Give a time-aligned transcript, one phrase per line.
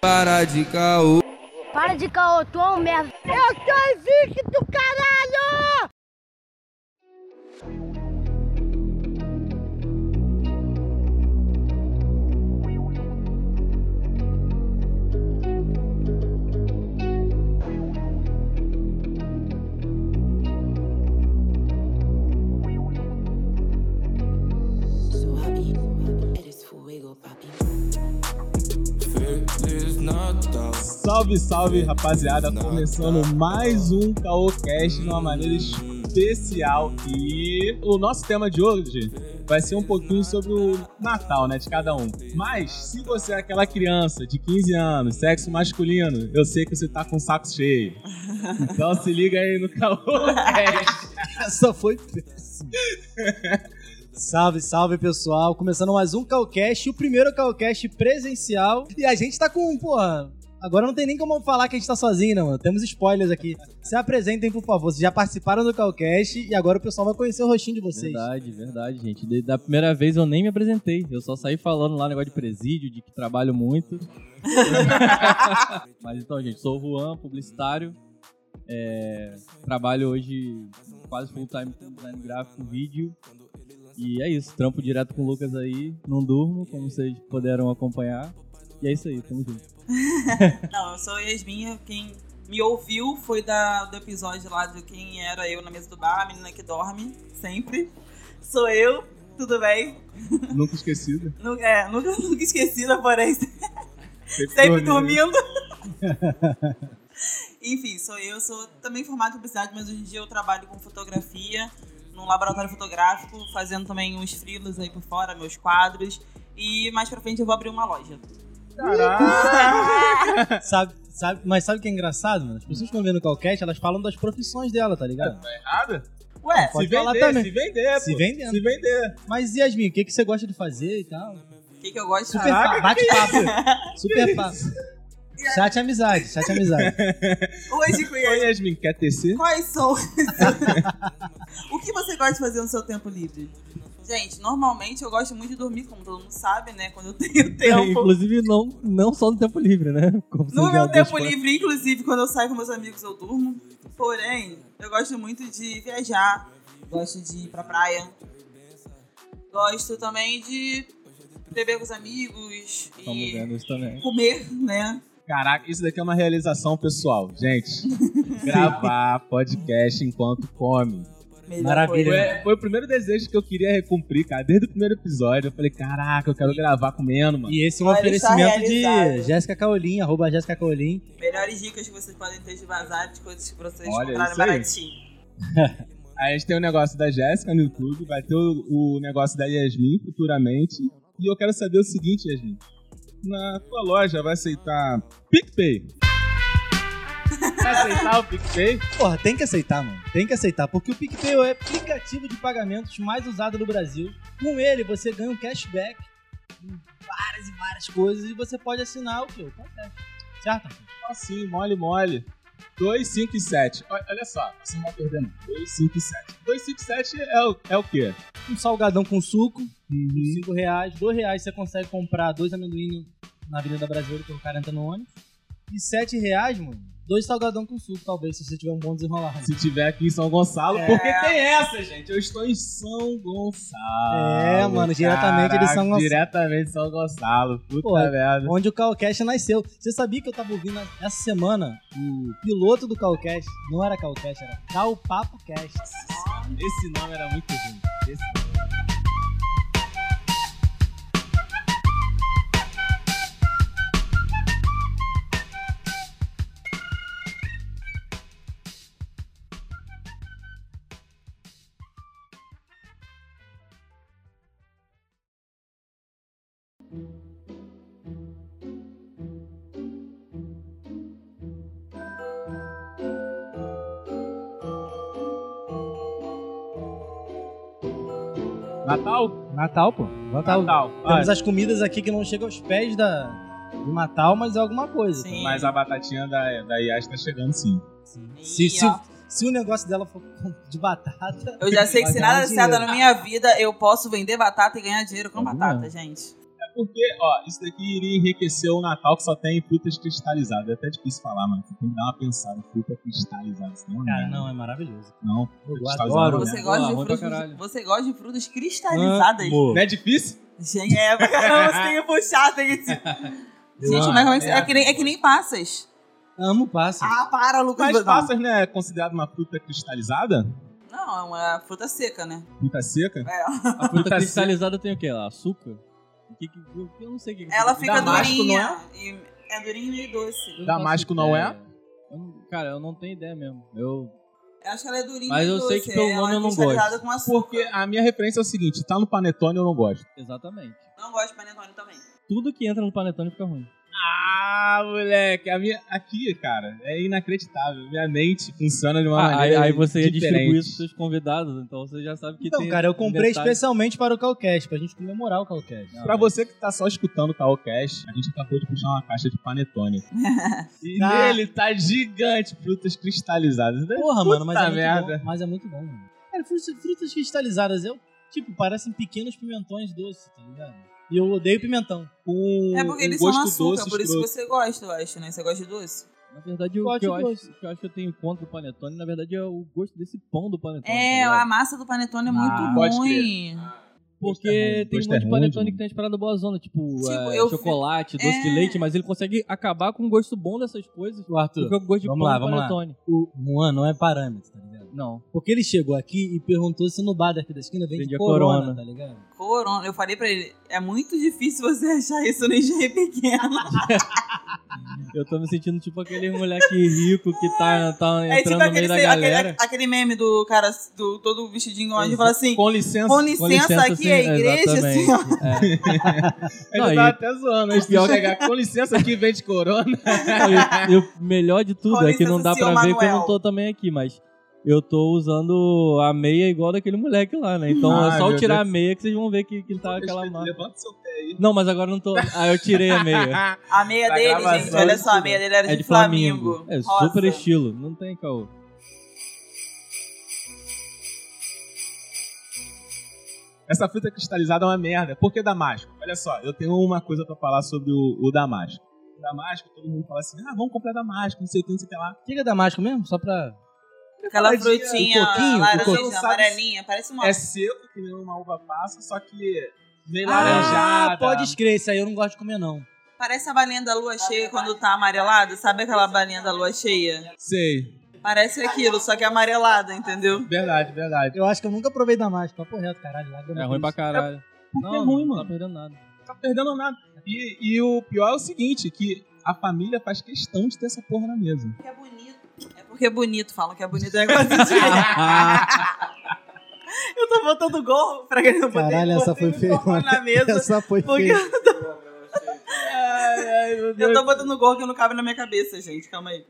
[0.00, 1.22] Para de caô.
[1.72, 3.12] Para de caô, tu é um merda.
[3.24, 5.15] Eu sou invicto, caralho!
[31.06, 32.50] Salve, salve, rapaziada.
[32.50, 36.92] Começando mais um Caocast de uma maneira especial.
[37.06, 39.12] E o nosso tema de hoje
[39.46, 42.10] vai ser um pouquinho sobre o Natal, né, de cada um.
[42.34, 46.88] Mas, se você é aquela criança de 15 anos, sexo masculino, eu sei que você
[46.88, 47.92] tá com o saco cheio.
[48.62, 51.06] Então se liga aí no Caocast.
[51.38, 52.68] Essa foi péssima.
[54.12, 55.54] Salve, salve pessoal.
[55.54, 58.88] Começando mais um Calcast, o primeiro Calcast presencial.
[58.98, 60.34] E a gente tá com, porra.
[60.66, 62.58] Agora não tem nem como falar que a gente tá sozinho, não.
[62.58, 63.54] Temos spoilers aqui.
[63.80, 64.90] Se apresentem, por favor.
[64.90, 68.12] Vocês já participaram do Calcast e agora o pessoal vai conhecer o rostinho de vocês.
[68.12, 69.42] Verdade, verdade, gente.
[69.42, 71.06] Da primeira vez eu nem me apresentei.
[71.08, 73.96] Eu só saí falando lá negócio de presídio, de que trabalho muito.
[76.02, 77.94] Mas então, gente, sou o Juan, publicitário.
[78.68, 80.68] É, trabalho hoje
[81.08, 83.14] quase full time com design gráfico, vídeo.
[83.96, 88.34] E é isso, trampo direto com o Lucas aí, não durmo, como vocês puderam acompanhar.
[88.82, 89.75] E é isso aí, tamo junto.
[90.72, 92.12] Não, eu sou a Yasmin, quem
[92.48, 96.22] me ouviu foi da, do episódio lá de quem era eu na mesa do bar,
[96.22, 97.90] a menina que dorme, sempre.
[98.40, 99.04] Sou eu,
[99.36, 99.98] tudo bem?
[100.54, 101.32] Nunca esquecido.
[101.38, 103.34] Nu- é, nunca, nunca esquecida, porém,
[104.26, 105.30] Sempre, sempre dormindo.
[105.30, 106.76] dormindo.
[107.62, 110.78] Enfim, sou eu, sou também formada em publicidade, mas hoje em dia eu trabalho com
[110.78, 111.70] fotografia,
[112.12, 116.20] num laboratório fotográfico, fazendo também uns frilos aí por fora, meus quadros.
[116.56, 118.18] E mais pra frente eu vou abrir uma loja.
[120.62, 122.56] Sabe, sabe, mas sabe o que é engraçado, mano?
[122.58, 125.38] As pessoas que estão vendo o Calcast, elas falam das profissões dela, tá ligado?
[125.46, 126.02] Errado?
[126.44, 127.42] Ué, Pode se vender, também.
[127.44, 128.18] se vender, Se pô.
[128.18, 128.50] vendendo.
[128.52, 129.14] Se vender.
[129.26, 131.34] Mas Yasmin, o que, que você gosta de fazer e tal?
[131.34, 132.68] o que, que eu gosto de Super fazer?
[132.68, 133.98] fa- bate-papo.
[133.98, 134.56] Super papo.
[135.54, 136.96] Chat amizade, chat amizade.
[137.70, 139.36] Hoje, com Oi, Yasmin, quer tecer?
[139.36, 139.92] Quais são?
[141.72, 143.50] o que você gosta de fazer no seu tempo livre?
[144.06, 146.90] Gente, normalmente eu gosto muito de dormir, como todo mundo sabe, né?
[146.90, 147.80] Quando eu tenho tempo.
[147.82, 150.12] Inclusive, não, não só no tempo livre, né?
[150.30, 153.56] Como No meu tempo livre, inclusive, quando eu saio com meus amigos, eu durmo.
[153.96, 156.48] Porém, eu gosto muito de viajar.
[156.88, 158.08] Gosto de ir pra praia.
[159.52, 160.86] Gosto também de
[161.50, 164.00] beber com os amigos Estamos e vendo isso também.
[164.02, 165.00] comer, né?
[165.26, 167.28] Caraca, isso daqui é uma realização pessoal.
[167.34, 167.88] Gente,
[168.44, 171.04] gravar podcast enquanto come.
[171.48, 172.34] Melhor Maravilha.
[172.34, 174.42] Foi, foi o primeiro desejo que eu queria recumprir, cara.
[174.42, 175.48] Desde o primeiro episódio.
[175.48, 177.54] Eu falei, caraca, eu quero gravar comendo, mano.
[177.54, 179.22] E esse é um Olha, oferecimento de.
[179.22, 181.00] Jéssica Caolim, arroba Jéssica Caolim.
[181.20, 184.36] Melhores dicas que vocês podem ter de vazar de coisas que vocês Olha, aí.
[184.36, 184.90] baratinho.
[186.18, 189.36] Aí a gente tem o negócio da Jéssica no YouTube, vai ter o, o negócio
[189.36, 190.82] da Yasmin futuramente.
[191.18, 192.56] E eu quero saber o seguinte, Yasmin.
[193.24, 196.05] Na tua loja vai aceitar PicPay?
[197.70, 198.78] Aceitar o PicPay?
[198.96, 200.02] Porra, tem que aceitar, mano.
[200.12, 204.12] Tem que aceitar, porque o PicPay é o aplicativo de pagamentos mais usado no Brasil.
[204.40, 205.96] Com ele, você ganha um cashback
[206.62, 209.42] em várias e várias coisas e você pode assinar o quê?
[209.42, 209.92] O Calcast.
[210.42, 210.68] Certo?
[211.08, 212.24] Assim, mole, mole.
[212.78, 213.84] 2, 5 e 7.
[213.88, 215.30] Olha só, você não vai perder não.
[215.46, 216.34] 2, 5 e 7.
[216.44, 218.14] 2, 5 e 7 é o, é o quê?
[218.50, 220.08] Um salgadão com suco, Uhum.
[220.08, 220.94] de 5 reais.
[220.94, 223.06] 2 reais você consegue comprar dois amendoim
[223.48, 225.12] na Avenida Brasileira, que o cara entra no ônibus.
[225.72, 229.42] E 7 reais, mano, dois salgadão com suco, talvez, se você tiver um bom desenrolar.
[229.44, 230.86] Se tiver aqui em São Gonçalo, É.
[230.86, 232.10] porque tem essa, gente.
[232.10, 234.40] Eu estou em São Gonçalo.
[234.44, 236.00] É, mano, diretamente de Caraca, São Gonçalo.
[236.02, 237.58] Diretamente de São Gonçalo.
[237.68, 238.46] Puta Pô, merda.
[238.50, 239.62] Onde o Calcast nasceu.
[239.78, 243.48] Você sabia que eu tava ouvindo essa semana o piloto do Calcast?
[243.70, 245.78] Não era Calcast, era Cal Papo Cast.
[246.58, 247.80] Esse nome era muito ruim.
[248.08, 248.22] Esse...
[248.22, 248.45] Natal?
[279.56, 280.04] Natal, pô.
[280.32, 280.62] Natal.
[280.62, 280.88] Natal.
[280.90, 283.24] Temos Olha, as comidas aqui que não chegam aos pés da,
[283.72, 285.22] do Natal, mas é alguma coisa.
[285.22, 285.42] Sim.
[285.42, 287.80] Mas a batatinha da, da Yas tá chegando sim.
[288.04, 290.22] Se, E, se, ó, se o negócio dela for
[290.68, 291.58] de batata.
[291.60, 294.78] eu já sei que se nada der certo na minha vida, eu posso vender batata
[294.78, 295.54] e ganhar dinheiro com Alguma.
[295.54, 296.36] batata, gente.
[296.76, 300.68] Porque, ó, isso daqui iria enriquecer o Natal que só tem frutas cristalizadas.
[300.68, 301.64] É até difícil falar, mano.
[301.80, 302.62] Tem que dar uma pensada.
[302.70, 303.74] Fruta cristalizada.
[303.74, 305.14] Senão Cara, não, não, é maravilhoso.
[305.22, 305.48] não.
[305.66, 306.36] Eu cristalizada adoro.
[306.36, 306.40] é.
[306.40, 309.50] Você gosta, de frutas, você gosta de frutas cristalizadas?
[309.50, 310.38] Não é difícil?
[310.58, 312.86] Gente, é, caramba, você tem que puxar, tem que...
[313.88, 314.46] Gente, mas como é que...
[314.46, 315.88] É que nem, é que nem passas.
[316.38, 317.02] Amo passas.
[317.02, 317.90] Ah, para, Lucas.
[317.90, 318.62] Mas passas, né?
[318.62, 320.46] É considerado uma fruta cristalizada?
[320.90, 322.42] Não, é uma fruta seca, né?
[322.58, 323.20] Fruta seca?
[323.20, 323.42] É.
[323.78, 325.26] A fruta cristalizada tem o quê lá?
[325.26, 325.78] Açúcar?
[326.38, 328.76] Que que- eu eu não sei o que que Ela fica Damasco, durinha.
[328.94, 329.18] E
[329.50, 330.50] é durinha e doce.
[330.52, 331.56] Eu não Damasco não é?
[332.10, 333.64] não- Cara, eu não tenho ideia mesmo.
[333.74, 334.10] Eu.
[334.64, 335.68] Eu acho que ela é durinha Mas e eu doce.
[335.68, 337.30] sei que pelo nome é eu não cristalizada gosto.
[337.30, 340.04] Porque a minha referência é o seguinte: tá no panetone eu não gosto.
[340.16, 340.74] Exatamente.
[340.98, 341.96] Não gosto de panetone também.
[342.28, 343.66] Tudo que entra no panetone fica ruim.
[343.98, 345.80] Ah, moleque, a minha.
[345.90, 347.88] Aqui, cara, é inacreditável.
[347.88, 349.62] Minha mente funciona de uma Ah, aí, maneira.
[349.64, 352.68] aí você ia distribuir isso pros seus convidados, então você já sabe que Então, tem.
[352.68, 353.48] cara, eu comprei detalhe.
[353.48, 355.94] especialmente para o Calcast, pra gente comemorar o Calcast.
[355.94, 359.02] Não, Pra você que tá só escutando o Caocast, a gente acabou de puxar uma
[359.02, 360.02] caixa de panetone.
[360.82, 361.26] E Ah.
[361.28, 363.86] nele tá gigante, frutas cristalizadas.
[363.86, 365.18] Porra, mano, mas é Puta muito merda.
[365.18, 365.24] bom.
[365.24, 366.00] Mas é muito bom, mano.
[366.30, 367.98] Cara, frutas, frutas cristalizadas, eu,
[368.30, 370.74] tipo, parecem pequenos pimentões doces, tá ligado?
[371.10, 372.08] E eu odeio pimentão.
[372.24, 374.28] Com É porque um eles são gosto açúcar, doce por isso escroto.
[374.28, 375.30] você gosta, eu acho, né?
[375.30, 376.06] Você gosta de doce?
[376.34, 378.94] Na verdade, o que, eu acho, que eu acho que eu tenho contra o panetone,
[378.96, 380.94] na verdade, é o gosto desse pão do panetone.
[380.94, 382.34] É, tá a massa do panetone é Ah,
[382.74, 383.56] muito ruim.
[384.18, 386.58] Porque é ruim, tem um monte é de panetone que tem as paradas boas zona,
[386.58, 388.54] tipo, Tipo, é, chocolate, doce de É.
[388.54, 391.24] leite, mas ele consegue acabar com o gosto bom dessas coisas.
[391.28, 392.68] O Arthur, Porque o gosto de vamos pão lá, do vamos lá.
[392.68, 392.96] panetone.
[393.08, 394.85] o Juan não é parâmetro, tá ligado?
[394.96, 395.22] Não.
[395.32, 398.74] Porque ele chegou aqui e perguntou se no bar daqui da esquina vende corona, Corona.
[398.74, 399.16] tá ligado?
[399.36, 399.86] Corona.
[399.86, 403.50] Eu falei pra ele, é muito difícil você achar isso no engenho pequeno.
[405.14, 408.58] Eu tô me sentindo tipo aquele moleque rico que tá, tá É entrando tipo no
[408.58, 409.56] meio aquele, da aquele, galera.
[409.60, 413.08] aquele meme do cara do todo vestidinho onde fala assim, Com licença.
[413.08, 415.18] com licença, aqui é a igreja, assim, ó.
[415.46, 416.78] É.
[416.78, 417.80] Eu Não, tava e- até zoando.
[417.80, 419.84] De pior que- chegar, com licença aqui, vende corona.
[419.84, 422.94] Não, e, e o melhor de tudo Com é que não licença, dá pra ver
[422.96, 424.20] que eu não tô também aqui, mas
[424.66, 427.70] eu tô usando a meia igual daquele moleque lá, né?
[427.70, 428.68] Então é Ai, só eu tirar Deus.
[428.68, 430.50] a meia que vocês vão ver que, que ele tá aquela marca.
[430.50, 431.36] Levanta seu pé aí.
[431.38, 432.16] Não, mas agora eu não tô.
[432.34, 433.56] Ah, eu tirei a meia.
[433.70, 435.84] A meia Pra dele, gravação, gente, olha só, a meia dele era É de, de
[435.84, 436.54] Flamengo.
[436.64, 436.72] Flamengo.
[436.72, 437.06] É Rosa.
[437.06, 437.72] super estilo.
[437.72, 438.48] Não tem caô.
[443.68, 445.16] Essa fruta cristalizada é uma merda.
[445.16, 445.90] Por que Damasco?
[446.00, 448.84] Olha só, eu tenho uma coisa pra falar sobre o, o Damasco.
[449.18, 451.78] O Damasco, todo mundo fala assim, ah, vamos comprar Damasco, não sei o que, não
[451.78, 452.12] sei o que lá.
[452.20, 453.04] O que é damasco mesmo?
[453.06, 453.52] Só pra...
[454.24, 456.18] Aquela frutinha um pouquinho, um laranja, pouquinho.
[456.18, 457.26] amarelinha, parece uma...
[457.26, 459.36] É seco, que nem uma uva passa, só que
[460.08, 461.18] meio Ah, laranjada.
[461.18, 462.84] pode escrever, isso aí eu não gosto de comer, não.
[463.18, 465.56] Parece a balinha da lua cheia quando tá amarelada.
[465.56, 467.32] Sabe aquela balinha da lua cheia?
[467.38, 467.94] Sei.
[468.22, 470.44] Parece aquilo, só que é amarelada, entendeu?
[470.46, 471.38] Verdade, verdade.
[471.38, 472.56] Eu acho que eu nunca provei damasco.
[472.56, 473.30] Papo reto, caralho.
[473.30, 474.42] lá É ruim pra caralho.
[474.72, 475.42] Porque Não, é ruim, não mano.
[475.42, 475.94] tá perdendo nada.
[476.18, 476.96] Não tá perdendo nada.
[477.24, 481.00] E, e o pior é o seguinte, que a família faz questão de ter essa
[481.02, 481.68] porra na mesa.
[481.76, 482.25] Porque é bonito.
[482.96, 484.16] Porque é bonito, falam que é bonito.
[484.16, 484.56] É negócio de...
[487.14, 490.52] Eu tô botando gorro pra que eu botei, Caralho, essa foi feia, na mesa.
[490.52, 491.34] Essa foi feia.
[493.76, 494.02] eu tô...
[494.02, 496.08] eu tô botando gorro que não cabe na minha cabeça, gente.
[496.08, 496.46] Calma aí.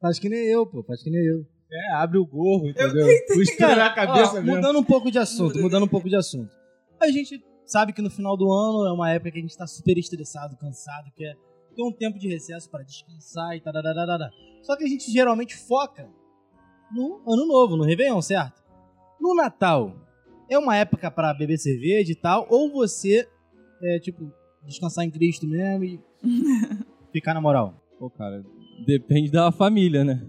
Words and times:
Faz 0.00 0.18
que 0.18 0.28
nem 0.28 0.46
eu, 0.46 0.66
pô. 0.66 0.82
Faz 0.82 1.00
que 1.00 1.10
nem 1.10 1.24
eu. 1.24 1.46
É, 1.70 1.92
abre 1.92 2.18
o 2.18 2.26
gorro, 2.26 2.66
entendeu? 2.66 3.06
Costura 3.32 3.76
na 3.76 3.94
cabeça 3.94 4.32
ó, 4.32 4.40
mesmo. 4.40 4.56
mudando 4.56 4.80
um 4.80 4.84
pouco 4.84 5.12
de 5.12 5.18
assunto, 5.18 5.52
Muda, 5.52 5.62
mudando 5.62 5.84
um 5.84 5.88
pouco 5.88 6.08
de 6.08 6.16
assunto. 6.16 6.50
A 7.00 7.08
gente 7.08 7.40
sabe 7.64 7.92
que 7.92 8.02
no 8.02 8.10
final 8.10 8.36
do 8.36 8.52
ano 8.52 8.88
é 8.88 8.92
uma 8.92 9.12
época 9.12 9.30
que 9.30 9.38
a 9.38 9.42
gente 9.42 9.56
tá 9.56 9.68
super 9.68 9.96
estressado, 9.96 10.56
cansado, 10.56 11.12
que 11.14 11.24
é 11.24 11.36
ter 11.74 11.82
um 11.82 11.92
tempo 11.92 12.18
de 12.18 12.28
recesso 12.28 12.70
para 12.70 12.82
descansar 12.82 13.56
e 13.56 13.60
tal. 13.60 13.72
Só 14.62 14.76
que 14.76 14.84
a 14.84 14.88
gente 14.88 15.10
geralmente 15.10 15.56
foca 15.56 16.08
no 16.92 17.22
ano 17.26 17.46
novo, 17.46 17.76
no 17.76 17.84
Réveillon, 17.84 18.20
certo? 18.20 18.62
No 19.20 19.34
Natal, 19.34 19.94
é 20.48 20.58
uma 20.58 20.76
época 20.76 21.10
para 21.10 21.32
beber 21.34 21.58
cerveja 21.58 22.10
e 22.12 22.16
tal, 22.16 22.46
ou 22.50 22.72
você 22.72 23.28
é 23.82 23.98
tipo 23.98 24.32
descansar 24.64 25.04
em 25.04 25.10
Cristo 25.10 25.46
mesmo 25.46 25.84
e 25.84 26.00
ficar 27.12 27.34
na 27.34 27.40
moral? 27.40 27.74
Pô, 27.98 28.10
cara, 28.10 28.44
depende 28.86 29.30
da 29.30 29.52
família, 29.52 30.04
né? 30.04 30.26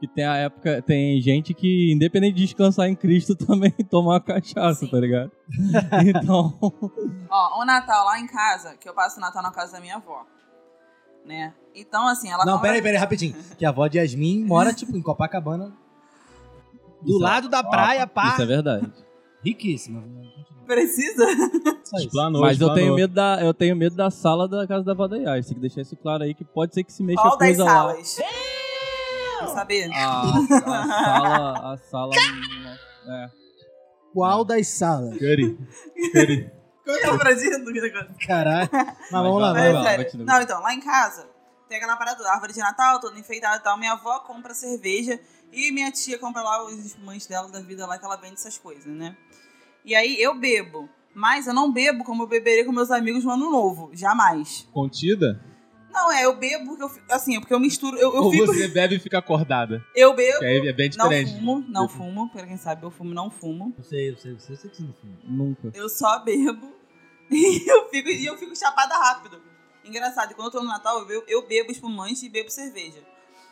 Que 0.00 0.08
tem 0.08 0.24
a 0.24 0.36
época, 0.36 0.80
tem 0.80 1.20
gente 1.20 1.52
que, 1.52 1.92
independente 1.92 2.36
de 2.36 2.44
descansar 2.46 2.88
em 2.88 2.96
Cristo, 2.96 3.36
também 3.36 3.70
toma 3.90 4.12
uma 4.12 4.20
cachaça, 4.20 4.86
Sim. 4.86 4.90
tá 4.90 4.98
ligado? 4.98 5.30
Então, 6.06 6.58
Ó, 7.28 7.60
o 7.60 7.64
Natal 7.66 8.06
lá 8.06 8.18
em 8.18 8.26
casa, 8.26 8.76
que 8.76 8.88
eu 8.88 8.94
passo 8.94 9.18
o 9.18 9.20
Natal 9.20 9.42
na 9.42 9.52
casa 9.52 9.72
da 9.72 9.80
minha 9.80 9.96
avó. 9.96 10.24
Né? 11.24 11.54
Então, 11.74 12.06
assim, 12.08 12.28
ela 12.30 12.44
Não, 12.44 12.54
compra- 12.54 12.68
peraí, 12.68 12.82
peraí, 12.82 12.98
rapidinho. 12.98 13.36
Que 13.56 13.64
a 13.64 13.68
avó 13.68 13.86
de 13.86 13.98
Yasmin 13.98 14.44
mora, 14.44 14.72
tipo, 14.72 14.96
em 14.96 15.02
Copacabana. 15.02 15.72
Do 17.02 17.10
Isso 17.12 17.20
é- 17.20 17.24
lado 17.24 17.48
da 17.48 17.62
praia, 17.62 18.06
pá. 18.06 18.28
isso 18.32 18.42
é 18.42 18.46
verdade. 18.46 18.92
Riquíssima. 19.44 20.02
Precisa? 20.66 21.24
Explanou, 21.96 22.42
Mas 22.42 22.60
eu 22.60 22.72
tenho, 22.74 22.94
medo 22.94 23.12
da, 23.14 23.38
eu 23.42 23.52
tenho 23.54 23.74
medo 23.74 23.96
da 23.96 24.10
sala 24.10 24.46
da 24.46 24.66
casa 24.66 24.84
da 24.84 24.94
Vadaiás. 24.94 25.46
Tem 25.46 25.54
que 25.54 25.60
deixar 25.60 25.80
isso 25.82 25.96
claro 25.96 26.22
aí, 26.22 26.34
que 26.34 26.44
pode 26.44 26.74
ser 26.74 26.84
que 26.84 26.92
se 26.92 27.02
mexa 27.02 27.20
Qual 27.22 27.36
das 27.38 27.48
coisa 27.48 27.64
lá. 27.64 27.70
salas? 27.70 28.16
Quer 29.38 29.48
saber? 29.48 29.90
A, 29.92 30.20
a 30.22 30.46
sala. 30.46 31.72
A 31.72 31.76
sala. 31.78 32.12
É. 33.08 33.30
Qual 34.12 34.44
das 34.44 34.66
salas? 34.68 35.16
Curry. 36.84 36.98
Curry. 36.98 37.10
Conta 37.10 37.18
pra 37.18 37.34
gente. 37.34 38.26
Caralho. 38.26 38.70
Mas 38.72 39.10
vamos 39.10 39.40
lá, 39.40 39.52
Mas, 39.52 39.62
vamos 39.64 39.84
lá. 39.84 39.90
sério. 39.90 40.24
Não, 40.24 40.42
então, 40.42 40.60
lá 40.60 40.74
em 40.74 40.80
casa, 40.80 41.28
tem 41.68 41.78
aquela 41.78 41.96
parada, 41.96 42.28
árvore 42.30 42.52
de 42.52 42.58
Natal, 42.58 43.00
toda 43.00 43.18
enfeitada 43.18 43.56
e 43.58 43.60
tal. 43.60 43.78
Minha 43.78 43.92
avó 43.92 44.20
compra 44.20 44.54
cerveja 44.54 45.20
e 45.52 45.72
minha 45.72 45.90
tia 45.90 46.18
compra 46.18 46.42
lá 46.42 46.64
os 46.64 46.84
espumantes 46.84 47.26
dela 47.26 47.48
da 47.48 47.60
vida 47.60 47.86
lá, 47.86 47.98
que 47.98 48.04
ela 48.04 48.16
vende 48.16 48.34
essas 48.34 48.58
coisas, 48.58 48.86
né? 48.86 49.16
E 49.84 49.94
aí 49.94 50.20
eu 50.20 50.34
bebo. 50.38 50.88
Mas 51.14 51.46
eu 51.46 51.54
não 51.54 51.72
bebo 51.72 52.04
como 52.04 52.22
eu 52.22 52.26
beberia 52.26 52.64
com 52.64 52.70
meus 52.72 52.90
amigos 52.90 53.24
no 53.24 53.32
ano 53.32 53.50
novo. 53.50 53.90
Jamais. 53.92 54.66
Contida? 54.72 55.40
Não, 55.90 56.12
é, 56.12 56.24
eu 56.24 56.36
bebo 56.36 56.66
porque 56.66 56.82
eu 56.82 56.88
fico. 56.88 57.06
Assim, 57.12 57.36
é 57.36 57.40
porque 57.40 57.52
eu 57.54 57.60
misturo. 57.60 57.96
Eu, 57.98 58.14
eu 58.14 58.22
Ou 58.22 58.30
fico. 58.30 58.46
você 58.46 58.68
bebe 58.68 58.96
e 58.96 58.98
fica 59.00 59.18
acordada? 59.18 59.84
Eu 59.94 60.14
bebo. 60.14 60.42
É 60.44 60.72
bem 60.72 60.90
Não 60.96 61.08
diferente. 61.08 61.32
fumo, 61.34 61.64
não 61.68 61.88
fumo. 61.88 62.28
Pra 62.30 62.46
quem 62.46 62.56
sabe, 62.56 62.84
eu 62.84 62.90
fumo, 62.90 63.12
não 63.12 63.30
fumo. 63.30 63.74
Eu 63.76 63.84
sei, 63.84 64.10
eu 64.10 64.16
sei, 64.16 64.32
eu 64.32 64.38
sei, 64.40 64.54
eu 64.54 64.58
sei 64.60 64.70
que 64.70 64.76
você 64.76 64.82
não 64.84 64.92
fuma. 64.94 65.12
Nunca. 65.24 65.70
Eu 65.74 65.88
só 65.88 66.18
bebo 66.20 66.72
E 67.30 67.68
eu 67.70 67.88
fico, 67.88 68.08
e 68.08 68.26
eu 68.26 68.36
fico 68.36 68.56
chapada 68.56 68.94
rápido. 68.96 69.40
Engraçado, 69.84 70.34
quando 70.34 70.46
eu 70.48 70.52
tô 70.52 70.60
no 70.62 70.68
Natal, 70.68 70.98
eu, 71.00 71.06
bebo- 71.06 71.24
eu 71.28 71.46
bebo 71.46 71.70
espumante 71.72 72.26
e 72.26 72.28
bebo 72.28 72.50
cerveja. 72.50 72.98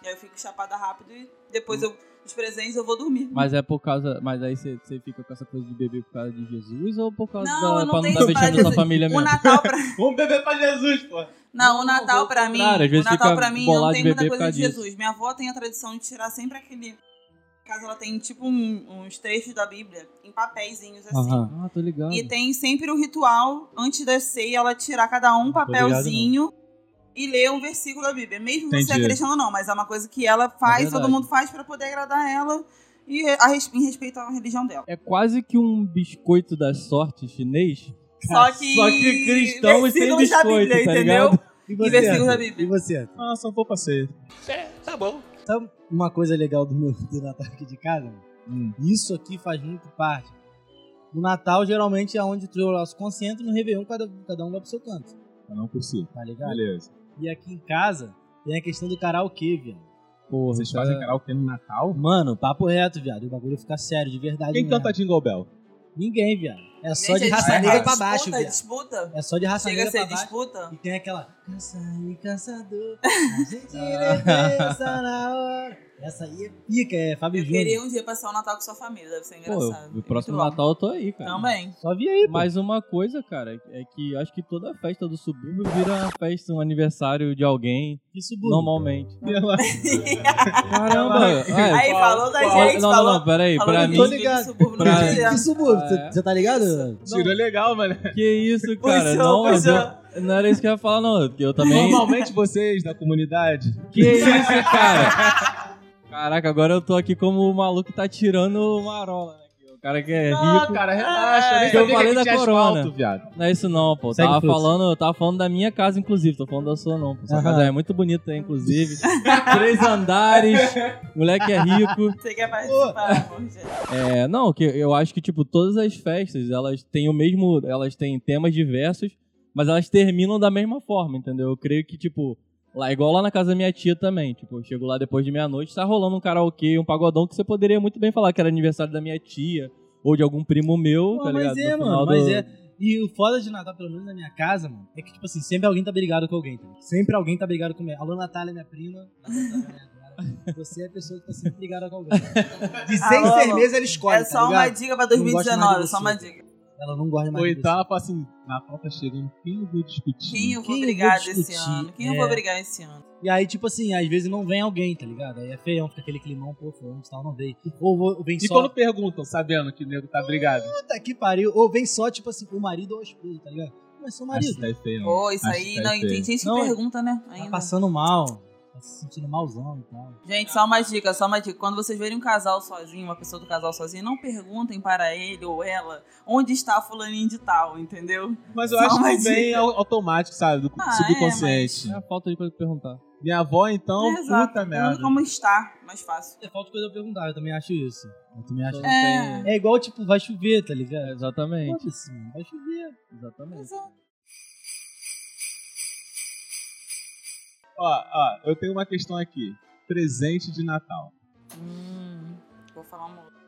E 0.02 0.07
aí 0.09 0.14
eu 0.14 0.18
fico 0.18 0.38
chapada 0.40 0.76
rápido 0.76 1.12
e 1.12 1.28
depois 1.52 1.83
eu, 1.83 1.97
os 2.29 2.35
presentes 2.35 2.77
eu 2.77 2.85
vou 2.85 2.97
dormir. 2.97 3.29
Mas 3.33 3.53
é 3.53 3.61
por 3.63 3.79
causa. 3.81 4.21
Mas 4.23 4.43
aí 4.43 4.57
você 4.57 4.79
você 4.83 4.99
fica 5.01 5.23
com 5.25 5.33
essa 5.33 5.45
coisa 5.45 5.67
de 5.67 5.75
beber 5.75 6.03
por 6.05 6.13
causa 6.13 6.33
de 6.33 6.45
Jesus 6.47 6.99
ou 6.99 7.13
por 7.13 7.29
causa 7.29 7.51
Não, 7.51 7.61
da. 7.75 7.81
eu 7.81 7.87
não 7.87 8.01
pra 8.01 8.03
não 8.11 8.15
dar 8.15 8.27
vexame 8.27 8.57
da 8.57 8.63
sua 8.63 8.73
família 8.73 9.07
O 9.09 9.11
mesmo? 9.11 9.25
Natal 9.25 9.61
pra, 9.63 9.77
Vamos 9.99 10.17
beber 10.17 10.43
pra 10.45 10.55
Jesus, 10.59 11.03
pô. 11.05 11.25
não, 11.53 11.81
o 11.81 11.85
Natal 11.85 12.27
pra 12.29 12.49
mim, 12.49 12.61
às 12.63 12.77
o 12.91 12.97
Natal 13.03 13.13
fica 13.13 13.37
pra 13.37 13.51
mim 13.51 13.67
não 13.67 13.93
tem 13.93 14.05
muita 14.05 14.29
coisa 14.29 14.53
de 14.53 14.59
Jesus. 14.59 14.95
Minha 14.97 15.11
avó 15.11 15.35
tem 15.35 15.49
a 15.49 15.55
tradição 15.55 15.93
de 15.93 16.01
tirar 16.01 16.31
sempre 16.31 16.59
aquele... 16.59 16.89
Em 16.89 17.71
casa 17.71 17.85
ela 17.85 17.97
tem 17.97 18.19
tipo 18.19 18.47
um- 18.49 19.03
uns 19.05 19.19
trechos 19.19 19.53
da 19.53 19.67
Bíblia 19.67 20.09
em 20.25 20.33
papeizinhos 20.33 21.07
assim. 21.07 21.19
Aham. 21.31 21.65
Ah, 21.65 21.69
tô 21.69 21.81
ligado. 21.81 22.15
E 22.15 22.27
tem 22.27 22.51
sempre 22.55 22.91
o 22.91 22.97
ritual, 22.97 23.71
antes 23.77 24.07
da 24.07 24.19
ceia, 24.19 24.57
ela 24.57 24.75
tirar 24.75 25.07
cada 25.09 25.37
um 25.37 25.53
papelzinho 25.53 26.51
e 27.25 27.27
ler 27.31 27.51
um 27.51 27.61
versículo 27.61 28.07
da 28.07 28.13
Bíblia. 28.13 28.39
Mesmo 28.39 28.71
você 28.71 28.77
Entendi. 28.85 28.93
acreditando 28.93 29.33
ou 29.33 29.37
não, 29.37 29.51
mas 29.51 29.69
é 29.69 29.73
uma 29.73 29.87
coisa 29.87 30.09
que 30.09 30.27
ela 30.27 30.49
faz, 30.49 30.85
verdade. 30.85 31.03
todo 31.03 31.11
mundo 31.11 31.27
faz 31.27 31.51
pra 31.51 31.65
poder 31.65 31.87
agradar 31.87 32.31
ela 32.31 32.65
e 33.07 33.27
a 33.29 33.55
em 33.55 33.85
respeito 33.85 34.19
à 34.21 34.31
religião 34.31 34.67
dela. 34.67 34.85
É 34.87 34.97
quase 34.97 35.43
que 35.43 35.59
um 35.59 35.85
biscoito 35.85 36.57
da 36.57 36.73
sorte 36.75 37.27
chinês. 37.29 37.93
Só 38.27 38.51
que, 38.53 38.75
Só 38.75 38.87
que 38.91 39.25
cristão 39.25 39.87
e 39.87 39.91
sem 39.93 40.01
versículos 40.03 40.31
da 40.31 40.37
biscoito, 40.37 40.59
Bíblia, 40.69 40.85
tá 40.85 40.93
entendeu? 40.93 41.25
ligado? 41.31 41.41
E 41.69 41.73
E 41.73 41.91
versículos 41.91 42.27
da? 42.27 42.37
Bíblia. 42.37 42.65
E 42.65 42.69
você? 42.69 43.09
Ah, 43.19 43.35
só 43.37 43.51
vou 43.51 43.65
pra 43.67 43.77
ceia. 43.77 44.09
Sabe 45.45 45.69
uma 45.91 46.11
coisa 46.11 46.37
legal 46.37 46.67
do 46.67 46.75
meu 46.75 46.93
do 46.93 47.23
Natal 47.23 47.47
aqui 47.47 47.65
de 47.65 47.77
casa? 47.77 48.13
Hum. 48.49 48.73
Isso 48.81 49.15
aqui 49.15 49.39
faz 49.39 49.63
muito 49.63 49.89
parte. 49.91 50.31
No 51.13 51.21
Natal, 51.23 51.65
geralmente, 51.65 52.19
é 52.19 52.23
onde 52.23 52.47
o 52.57 52.73
nosso 52.73 52.95
concentra, 52.97 53.45
no 53.45 53.53
Réveillon, 53.53 53.85
cada, 53.85 54.07
cada 54.27 54.45
um 54.45 54.51
vai 54.51 54.61
pro 54.61 54.69
seu 54.69 54.81
canto, 54.81 55.17
Cada 55.47 55.63
um 55.63 55.67
por 55.69 55.83
si. 55.83 56.07
tá 56.13 56.23
ligado? 56.25 56.51
Beleza. 56.51 56.91
E 57.21 57.29
aqui 57.31 57.53
em 57.55 57.59
casa, 57.59 58.15
tem 58.45 58.57
a 58.59 58.63
questão 58.63 58.89
do 58.89 58.99
karaokê, 58.99 59.57
viado. 59.57 59.81
Porra, 60.31 60.55
Vocês 60.57 60.71
fazem 60.71 60.97
é- 60.97 61.01
karaokê 61.01 61.33
no 61.35 61.45
Natal? 61.45 61.93
Mano, 61.95 62.37
papo 62.37 62.67
reto, 62.67 63.01
viado. 63.01 63.25
O 63.27 63.31
bagulho 63.31 63.57
fica 63.59 63.77
sério, 63.77 64.11
de 64.11 64.19
verdade 64.19 64.53
Quem 64.53 64.65
mesmo. 64.65 64.77
canta 64.77 64.93
Jingle 64.93 65.21
Bell? 65.21 65.47
Ninguém, 65.97 66.39
viado. 66.39 66.61
É 66.85 66.95
só 66.95 67.15
Gente, 67.15 67.25
de 67.25 67.31
raça 67.31 67.47
disputa, 67.51 67.67
negra 67.67 67.83
pra 67.83 67.97
baixo, 67.97 68.17
disputa, 68.31 68.39
viado. 68.39 68.51
disputa. 68.51 69.13
É 69.15 69.23
só 69.23 69.39
de 69.39 69.47
raça 69.47 69.69
Chega 69.69 69.85
negra 69.85 69.91
pra 70.01 70.07
baixo. 70.09 70.23
disputa. 70.23 70.71
E 70.73 70.77
tem 70.77 70.93
aquela 70.95 71.27
caça 71.50 71.78
e 72.09 72.14
caçador, 72.17 72.99
a 73.05 73.50
gente 73.50 73.76
repensa 73.76 75.02
na 75.02 75.35
hora. 75.37 75.88
Essa 76.00 76.25
aí 76.26 76.45
é 76.45 76.50
pica, 76.71 76.95
é 76.95 77.17
Fábio 77.17 77.40
Eu 77.40 77.45
Júnior. 77.47 77.64
queria 77.64 77.83
um 77.83 77.88
dia 77.88 78.05
passar 78.05 78.31
o 78.31 78.33
Natal 78.33 78.55
com 78.55 78.61
sua 78.61 78.76
família, 78.76 79.11
deve 79.11 79.25
ser 79.25 79.35
Pô, 79.35 79.40
engraçado. 79.55 79.99
o 79.99 80.02
próximo 80.02 80.37
Muito 80.37 80.45
bom. 80.45 80.50
Natal 80.50 80.69
eu 80.69 80.75
tô 80.76 80.87
aí, 80.90 81.12
cara. 81.12 81.28
Também. 81.33 81.73
Só 81.73 81.93
vi 81.97 82.09
aí, 82.09 82.26
pô. 82.26 82.33
Mas 82.35 82.57
uma 82.57 82.81
coisa, 82.81 83.21
cara, 83.28 83.55
é 83.73 83.83
que 83.97 84.17
acho 84.17 84.33
que 84.33 84.40
toda 84.40 84.73
festa 84.76 85.09
do 85.09 85.17
subúrbio 85.17 85.64
vira 85.75 85.93
uma 85.95 86.11
festa, 86.17 86.52
um 86.52 86.61
aniversário 86.61 87.35
de 87.35 87.43
alguém, 87.43 88.00
Que 88.12 88.23
subúrbio. 88.23 88.50
normalmente. 88.50 89.12
Caramba! 90.71 91.31
é, 91.31 91.73
Aí 91.73 91.90
falou 91.93 92.31
da 92.33 92.43
gente, 92.45 92.81
não, 92.81 92.90
falou, 92.93 93.12
não, 93.12 93.19
não, 93.19 93.25
peraí, 93.25 93.57
falou 93.57 93.75
pra 93.75 93.88
mim. 93.88 93.97
Tô 93.97 94.05
ligado. 94.05 94.45
subúrbio 94.45 94.76
Pra- 94.78 95.00
no 95.02 95.31
Que 95.31 95.38
subúrbio? 95.38 95.85
É. 95.97 96.12
Você 96.12 96.23
tá 96.23 96.33
ligado? 96.33 96.99
Tirou 97.05 97.35
legal, 97.35 97.75
mano. 97.75 97.97
Que 98.14 98.35
isso, 98.35 98.67
cara? 98.81 99.00
Puxou, 99.02 99.17
não, 99.17 99.43
mas 99.43 99.64
puxou. 99.64 99.99
Não 100.17 100.35
era 100.35 100.49
isso 100.49 100.61
que 100.61 100.67
eu 100.67 100.73
ia 100.73 100.79
falar, 100.79 101.00
não. 101.00 101.33
Eu 101.38 101.55
também. 101.55 101.91
Normalmente 101.91 102.33
vocês 102.33 102.83
da 102.83 102.95
comunidade. 102.95 103.73
Que 103.93 104.00
isso, 104.00 104.25
cara? 104.71 105.77
Caraca, 106.11 106.49
agora 106.49 106.75
eu 106.75 106.81
tô 106.81 106.97
aqui 106.97 107.15
como 107.15 107.41
o 107.50 107.55
maluco 107.55 107.91
que 107.91 107.97
tá 107.97 108.09
tirando 108.09 108.81
marola, 108.85 109.33
né? 109.35 109.38
O 109.75 109.81
cara 109.81 110.03
que 110.03 110.11
é 110.12 110.33
Ah, 110.33 110.59
rico. 110.62 110.73
cara, 110.73 110.93
relaxa. 110.93 111.71
Que 111.71 111.77
eu 111.77 111.88
falei 111.88 112.12
da 112.12 112.25
corona. 112.37 112.71
asfalto, 112.81 112.93
viado. 112.97 113.23
Não 113.37 113.47
é 113.47 113.50
isso 113.53 113.69
não, 113.69 113.97
pô. 113.97 114.12
Segue 114.12 114.27
Tava 114.29 114.45
falando, 114.45 114.91
eu 114.91 114.97
tava 114.97 115.15
falando 115.15 115.38
da 115.38 115.49
minha 115.49 115.71
casa, 115.71 116.00
inclusive. 116.00 116.37
Tô 116.37 116.49
falando 116.49 116.65
da 116.67 116.77
sua, 116.77 116.99
não. 116.99 117.15
Pô. 117.15 117.25
Sua 117.29 117.37
Aham. 117.37 117.45
casa 117.45 117.62
é 117.62 117.71
muito 117.71 117.95
bonita, 117.95 118.35
inclusive. 118.35 118.97
Três 119.55 119.81
andares, 119.81 120.59
moleque 121.15 121.53
é 121.53 121.61
rico. 121.62 122.11
Você 122.21 122.35
quer 122.35 122.50
participar, 122.50 123.11
amor, 123.29 123.41
gente? 123.43 123.59
É, 123.95 124.27
não, 124.27 124.53
que 124.53 124.65
eu 124.65 124.93
acho 124.93 125.15
que, 125.15 125.21
tipo, 125.21 125.45
todas 125.45 125.77
as 125.77 125.95
festas, 125.95 126.50
elas 126.50 126.83
têm 126.83 127.09
o 127.09 127.12
mesmo. 127.12 127.61
Elas 127.65 127.95
têm 127.95 128.19
temas 128.19 128.53
diversos, 128.53 129.12
mas 129.59 129.67
elas 129.69 129.88
terminam 129.88 130.38
da 130.38 130.50
mesma 130.53 130.81
forma, 130.81 131.19
entendeu? 131.19 131.49
Eu 131.49 131.57
creio 131.57 131.85
que, 131.85 131.99
tipo, 131.99 132.38
lá, 132.73 132.93
igual 132.93 133.11
lá 133.12 133.21
na 133.23 133.31
casa 133.31 133.50
da 133.50 133.57
minha 133.57 133.73
tia 133.73 133.97
também. 133.97 134.33
Tipo, 134.35 134.59
eu 134.59 134.62
chego 134.62 134.87
lá 134.87 134.97
depois 134.99 135.25
de 135.25 135.33
meia-noite, 135.33 135.75
tá 135.75 135.83
rolando 135.85 136.15
um 136.17 136.21
karaokê, 136.21 136.79
um 136.79 136.85
pagodão 136.85 137.27
que 137.27 137.35
você 137.35 137.43
poderia 137.43 137.81
muito 137.81 137.99
bem 137.99 138.12
falar 138.12 138.33
que 138.33 138.41
era 138.41 138.49
aniversário 138.49 138.93
da 138.93 139.00
minha 139.00 139.19
tia 139.19 139.69
ou 140.05 140.15
de 140.17 140.23
algum 140.23 140.45
primo 140.45 140.77
meu, 140.79 141.17
Pô, 141.17 141.25
tá 141.25 141.33
mas 141.33 141.43
ligado? 141.43 141.59
é, 141.59 141.73
No 141.77 141.79
mano, 141.79 141.91
final 141.91 142.07
mas 142.07 142.25
do- 142.25 142.31
é. 142.31 142.47
E 142.81 143.03
o 143.03 143.09
foda 143.09 143.41
de 143.41 143.50
Natal, 143.50 143.75
pelo 143.75 143.91
menos 143.91 144.07
na 144.07 144.15
minha 144.15 144.31
casa, 144.31 144.69
mano, 144.69 144.87
é 144.97 145.03
que, 145.03 145.12
tipo 145.12 145.25
assim, 145.27 145.41
sempre 145.41 145.67
alguém 145.67 145.83
tá 145.83 145.91
brigado 145.91 146.29
com 146.29 146.37
alguém. 146.37 146.57
Tá? 146.57 146.69
Sempre 146.81 147.17
alguém 147.17 147.37
tá 147.37 147.45
brigado 147.45 147.75
com 147.75 147.83
alguém. 147.83 147.97
Alô, 147.97 148.15
Natália, 148.15 148.53
minha 148.53 148.65
prima. 148.65 149.05
Você 150.57 150.83
é 150.83 150.87
a 150.87 150.91
pessoa 150.91 151.19
que 151.21 151.27
tá 151.27 151.33
sempre 151.33 151.59
brigada 151.59 151.91
com 151.91 151.97
alguém. 151.97 152.19
De 152.87 152.97
seis 152.99 153.29
cervejas 153.35 153.73
ela 153.73 153.85
escolhe, 153.85 154.17
É 154.19 154.21
tá 154.21 154.25
só 154.27 154.49
uma 154.49 154.69
dica 154.69 154.97
pra 154.97 155.07
Não 155.07 155.25
gosto 155.25 155.33
mais 155.33 155.45
de 155.47 155.50
2019, 155.57 155.87
só 155.88 155.99
uma 155.99 156.15
dica. 156.15 156.48
Ela 156.81 156.97
não 156.97 157.09
gosta 157.09 157.33
mais 157.33 157.45
Ou 157.45 157.53
de 157.53 157.59
então 157.59 157.73
ela 157.73 157.85
fala 157.85 158.01
assim, 158.01 158.25
Natal 158.47 158.79
tá 158.79 158.89
chegando, 158.89 159.33
quem 159.43 159.57
eu 159.61 159.67
vou 159.67 159.83
discutir? 159.83 160.31
Quem 160.31 160.53
eu 160.53 160.63
vou 160.63 160.71
Quem 160.71 160.81
eu 160.81 160.87
brigar 160.87 161.17
vou 161.19 161.27
desse 161.27 161.41
discutir? 161.51 161.69
ano? 161.71 161.93
Quem 161.93 162.07
eu 162.07 162.15
É. 162.15 162.17
vou 162.17 162.29
brigar 162.29 162.61
esse 162.61 162.83
ano? 162.85 163.05
E 163.21 163.29
aí, 163.29 163.47
tipo 163.49 163.67
assim, 163.67 163.95
às 163.95 164.07
vezes 164.07 164.31
não 164.31 164.47
vem 164.47 164.61
alguém, 164.61 164.95
tá 164.95 165.05
ligado? 165.05 165.41
Aí 165.41 165.51
é 165.51 165.57
feião, 165.57 165.89
fica 165.89 166.03
aquele 166.03 166.21
climão, 166.21 166.55
pô, 166.55 166.71
fulano 166.71 167.03
tal, 167.11 167.25
não 167.25 167.35
veio. 167.35 167.57
Ou, 167.81 167.99
ou 168.01 168.23
vem 168.23 168.37
E 168.37 168.47
só... 168.47 168.55
quando 168.55 168.71
perguntam, 168.71 169.25
sabendo 169.25 169.73
que 169.73 169.83
o 169.85 169.89
nego 169.89 170.07
tá 170.07 170.23
brigado? 170.23 170.65
Puta 170.65 171.01
que 171.01 171.15
pariu. 171.17 171.51
Ou 171.53 171.69
vem 171.69 171.85
só, 171.85 172.11
tipo 172.13 172.31
assim, 172.31 172.47
o 172.53 172.61
marido 172.61 172.93
ou 172.93 173.01
a 173.01 173.03
esposa, 173.03 173.41
tá 173.43 173.51
ligado? 173.51 173.73
Mas 174.01 174.15
seu 174.15 174.25
Acho 174.31 174.33
marido. 174.35 174.55
que 174.61 174.73
tá 174.75 174.83
feio. 174.83 175.03
Pô, 175.03 175.31
isso 175.33 175.47
Acho 175.49 175.57
aí, 175.59 175.75
tá 175.75 175.83
não, 175.83 175.95
e 175.95 176.01
feio. 176.01 176.13
tem 176.13 176.25
gente 176.25 176.41
que 176.43 176.47
Não, 176.47 176.61
pergunta, 176.61 177.03
né? 177.03 177.21
Tá 177.27 177.35
Ainda. 177.35 177.51
passando 177.51 177.91
mal. 177.91 178.41
Tá 178.79 178.83
se 178.83 179.01
sentindo 179.01 179.29
malzão 179.29 179.79
e 179.81 179.91
tal. 179.91 180.15
Gente, 180.27 180.53
só 180.53 180.65
uma 180.65 180.81
dica, 180.81 181.13
só 181.13 181.27
uma 181.27 181.41
dica. 181.41 181.59
Quando 181.59 181.75
vocês 181.75 181.99
verem 181.99 182.17
um 182.17 182.21
casal 182.21 182.61
sozinho, 182.61 183.05
uma 183.05 183.17
pessoa 183.17 183.41
do 183.41 183.47
casal 183.49 183.73
sozinha, 183.73 184.03
não 184.03 184.17
perguntem 184.17 184.81
para 184.81 185.15
ele 185.17 185.45
ou 185.45 185.65
ela 185.65 186.03
onde 186.27 186.53
está 186.53 186.81
fulaninho 186.81 187.29
de 187.29 187.39
tal, 187.39 187.79
entendeu? 187.79 188.37
Mas 188.55 188.71
eu 188.71 188.79
Só 188.79 188.85
acho 188.87 189.23
que 189.25 189.55
au- 189.55 189.71
automático, 189.79 190.37
sabe? 190.37 190.63
Do 190.63 190.73
Ah, 190.79 190.93
subconsciente. 190.93 191.91
É 191.91 191.95
a 191.97 192.03
falta 192.03 192.31
de 192.31 192.37
coisa 192.37 192.51
pra 192.53 192.59
perguntar. 192.67 192.99
Minha 193.21 193.41
avó, 193.41 193.67
então, 193.67 194.01
É, 194.17 194.21
exato. 194.21 194.47
puta 194.53 194.65
merda. 194.65 195.01
como 195.03 195.19
está, 195.21 195.75
mais 195.85 196.01
fácil. 196.03 196.39
É 196.41 196.49
falta 196.49 196.67
de 196.67 196.73
coisa 196.73 196.87
a 196.87 196.93
perguntar, 196.93 197.29
eu 197.29 197.35
também 197.35 197.53
acho 197.53 197.73
isso. 197.73 198.07
Eu 198.37 198.45
também 198.47 198.65
acho. 198.65 198.79
É. 198.79 199.43
tem- 199.43 199.53
É 199.53 199.57
igual, 199.57 199.77
tipo, 199.81 200.07
vai 200.07 200.21
chover, 200.21 200.65
tá 200.65 200.73
ligado? 200.73 201.09
Exatamente. 201.09 201.81
Foda-se, 201.81 202.13
mano, 202.13 202.33
vai 202.33 202.45
chover. 202.45 202.91
Exatamente. 203.13 203.61
Exato. 203.63 203.93
Ó, 207.79 208.05
ó, 208.13 208.39
eu 208.45 208.57
tenho 208.57 208.73
uma 208.73 208.85
questão 208.85 209.17
aqui. 209.17 209.55
Presente 209.87 210.53
de 210.53 210.65
Natal. 210.65 211.13
Hum, 211.57 212.35
vou 212.75 212.85
falar 212.85 213.07
uma 213.07 213.23
outra. 213.23 213.39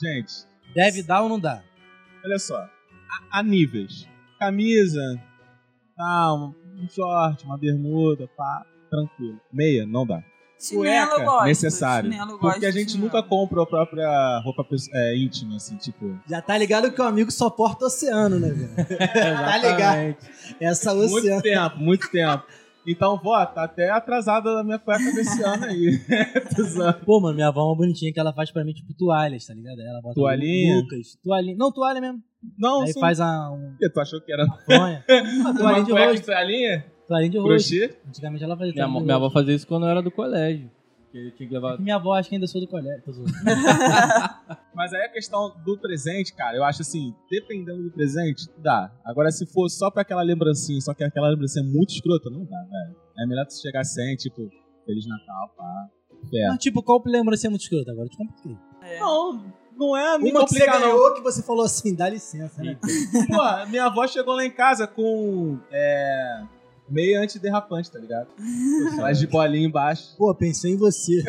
Gente, 0.00 0.32
Deve 0.74 1.02
dar 1.02 1.22
ou 1.22 1.28
não 1.28 1.40
dá? 1.40 1.62
olha 2.24 2.38
só. 2.38 2.68
Há, 3.30 3.42
níveis. 3.42 4.08
Camisa, 4.38 5.00
ah, 5.98 6.34
um 6.34 6.54
um 6.78 6.88
short, 6.88 7.44
uma 7.44 7.56
bermuda, 7.56 8.28
pá, 8.36 8.64
tranquilo. 8.90 9.40
Meia, 9.52 9.86
não 9.86 10.06
dá. 10.06 10.22
Chinelo 10.58 11.10
Cueca, 11.10 11.24
gosto. 11.24 11.46
necessário. 11.46 12.10
Chinelo 12.10 12.38
Porque 12.38 12.64
a 12.66 12.70
gente 12.70 12.96
nunca 12.96 13.22
compra 13.22 13.62
a 13.62 13.66
própria 13.66 14.40
roupa 14.42 14.66
é, 14.94 15.16
íntima, 15.16 15.56
assim, 15.56 15.76
tipo. 15.76 16.18
Já 16.26 16.40
tá 16.40 16.56
ligado 16.56 16.90
que 16.92 17.00
o 17.00 17.04
amigo 17.04 17.30
só 17.30 17.50
porta 17.50 17.86
oceano, 17.86 18.38
né, 18.38 18.48
velho? 18.50 18.74
tá 19.12 19.58
ligado? 19.58 20.16
Essa 20.60 20.94
Muito 20.94 21.16
oceano. 21.16 21.42
tempo, 21.42 21.76
muito 21.78 22.10
tempo. 22.10 22.44
Então, 22.86 23.18
vó, 23.22 23.44
tá 23.46 23.64
até 23.64 23.90
atrasada 23.90 24.54
na 24.54 24.62
minha 24.64 24.78
cueca 24.78 25.04
desse 25.12 25.42
ano 25.42 25.64
aí. 25.64 25.98
Pô, 27.04 27.20
mano, 27.20 27.34
minha 27.34 27.48
avó 27.48 27.60
é 27.62 27.64
uma 27.64 27.76
bonitinha 27.76 28.12
que 28.12 28.20
ela 28.20 28.32
faz 28.32 28.50
pra 28.50 28.64
mim, 28.64 28.72
tipo, 28.72 28.94
toalhas, 28.94 29.46
tá 29.46 29.54
ligado? 29.54 29.80
Ela 29.80 30.00
bota 30.00 30.14
Toalhinha? 30.14 30.76
Lucas, 30.76 31.18
toalhinha. 31.22 31.56
Não, 31.58 31.72
toalha 31.72 32.00
mesmo. 32.00 32.20
não, 32.58 32.82
Aí 32.82 32.92
sim. 32.92 33.00
faz 33.00 33.20
a, 33.20 33.50
um? 33.50 33.74
Tu 33.92 34.00
achou 34.00 34.20
que 34.20 34.32
era 34.32 34.46
fronha. 34.64 35.04
Uma 35.40 35.50
uma 35.50 35.54
toalhinha 35.58 35.84
de 35.84 35.90
cueca 35.90 36.06
rosto. 36.10 36.20
de 36.20 36.26
toalhinha? 36.26 36.86
Toalhinha 37.08 37.30
de 37.30 37.38
rosto. 37.38 37.48
Crochê? 37.48 37.96
Antigamente 38.08 38.44
ela 38.44 38.56
fazia 38.56 38.72
Minha, 38.72 38.84
toalhinha 38.84 39.00
de 39.00 39.04
minha 39.04 39.16
avó 39.16 39.24
rosto. 39.26 39.34
fazia 39.38 39.54
isso 39.54 39.66
quando 39.66 39.84
eu 39.86 39.90
era 39.90 40.02
do 40.02 40.10
colégio. 40.10 40.70
Que 41.16 41.28
eu 41.28 41.34
tinha 41.34 41.48
que 41.48 41.54
levar. 41.54 41.78
Minha 41.80 41.96
avó 41.96 42.12
acho 42.12 42.28
que 42.28 42.34
ainda 42.34 42.46
sou 42.46 42.60
do 42.60 42.68
colégio. 42.68 43.02
Mas 44.74 44.92
aí 44.92 45.00
a 45.00 45.08
questão 45.08 45.54
do 45.64 45.78
presente, 45.78 46.34
cara, 46.34 46.54
eu 46.54 46.62
acho 46.62 46.82
assim, 46.82 47.14
dependendo 47.30 47.82
do 47.84 47.90
presente, 47.90 48.46
dá. 48.58 48.92
Agora, 49.02 49.30
se 49.30 49.46
for 49.46 49.66
só 49.70 49.90
pra 49.90 50.02
aquela 50.02 50.20
lembrancinha, 50.20 50.78
só 50.82 50.92
que 50.92 51.02
aquela 51.02 51.30
lembrancinha 51.30 51.64
é 51.64 51.68
muito 51.68 51.94
escrota, 51.94 52.28
não 52.28 52.44
dá, 52.44 52.62
velho. 52.70 52.96
É 53.18 53.26
melhor 53.26 53.46
tu 53.46 53.54
chegar 53.54 53.82
sem, 53.84 54.14
tipo, 54.16 54.50
Feliz 54.84 55.06
Natal, 55.06 55.54
pá. 55.56 55.88
Fé. 56.28 56.48
Mas, 56.48 56.58
tipo, 56.58 56.82
qual 56.82 57.02
lembrança 57.06 57.46
é 57.46 57.50
muito 57.50 57.62
escrota? 57.62 57.92
Agora 57.92 58.06
eu 58.06 58.10
te 58.10 58.18
compliquei. 58.18 58.58
É. 58.82 59.00
Não, 59.00 59.54
não 59.74 59.96
é 59.96 60.18
me 60.18 60.30
Uma 60.30 60.44
que 60.44 60.52
você 60.52 60.66
não. 60.66 60.80
ganhou 60.80 61.14
que 61.14 61.22
você 61.22 61.42
falou 61.42 61.64
assim, 61.64 61.94
dá 61.94 62.10
licença, 62.10 62.62
né? 62.62 62.78
Pô, 63.26 63.70
minha 63.70 63.86
avó 63.86 64.06
chegou 64.06 64.34
lá 64.34 64.44
em 64.44 64.50
casa 64.50 64.86
com 64.86 65.58
é, 65.72 66.42
meia 66.88 67.20
antiderrapante, 67.20 67.90
tá 67.90 67.98
ligado? 67.98 68.28
Faz 68.96 69.18
de 69.18 69.26
bolinha 69.26 69.66
embaixo. 69.66 70.16
Pô, 70.16 70.34
pensei 70.34 70.72
em 70.72 70.76
você. 70.76 71.22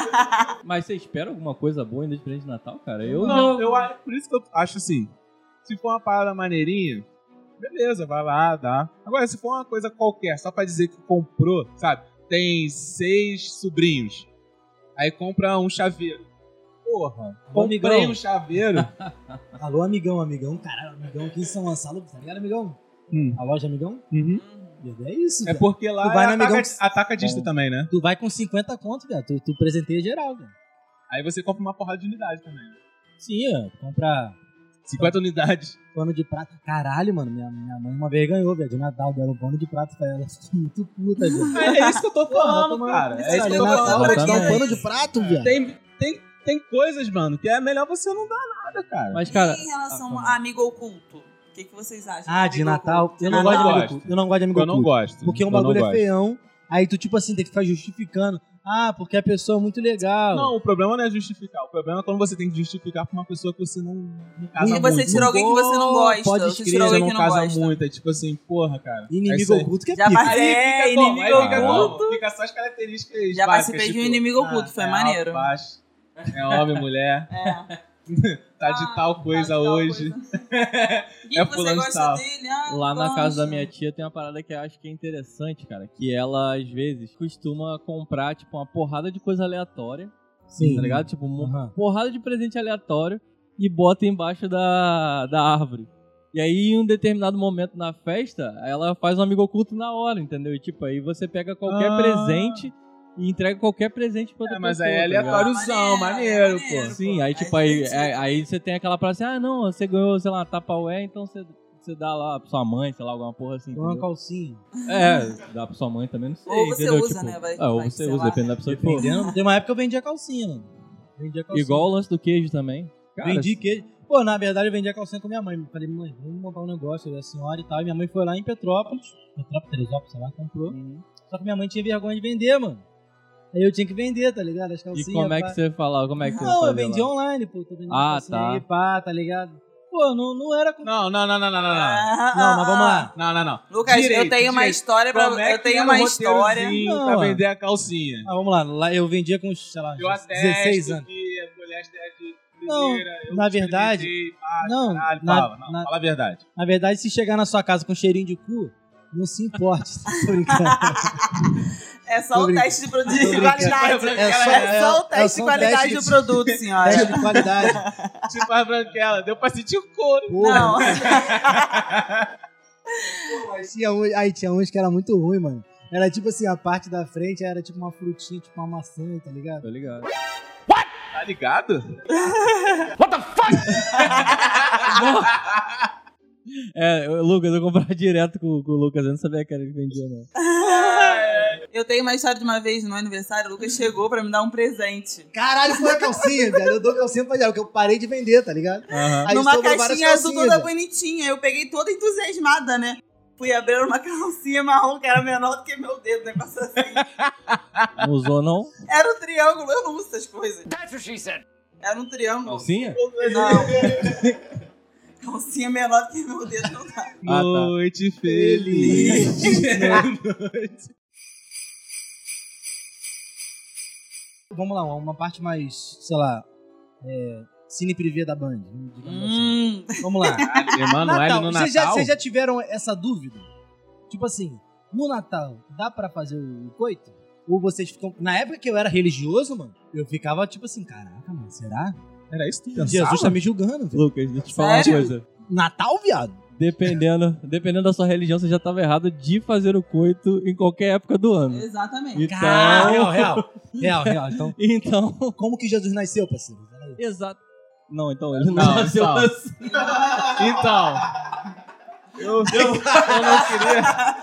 Mas 0.64 0.86
você 0.86 0.94
espera 0.94 1.30
alguma 1.30 1.54
coisa 1.54 1.84
boa 1.84 2.04
ainda 2.04 2.16
de 2.16 2.22
presente 2.22 2.42
de 2.42 2.48
Natal, 2.48 2.78
cara? 2.80 3.04
Eu 3.04 3.26
Não, 3.26 3.60
eu 3.60 3.74
acho, 3.74 3.98
por 4.02 4.14
isso 4.14 4.28
que 4.28 4.36
eu 4.36 4.42
acho 4.54 4.78
assim, 4.78 5.08
se 5.62 5.76
for 5.76 5.90
uma 5.90 6.00
parada 6.00 6.34
maneirinha, 6.34 7.04
beleza, 7.58 8.06
vai 8.06 8.22
lá, 8.22 8.56
dá. 8.56 8.88
Agora, 9.04 9.26
se 9.26 9.36
for 9.36 9.54
uma 9.54 9.64
coisa 9.64 9.90
qualquer, 9.90 10.38
só 10.38 10.50
pra 10.50 10.64
dizer 10.64 10.88
que 10.88 11.00
comprou, 11.02 11.66
sabe? 11.76 12.02
Tem 12.28 12.68
seis 12.68 13.52
sobrinhos. 13.60 14.26
Aí 14.96 15.10
compra 15.10 15.58
um 15.58 15.68
chaveiro. 15.68 16.24
Porra, 16.84 17.36
comprei 17.52 17.78
amigão. 17.78 18.10
um 18.10 18.14
chaveiro. 18.14 18.86
Alô, 19.60 19.82
amigão, 19.82 20.20
amigão. 20.20 20.56
Caralho, 20.58 20.96
amigão 20.96 21.26
aqui 21.26 21.40
em 21.40 21.44
São 21.44 21.64
Gonçalo, 21.64 22.02
tá 22.02 22.18
ligado, 22.18 22.36
amigão? 22.36 22.76
Hum. 23.12 23.34
A 23.38 23.44
loja 23.44 23.66
Amigão? 23.66 24.02
Uhum. 24.12 24.40
É 25.06 25.14
isso, 25.14 25.42
É 25.44 25.46
velho. 25.46 25.58
porque 25.58 25.90
lá 25.90 26.02
Tu 26.08 26.14
vai 26.14 26.24
é 26.24 26.28
ataca, 26.34 26.44
Amigão- 26.54 26.70
atacadista 26.80 27.42
também, 27.42 27.70
né? 27.70 27.86
Tu 27.90 28.00
vai 28.00 28.16
com 28.16 28.28
50 28.28 28.76
conto, 28.78 29.06
velho. 29.08 29.24
Tu, 29.26 29.40
tu 29.40 29.56
presenteia 29.56 30.00
geral, 30.02 30.36
velho. 30.36 30.50
Aí 31.12 31.22
você 31.22 31.42
compra 31.42 31.60
uma 31.62 31.74
porrada 31.74 31.98
de 31.98 32.06
unidade 32.06 32.42
também. 32.42 32.60
Sim, 33.18 33.42
ó. 33.54 33.70
Compra 33.80 34.32
50 34.84 35.18
unidades. 35.18 35.78
pano 35.94 36.12
de 36.12 36.24
prata. 36.24 36.58
Caralho, 36.66 37.14
mano. 37.14 37.30
Minha, 37.30 37.50
minha 37.50 37.78
mãe 37.78 37.92
uma 37.92 38.08
vez 38.10 38.28
ganhou, 38.28 38.54
velho. 38.56 38.68
De 38.68 38.76
Natal 38.76 39.12
dela 39.14 39.30
um 39.32 39.36
pano 39.36 39.56
de 39.56 39.66
prata 39.66 39.94
pra 39.96 40.06
ela. 40.08 40.26
Fiquei 40.28 40.50
muito 40.60 40.84
puta, 40.86 41.20
velho. 41.20 41.56
É 41.84 41.88
isso 41.90 42.00
que 42.00 42.06
eu 42.06 42.10
tô 42.12 42.26
falando, 42.26 42.78
Porra, 42.78 42.92
cara. 42.92 43.14
É 43.22 43.36
isso 43.36 43.44
aí 43.46 43.50
que 43.50 43.56
eu 43.56 43.64
tô 43.64 43.76
falando 43.76 44.04
pra 44.04 44.16
te 44.16 44.26
dar 44.26 44.32
um 44.40 44.48
pano 44.48 44.68
de 44.68 44.76
prato, 44.82 45.20
velho. 45.22 45.44
Tem, 45.44 45.78
tem, 45.98 46.20
tem 46.44 46.58
coisas, 46.68 47.08
mano, 47.10 47.38
que 47.38 47.48
é 47.48 47.60
melhor 47.60 47.86
você 47.86 48.12
não 48.12 48.28
dar 48.28 48.42
nada, 48.64 48.82
cara. 48.84 49.12
Mas, 49.14 49.30
cara. 49.30 49.54
E 49.56 49.62
em 49.62 49.66
relação 49.68 50.18
Ah, 50.18 50.32
a 50.32 50.36
amigo 50.36 50.60
oculto? 50.62 51.22
O 51.54 51.56
que, 51.56 51.64
que 51.64 51.74
vocês 51.74 52.08
acham? 52.08 52.24
Ah, 52.26 52.48
de 52.48 52.64
Natal. 52.64 53.16
Eu 53.20 53.30
não 53.30 53.38
Eu 53.38 53.44
gosto 53.44 53.62
de 53.62 53.68
amigo 53.68 53.80
gosto. 53.94 54.02
Eu 54.10 54.16
não 54.16 54.26
gosto 54.26 54.38
de 54.40 54.44
amigo 54.44 54.60
Eu 54.60 54.66
não 54.66 54.74
oculto. 54.74 54.90
gosto. 54.90 55.24
Porque 55.24 55.44
um 55.44 55.46
Eu 55.46 55.50
não 55.52 55.62
bagulho 55.62 55.86
é 55.86 55.90
feião. 55.92 56.38
Aí 56.68 56.86
tu, 56.86 56.98
tipo 56.98 57.16
assim, 57.16 57.34
tem 57.36 57.44
que 57.44 57.50
ficar 57.50 57.62
justificando. 57.62 58.40
Ah, 58.66 58.92
porque 58.96 59.16
a 59.16 59.22
pessoa 59.22 59.58
é 59.58 59.60
muito 59.60 59.78
legal. 59.80 60.34
Não, 60.34 60.56
o 60.56 60.60
problema 60.60 60.96
não 60.96 61.04
é 61.04 61.10
justificar. 61.10 61.62
O 61.64 61.68
problema 61.68 62.00
é 62.00 62.02
quando 62.02 62.16
você 62.18 62.34
tem 62.34 62.50
que 62.50 62.56
justificar 62.56 63.06
pra 63.06 63.12
uma 63.14 63.24
pessoa 63.24 63.52
que 63.54 63.60
você 63.60 63.80
não, 63.82 63.94
não 63.94 64.48
casa 64.48 64.74
E 64.76 64.80
você 64.80 64.94
muito. 64.96 65.10
tirou 65.10 65.26
alguém 65.28 65.44
que 65.46 65.52
você 65.52 65.76
não 65.78 65.92
gosta. 65.92 66.22
Pode 66.24 66.42
você 66.44 66.48
escrever, 66.50 66.70
tirou 66.72 66.88
Você 66.88 66.94
alguém 66.94 67.00
não 67.00 67.08
que 67.08 67.14
não 67.22 67.30
casa 67.30 67.44
gosta. 67.44 67.60
muito. 67.60 67.84
É 67.84 67.88
tipo 67.88 68.10
assim, 68.10 68.36
porra, 68.48 68.78
cara. 68.80 69.06
é 69.12 69.14
Inimigo 69.14 69.52
aí. 69.52 69.60
oculto 69.62 69.84
que 69.84 69.92
é 69.92 69.96
Já 69.96 70.08
pica. 70.08 70.24
passei. 70.24 70.50
É, 70.54 70.72
fica 70.88 70.88
inimigo 70.88 71.36
Aí 71.36 71.42
fica 71.42 71.70
oculto. 71.70 72.10
Fica 72.10 72.30
só 72.30 72.42
as 72.42 72.50
características 72.50 73.36
Já 73.36 73.46
básicas, 73.46 73.46
participei 73.46 73.84
de 73.92 73.98
um 73.98 74.02
tipo, 74.02 74.06
inimigo 74.16 74.40
oculto, 74.44 74.70
foi 74.70 74.84
é 74.84 74.90
maneiro. 74.90 75.32
baixo, 75.34 75.78
é 76.34 76.46
homem, 76.48 76.80
mulher, 76.80 77.28
É. 77.30 77.78
tá 78.58 78.70
de 78.70 78.84
Ah, 78.84 78.92
tal 78.94 79.14
tá 79.16 79.22
coisa 79.22 79.42
de 79.42 79.48
tal 79.48 79.62
hoje. 79.62 80.10
coisa. 80.10 80.26
É 81.36 81.44
você 81.44 81.52
fulano 81.54 81.70
de 81.80 81.86
gosta 81.86 81.98
tal. 82.00 82.14
dele? 82.16 82.48
Ah, 82.48 82.74
Lá 82.76 82.94
na 82.94 83.04
gosto. 83.06 83.16
casa 83.16 83.42
da 83.44 83.46
minha 83.50 83.66
tia 83.66 83.92
tem 83.92 84.04
uma 84.04 84.10
parada 84.10 84.42
que 84.42 84.52
eu 84.52 84.60
acho 84.60 84.78
que 84.78 84.88
é 84.88 84.90
interessante, 84.90 85.66
cara. 85.66 85.88
Que 85.88 86.14
ela, 86.14 86.56
às 86.56 86.68
vezes, 86.70 87.14
costuma 87.16 87.78
comprar, 87.78 88.34
tipo, 88.36 88.56
uma 88.56 88.66
porrada 88.66 89.10
de 89.10 89.18
coisa 89.18 89.44
aleatória. 89.44 90.10
Sim. 90.46 90.76
Tá 90.76 90.82
ligado? 90.82 91.06
Tipo, 91.06 91.24
uma 91.26 91.44
Aham. 91.44 91.72
porrada 91.74 92.10
de 92.10 92.20
presente 92.20 92.58
aleatório 92.58 93.20
e 93.58 93.68
bota 93.68 94.04
embaixo 94.06 94.48
da, 94.48 95.26
da 95.26 95.40
árvore. 95.42 95.88
E 96.34 96.40
aí, 96.40 96.72
em 96.72 96.78
um 96.78 96.84
determinado 96.86 97.38
momento 97.38 97.76
na 97.78 97.92
festa, 97.92 98.54
ela 98.66 98.94
faz 98.96 99.18
um 99.18 99.22
amigo 99.22 99.42
oculto 99.42 99.74
na 99.74 99.92
hora, 99.92 100.20
entendeu? 100.20 100.54
E 100.54 100.58
tipo, 100.60 100.84
aí 100.84 101.00
você 101.00 101.26
pega 101.28 101.54
qualquer 101.56 101.90
Ah. 101.90 101.96
presente 101.96 102.72
e 103.16 103.30
entrega 103.30 103.58
qualquer 103.58 103.90
presente 103.90 104.34
pra 104.34 104.44
outra 104.44 104.56
É, 104.56 104.60
mas 104.60 104.78
pessoa. 104.78 104.88
aí 104.88 104.94
é 104.94 104.98
tá 104.98 105.04
aleatóriozão, 105.04 105.94
Ah, 105.94 105.96
maneiro, 106.00 106.54
maneiro, 106.58 106.84
pô. 106.88 106.90
Sim, 106.94 107.20
aí 107.22 107.34
tipo, 107.34 107.56
aí, 107.56 107.82
é- 107.84 108.14
aí 108.14 108.44
você 108.44 108.58
tem 108.60 108.74
aquela 108.74 108.98
frase 108.98 109.22
assim, 109.24 109.34
ah, 109.36 109.40
não, 109.40 109.62
você 109.72 109.86
ganhou, 109.86 110.18
sei 110.18 110.30
lá, 110.30 110.44
Tupperware, 110.44 111.04
então 111.04 111.26
você, 111.26 111.44
você 111.80 111.94
dá 111.94 112.14
lá 112.14 112.40
pra 112.40 112.48
sua 112.48 112.64
mãe, 112.64 112.92
sei 112.92 113.04
lá, 113.04 113.12
alguma 113.12 113.32
porra 113.32 113.56
assim. 113.56 113.74
Uma 113.78 113.96
calcinha. 113.98 114.56
É, 114.88 115.20
dá 115.52 115.66
pra 115.66 115.74
sua 115.74 115.88
mãe 115.90 116.08
também, 116.08 116.30
não 116.30 116.36
sei, 116.36 116.52
Ou 116.52 116.66
você 116.66 116.82
entendeu? 116.84 117.00
usa, 117.04 117.14
Tipo, 117.20 117.24
né? 117.26 117.38
Vai- 117.38 117.56
é, 117.56 117.68
ou 117.68 117.76
vai, 117.78 117.90
você 117.90 118.06
usa, 118.06 118.16
lá. 118.16 118.24
depende 118.24 118.48
da 118.48 118.56
pessoa 118.56 118.76
que 118.76 118.82
for. 118.82 119.00
Tem 119.32 119.42
uma 119.42 119.54
época 119.54 119.66
que 119.66 119.70
eu 119.72 119.76
vendia 119.76 120.02
calcinha, 120.02 120.48
mano. 120.48 120.64
Vendia 121.18 121.44
calcinha. 121.44 121.62
Igual 121.64 121.82
o 121.82 121.88
lance 121.94 122.08
do 122.08 122.18
queijo 122.18 122.50
também. 122.50 122.90
Cara, 123.16 123.32
Vendi 123.32 123.54
queijo. 123.54 123.84
Pô, 124.08 124.22
na 124.22 124.36
verdade 124.36 124.66
eu 124.68 124.72
vendi 124.72 124.88
a 124.88 124.92
calcinha 124.94 125.20
com 125.20 125.28
minha 125.28 125.40
mãe. 125.40 125.56
Falei, 125.72 125.88
mãe, 125.88 126.14
vamos 126.22 126.40
montar 126.42 126.60
um 126.60 126.66
negócio 126.66 127.10
da 127.12 127.22
senhora 127.22 127.60
e 127.60 127.64
tal. 127.64 127.80
E 127.80 127.84
minha 127.84 127.94
mãe 127.94 128.06
foi 128.08 128.24
lá 128.24 128.36
em 128.36 128.42
Petrópolis, 128.42 129.06
Petrópolis, 129.36 129.70
Teresópolis, 129.70 130.12
sei 130.12 130.20
lá, 130.20 130.30
comprou. 130.32 130.70
Uhum. 130.72 130.98
Só 131.30 131.38
que 131.38 131.44
minha 131.44 131.56
mãe 131.56 131.66
tinha 131.68 131.82
vergonha 131.84 132.14
de 132.14 132.20
vender, 132.20 132.58
mano. 132.58 132.78
Aí 133.54 133.62
eu 133.62 133.72
tinha 133.72 133.86
que 133.86 133.94
vender, 133.94 134.32
tá 134.32 134.42
ligado? 134.42 134.72
As 134.72 134.80
E 134.80 134.84
calcinhas. 134.84 135.12
como 135.12 135.32
é 135.32 135.42
que 135.42 135.48
você 135.50 135.70
fala? 135.70 136.08
Como 136.08 136.22
é 136.24 136.30
que 136.30 136.36
você 136.38 136.44
Não, 136.44 136.66
eu 136.66 136.74
vendi 136.74 137.00
lá? 137.00 137.08
online, 137.08 137.46
pô. 137.46 137.64
Tô 137.64 137.74
vendendo 137.76 137.94
Ah, 137.94 138.12
calcinha 138.14 138.38
tá. 138.38 138.50
aí, 138.52 138.60
pá, 138.60 139.00
tá 139.00 139.12
ligado? 139.12 139.52
Pô, 139.90 140.12
não, 140.12 140.34
não 140.36 140.60
era. 140.60 140.74
Não, 140.80 141.08
não, 141.08 141.24
não, 141.24 141.38
não, 141.38 141.50
não, 141.52 141.62
não, 141.62 141.62
não. 141.62 141.68
Ah, 141.70 142.32
Não, 142.36 142.56
mas 142.56 142.66
vamos 142.66 142.84
lá. 142.84 143.12
Não, 143.16 143.32
não, 143.32 143.44
não. 143.44 143.60
Lucas, 143.70 143.94
eu 143.94 144.02
Direito, 144.02 144.28
tenho 144.30 144.50
uma 144.50 144.62
direito. 144.62 144.74
história 144.74 145.12
pra. 145.12 145.24
Como 145.28 145.38
é 145.38 145.52
eu 145.54 145.58
que 145.58 145.62
tenho 145.62 145.84
uma 145.84 146.00
história. 146.00 146.68
Não, 146.84 147.06
pra 147.06 147.16
vender 147.18 147.46
a 147.46 147.54
calcinha. 147.54 148.18
Ah, 148.26 148.34
vamos 148.34 148.52
lá. 148.52 148.62
lá 148.64 148.92
eu 148.92 149.06
vendia 149.06 149.38
com, 149.38 149.54
sei 149.54 149.80
lá, 149.80 149.92
Eu 149.92 150.08
16 150.08 150.90
atesto 150.90 150.92
anos. 150.94 151.06
que 151.06 151.40
a 151.40 151.60
mulher 151.60 151.82
de 151.82 152.66
Não, 152.66 152.96
eu 152.98 153.34
na 153.36 153.48
verdade- 153.48 154.08
Não, 154.68 154.94
caralho, 154.94 155.20
na- 155.22 155.34
fala, 155.36 155.56
não, 155.58 155.70
na- 155.70 155.84
fala 155.84 155.96
a 155.96 156.00
verdade. 156.00 156.46
Na 156.56 156.64
verdade, 156.64 156.98
se 157.00 157.10
chegar 157.10 157.36
na 157.36 157.46
sua 157.46 157.62
casa 157.62 157.84
com 157.84 157.94
cheirinho 157.94 158.26
de 158.26 158.36
cu, 158.36 158.70
não 159.14 159.26
se 159.26 159.44
importe. 159.44 159.92
É 162.06 162.20
só 162.20 162.34
Tô 162.34 162.42
o 162.42 162.54
teste 162.54 162.82
de, 162.82 162.88
qualidade. 162.90 163.64
É 163.64 163.98
só- 163.98 164.08
É 164.50 164.80
só 164.80 164.98
o 164.98 164.98
é- 164.98 165.02
teste 165.08 165.14
é 165.14 165.24
de 165.24 165.28
só 165.30 165.42
qualidade 165.42 165.76
teste 165.76 165.94
do 165.94 166.00
de- 166.02 166.06
produto, 166.06 166.50
senhora. 166.58 166.90
Teste 166.90 167.12
de 167.14 167.20
qualidade. 167.20 167.72
Tipo 168.30 168.52
a 168.52 168.62
branquela, 168.64 169.22
deu 169.22 169.34
pra 169.36 169.48
sentir 169.48 169.78
o 169.78 169.82
couro. 169.88 170.26
Porra. 170.28 170.54
Não. 170.60 170.78
Mas 173.48 173.72
tinha 173.72 173.90
um, 173.90 174.02
aí 174.16 174.30
tinha 174.34 174.52
uns 174.52 174.70
que 174.70 174.78
era 174.78 174.90
muito 174.90 175.18
ruim, 175.18 175.38
mano. 175.40 175.64
Era 175.90 176.10
tipo 176.10 176.28
assim, 176.28 176.46
a 176.46 176.54
parte 176.58 176.90
da 176.90 177.06
frente 177.06 177.42
era 177.42 177.62
tipo 177.62 177.78
uma 177.78 177.90
frutinha, 177.90 178.38
tipo 178.38 178.60
uma 178.60 178.66
maçã, 178.66 179.02
tá 179.24 179.30
ligado? 179.30 179.62
Tô 179.62 179.70
ligado. 179.70 180.02
Tá 180.68 181.24
ligado? 181.24 181.82
É, 186.74 187.06
Lucas, 187.08 187.52
eu 187.52 187.60
comprava 187.60 187.92
direto 187.94 188.38
com, 188.38 188.62
com 188.62 188.72
o 188.72 188.76
Lucas, 188.76 189.04
eu 189.04 189.10
não 189.10 189.16
sabia 189.16 189.44
que 189.44 189.54
era 189.54 189.62
ele 189.62 189.72
que 189.72 189.78
vendia, 189.78 190.08
não. 190.08 190.24
Eu 191.72 191.84
tenho 191.84 192.02
uma 192.02 192.14
história 192.14 192.38
de 192.38 192.44
uma 192.44 192.60
vez 192.60 192.84
no 192.84 192.90
meu 192.90 192.98
aniversário, 192.98 193.50
o 193.50 193.54
Lucas 193.54 193.72
chegou 193.72 194.08
pra 194.08 194.22
me 194.22 194.30
dar 194.30 194.42
um 194.42 194.50
presente. 194.50 195.26
Caralho, 195.32 195.74
foi 195.74 195.90
a 195.90 195.96
calcinha, 195.96 196.52
velho. 196.52 196.70
Eu 196.70 196.80
dou 196.80 196.94
calcinha 196.94 197.24
pra 197.24 197.36
ela, 197.36 197.46
porque 197.46 197.58
eu 197.58 197.66
parei 197.66 197.98
de 197.98 198.06
vender, 198.06 198.44
tá 198.44 198.52
ligado? 198.52 198.84
Aham. 198.88 199.24
Aí 199.28 199.34
numa 199.34 199.60
caixinha 199.60 200.12
azul 200.12 200.32
toda 200.32 200.58
bonitinha. 200.60 201.28
Eu 201.28 201.38
peguei 201.38 201.66
toda 201.66 201.90
entusiasmada, 201.90 202.78
né? 202.78 202.98
Fui 203.36 203.52
abrir 203.52 203.82
uma 203.82 203.98
calcinha 203.98 204.62
marrom 204.62 205.00
que 205.00 205.06
era 205.08 205.20
menor 205.20 205.56
do 205.56 205.64
que 205.64 205.76
meu 205.76 205.98
dedo, 205.98 206.24
negócio 206.24 206.60
assim. 206.60 206.74
Não 208.06 208.12
usou, 208.14 208.40
não? 208.40 208.70
Era 208.88 209.12
um 209.12 209.18
triângulo, 209.18 209.72
eu 209.72 209.82
não 209.82 209.96
uso 209.96 210.08
essas 210.08 210.26
coisas. 210.26 210.64
Era 211.80 212.00
um 212.00 212.08
triângulo. 212.08 212.50
Calcinha? 212.50 212.94
Não. 213.32 213.50
Calcinha 215.24 215.70
menor 215.70 216.02
do 216.02 216.12
que 216.12 216.24
meu 216.24 216.46
dedo 216.46 216.72
não 216.72 216.86
dá. 216.86 217.02
Ah, 217.02 217.14
tá. 217.26 217.42
Noite 217.42 218.10
feliz. 218.10 219.42
Vamos 224.56 224.76
lá, 224.76 224.84
uma 224.84 225.14
parte 225.14 225.42
mais, 225.42 225.98
sei 226.00 226.16
lá, 226.16 226.44
é, 227.04 227.42
cine 227.68 227.94
privê 227.94 228.24
da 228.24 228.36
Band, 228.36 228.62
assim. 228.68 228.90
Hum. 229.04 229.84
Vamos 230.00 230.20
lá. 230.20 230.36
Emanuele 230.78 231.18
Natal, 231.18 231.42
no 231.42 231.52
vocês 231.52 231.72
já, 231.72 231.80
Natal. 231.80 231.94
vocês 231.94 232.06
já 232.06 232.16
tiveram 232.16 232.60
essa 232.60 232.94
dúvida? 232.94 233.38
Tipo 234.08 234.26
assim, 234.26 234.56
no 234.92 235.08
Natal, 235.08 235.58
dá 235.76 235.90
pra 235.90 236.08
fazer 236.08 236.38
o 236.38 236.70
coito? 236.76 237.12
Ou 237.48 237.60
vocês 237.60 237.90
ficam... 237.90 238.14
Na 238.20 238.38
época 238.38 238.58
que 238.58 238.70
eu 238.70 238.76
era 238.76 238.88
religioso, 238.88 239.56
mano, 239.56 239.74
eu 239.92 240.06
ficava 240.06 240.46
tipo 240.46 240.66
assim, 240.66 240.84
caraca, 240.84 241.32
mano, 241.32 241.50
será? 241.50 241.92
Era 242.32 242.48
isso 242.48 242.62
que 242.62 242.70
tu 242.70 242.76
pensava? 242.76 242.88
Jesus 242.90 243.20
tá 243.20 243.30
me 243.30 243.40
julgando, 243.40 243.86
velho. 243.86 244.02
Lucas, 244.02 244.26
deixa 244.26 244.38
eu 244.38 244.42
te 244.42 244.54
falar 244.54 244.76
uma 244.76 244.82
Sério? 244.82 244.98
coisa. 245.00 245.26
Natal, 245.50 246.00
viado? 246.02 246.32
Dependendo, 246.58 247.36
dependendo 247.42 247.82
da 247.82 247.92
sua 247.92 248.06
religião, 248.06 248.38
você 248.38 248.48
já 248.48 248.58
tava 248.60 248.80
errado 248.80 249.10
de 249.10 249.40
fazer 249.40 249.74
o 249.76 249.82
coito 249.82 250.40
em 250.46 250.54
qualquer 250.54 250.94
época 250.94 251.18
do 251.18 251.32
ano. 251.32 251.56
Exatamente. 251.56 252.22
Então, 252.22 252.38
Cara, 252.40 252.90
real, 252.90 253.10
real. 253.10 253.52
Real, 253.74 254.04
real. 254.04 254.28
Então, 254.30 254.54
então, 254.58 255.12
como 255.36 255.56
que 255.56 255.66
Jesus 255.68 255.92
nasceu, 255.92 256.26
parceiro? 256.28 256.60
Exato. 256.98 257.40
Não, 257.90 258.10
então 258.12 258.34
ele 258.34 258.46
não, 258.46 258.54
Não, 258.54 258.74
nasceu 258.76 259.02
então. 259.02 259.16
assim. 259.16 259.50
Então. 260.48 260.94
Eu, 262.18 262.44
eu, 262.54 262.60
eu 262.60 262.74
não 262.74 263.46
queria. 263.46 264.16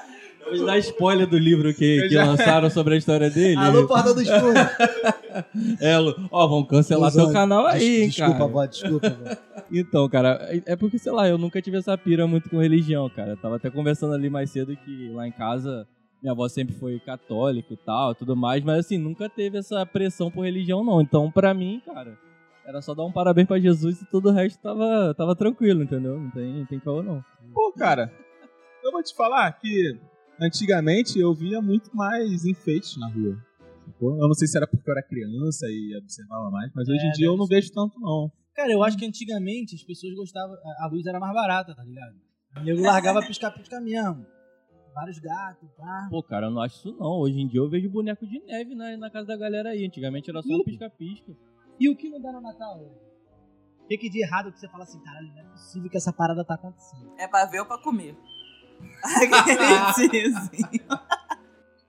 Vou 0.57 0.65
dar 0.65 0.77
spoiler 0.79 1.27
do 1.27 1.37
livro 1.37 1.73
que, 1.73 2.07
que 2.09 2.15
lançaram 2.15 2.69
sobre 2.69 2.95
a 2.95 2.97
história 2.97 3.29
dele. 3.29 3.57
Alô, 3.57 3.87
porta 3.87 4.13
dos 4.13 4.27
fundos. 4.27 4.53
É, 5.79 5.97
Lu- 5.97 6.27
ó, 6.29 6.45
vão 6.45 6.65
cancelar 6.65 7.09
Cusão. 7.09 7.25
teu 7.27 7.33
canal 7.33 7.65
aí, 7.65 8.01
hein, 8.01 8.09
Desculpa, 8.09 8.33
cara. 8.39 8.47
vó, 8.51 8.65
desculpa, 8.65 9.09
vó. 9.09 9.35
Então, 9.71 10.09
cara, 10.09 10.37
é- 10.49 10.73
é 10.73 10.75
porque, 10.75 10.97
sei 10.99 11.11
lá, 11.13 11.25
eu 11.29 11.37
nunca 11.37 11.61
tive 11.61 11.77
essa 11.77 11.97
pira 11.97 12.27
muito 12.27 12.49
com 12.49 12.57
religião, 12.59 13.09
cara. 13.09 13.31
Eu 13.31 13.37
tava 13.37 13.55
até 13.55 13.69
conversando 13.69 14.13
ali 14.13 14.29
mais 14.29 14.49
cedo 14.49 14.75
que 14.75 15.09
lá 15.13 15.25
em 15.25 15.31
casa 15.31 15.87
minha 16.21 16.33
avó 16.33 16.47
sempre 16.49 16.75
foi 16.75 16.99
católica 16.99 17.73
e 17.73 17.77
tal, 17.77 18.13
tudo 18.13 18.35
mais, 18.35 18.61
mas 18.63 18.79
assim, 18.79 18.97
nunca 18.97 19.27
teve 19.29 19.57
essa 19.57 19.83
pressão 19.85 20.29
por 20.29 20.43
religião, 20.43 20.83
não. 20.83 21.01
Então, 21.01 21.31
pra 21.31 21.51
mim, 21.53 21.81
cara, 21.85 22.15
era 22.65 22.81
só 22.81 22.93
dar 22.93 23.05
um 23.05 23.11
parabéns 23.11 23.47
pra 23.47 23.57
Jesus 23.57 24.01
e 24.01 24.05
todo 24.11 24.27
o 24.29 24.31
resto 24.33 24.61
tava, 24.61 25.15
tava 25.17 25.33
tranquilo, 25.35 25.81
entendeu? 25.81 26.19
Não 26.19 26.29
tem, 26.29 26.53
não 26.59 26.65
tem 26.65 26.79
caô, 26.79 27.01
não. 27.01 27.23
Pô, 27.53 27.71
cara, 27.75 28.11
eu 28.83 28.91
vou 28.91 29.01
te 29.01 29.15
falar 29.15 29.49
que 29.53 29.97
antigamente 30.41 31.19
eu 31.19 31.33
via 31.33 31.61
muito 31.61 31.95
mais 31.95 32.45
enfeites 32.45 32.97
na 32.97 33.07
rua. 33.09 33.37
Eu 34.01 34.27
não 34.27 34.33
sei 34.33 34.47
se 34.47 34.57
era 34.57 34.65
porque 34.67 34.89
eu 34.89 34.93
era 34.93 35.03
criança 35.03 35.65
e 35.67 35.95
observava 36.01 36.49
mais, 36.49 36.71
mas 36.75 36.87
hoje 36.89 37.05
em 37.05 37.09
É, 37.09 37.11
dia 37.11 37.27
eu 37.27 37.37
não 37.37 37.45
vejo 37.45 37.71
tanto, 37.71 37.99
não. 37.99 38.31
Cara, 38.55 38.71
eu 38.71 38.83
acho 38.83 38.97
que 38.97 39.05
antigamente 39.05 39.75
as 39.75 39.83
pessoas 39.83 40.13
gostavam. 40.15 40.55
a- 40.79 40.87
luz 40.91 41.05
era 41.05 41.19
mais 41.19 41.33
barata, 41.33 41.75
tá 41.75 41.83
ligado? 41.83 42.15
O 42.57 42.61
nego 42.63 42.81
largava 42.81 43.19
piscar-piscar 43.25 43.81
mesmo. 43.81 44.25
Vários 44.93 45.19
gatos, 45.19 45.69
pá. 45.77 46.07
Pô, 46.09 46.21
cara, 46.21 46.47
eu 46.47 46.51
não 46.51 46.61
acho 46.61 46.75
isso 46.77 46.97
não. 46.99 47.19
Hoje 47.19 47.39
em 47.39 47.47
dia 47.47 47.59
eu 47.61 47.69
vejo 47.69 47.89
boneco 47.89 48.27
de 48.27 48.39
neve 48.43 48.75
na, 48.75 48.97
na 48.97 49.09
casa 49.09 49.27
da 49.27 49.37
galera 49.37 49.69
aí. 49.69 49.85
Antigamente 49.85 50.29
era 50.29 50.41
só 50.41 50.53
um 50.53 50.63
pisca-pisca. 50.63 51.31
E 51.79 51.89
o 51.89 51.95
que 51.95 52.09
não 52.09 52.21
dá 52.21 52.31
no 52.33 52.41
Natal? 52.41 52.77
O 52.79 53.87
que, 53.87 53.97
que 53.97 54.09
de 54.09 54.21
errado 54.21 54.51
que 54.51 54.59
você 54.59 54.67
fala 54.67 54.83
assim, 54.83 54.99
caralho, 55.01 55.27
não 55.29 55.39
é 55.39 55.43
possível 55.51 55.89
que 55.89 55.97
essa 55.97 56.11
parada 56.11 56.43
tá 56.43 56.55
acontecendo. 56.55 57.09
É 57.17 57.27
pra 57.27 57.45
ver 57.45 57.59
ou 57.61 57.65
pra 57.65 57.77
comer? 57.81 58.15
Aquele 59.03 60.09
tiozinho. 60.21 60.99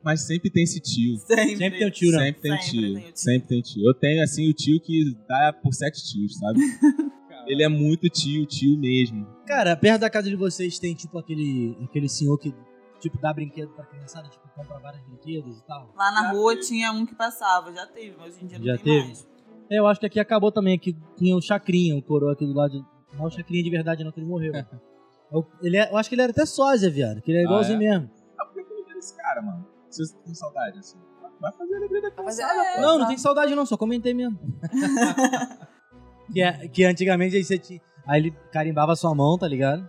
Mas 0.05 0.23
sempre 0.23 0.51
tem 0.51 0.65
esse 0.65 0.81
tio. 0.81 1.17
Sempre. 1.19 1.57
Sempre 1.57 1.79
tem 1.79 1.87
o 1.87 1.91
tio, 1.91 2.11
né? 2.13 2.19
Sempre 2.27 2.41
tem 2.41 2.51
Sempre 2.51 2.71
tio. 2.71 2.81
tem 2.81 2.91
o 2.91 3.01
tio. 3.05 3.13
Sempre 3.17 3.49
tem 3.49 3.63
tio. 3.63 3.87
Eu 3.89 3.95
tenho, 3.95 4.23
assim, 4.25 4.51
o 4.51 4.53
tio 4.53 4.81
que 4.81 5.17
dá 5.29 5.53
por 5.53 5.73
sete 5.73 6.05
tios, 6.05 6.37
sabe? 6.39 6.59
Ele 7.47 7.63
é 7.63 7.69
muito 7.69 8.09
tio, 8.09 8.45
tio 8.47 8.79
mesmo. 8.79 9.27
Cara, 9.47 9.77
perto 9.77 10.01
da 10.03 10.11
casa 10.11 10.29
de 10.29 10.37
vocês 10.37 10.79
tem, 10.79 10.95
tipo, 10.95 11.19
aquele, 11.19 11.77
aquele 11.85 12.09
senhor 12.09 12.39
que, 12.39 12.55
tipo, 13.01 13.19
dá 13.21 13.33
brinquedo 13.33 13.71
pra 13.75 13.85
criançada, 13.85 14.29
tipo, 14.29 14.49
compra 14.55 14.79
vários 14.79 15.03
brinquedos 15.05 15.59
e 15.59 15.67
tal. 15.67 15.93
Lá 15.97 16.11
na 16.13 16.31
rua 16.33 16.57
tinha 16.59 16.93
um 16.93 17.05
que 17.07 17.15
passava, 17.17 17.73
já 17.73 17.85
teve, 17.87 18.17
mas 18.19 18.35
hoje 18.37 18.45
em 18.45 18.47
dia 18.49 18.59
não 18.59 18.65
Já 18.67 18.77
tem 18.79 18.85
teve? 18.85 19.07
mais. 19.07 19.29
É, 19.71 19.79
eu 19.79 19.87
acho 19.87 19.99
que 20.01 20.07
aqui 20.07 20.21
acabou 20.21 20.53
também, 20.53 20.75
aqui 20.75 20.97
tinha 21.17 21.37
o 21.37 21.41
Chacrinha, 21.43 21.97
o 21.97 22.03
coroa 22.03 22.33
aqui 22.33 22.47
do 22.47 22.53
lado. 22.53 22.73
de- 22.73 22.85
Não 23.17 23.25
é 23.25 23.27
o 23.27 23.31
Chacrinha 23.31 23.63
de 23.63 23.71
verdade, 23.71 24.05
não, 24.05 24.13
que 24.13 24.21
ele 24.21 24.27
morreu. 24.29 24.53
Eu, 25.33 25.47
ele 25.63 25.77
é- 25.79 25.91
eu 25.91 25.97
acho 25.97 26.09
que 26.09 26.15
ele 26.15 26.23
era 26.23 26.31
até 26.33 26.45
sósia, 26.45 26.91
viado, 26.91 27.23
que 27.23 27.31
ele 27.31 27.39
é 27.39 27.41
Ah, 27.43 27.45
igualzinho 27.45 27.77
é? 27.77 27.79
mesmo. 27.79 28.11
Ah, 28.39 28.45
por 28.45 28.55
que 28.55 28.61
eu 28.73 28.85
não 28.87 28.99
esse 28.99 29.17
cara, 29.17 29.41
mano? 29.43 29.67
Se 29.91 30.05
você 30.07 30.15
tem 30.25 30.35
saudade, 30.35 30.79
assim. 30.79 30.99
Vai 31.41 31.51
fazer 31.53 31.75
a 31.75 31.79
alegria 31.79 32.03
da 32.03 32.11
criançada, 32.11 32.53
é, 32.55 32.75
pô. 32.77 32.81
Não, 32.83 32.99
não 32.99 33.07
tem 33.09 33.19
saudade 33.19 33.55
não, 33.55 33.67
só 33.67 33.77
comentei 33.77 34.15
mesmo. 34.15 34.39
que, 36.33 36.41
é- 36.43 36.69
que 36.69 36.85
antigamente 36.85 37.37
aí 37.37 37.45
você 37.45 37.59
tinha. 37.59 37.81
Aí 38.07 38.21
ele 38.21 38.31
carimbava 38.53 38.95
sua 38.97 39.15
mão, 39.15 39.37
tá 39.39 39.49
ligado? 39.49 39.81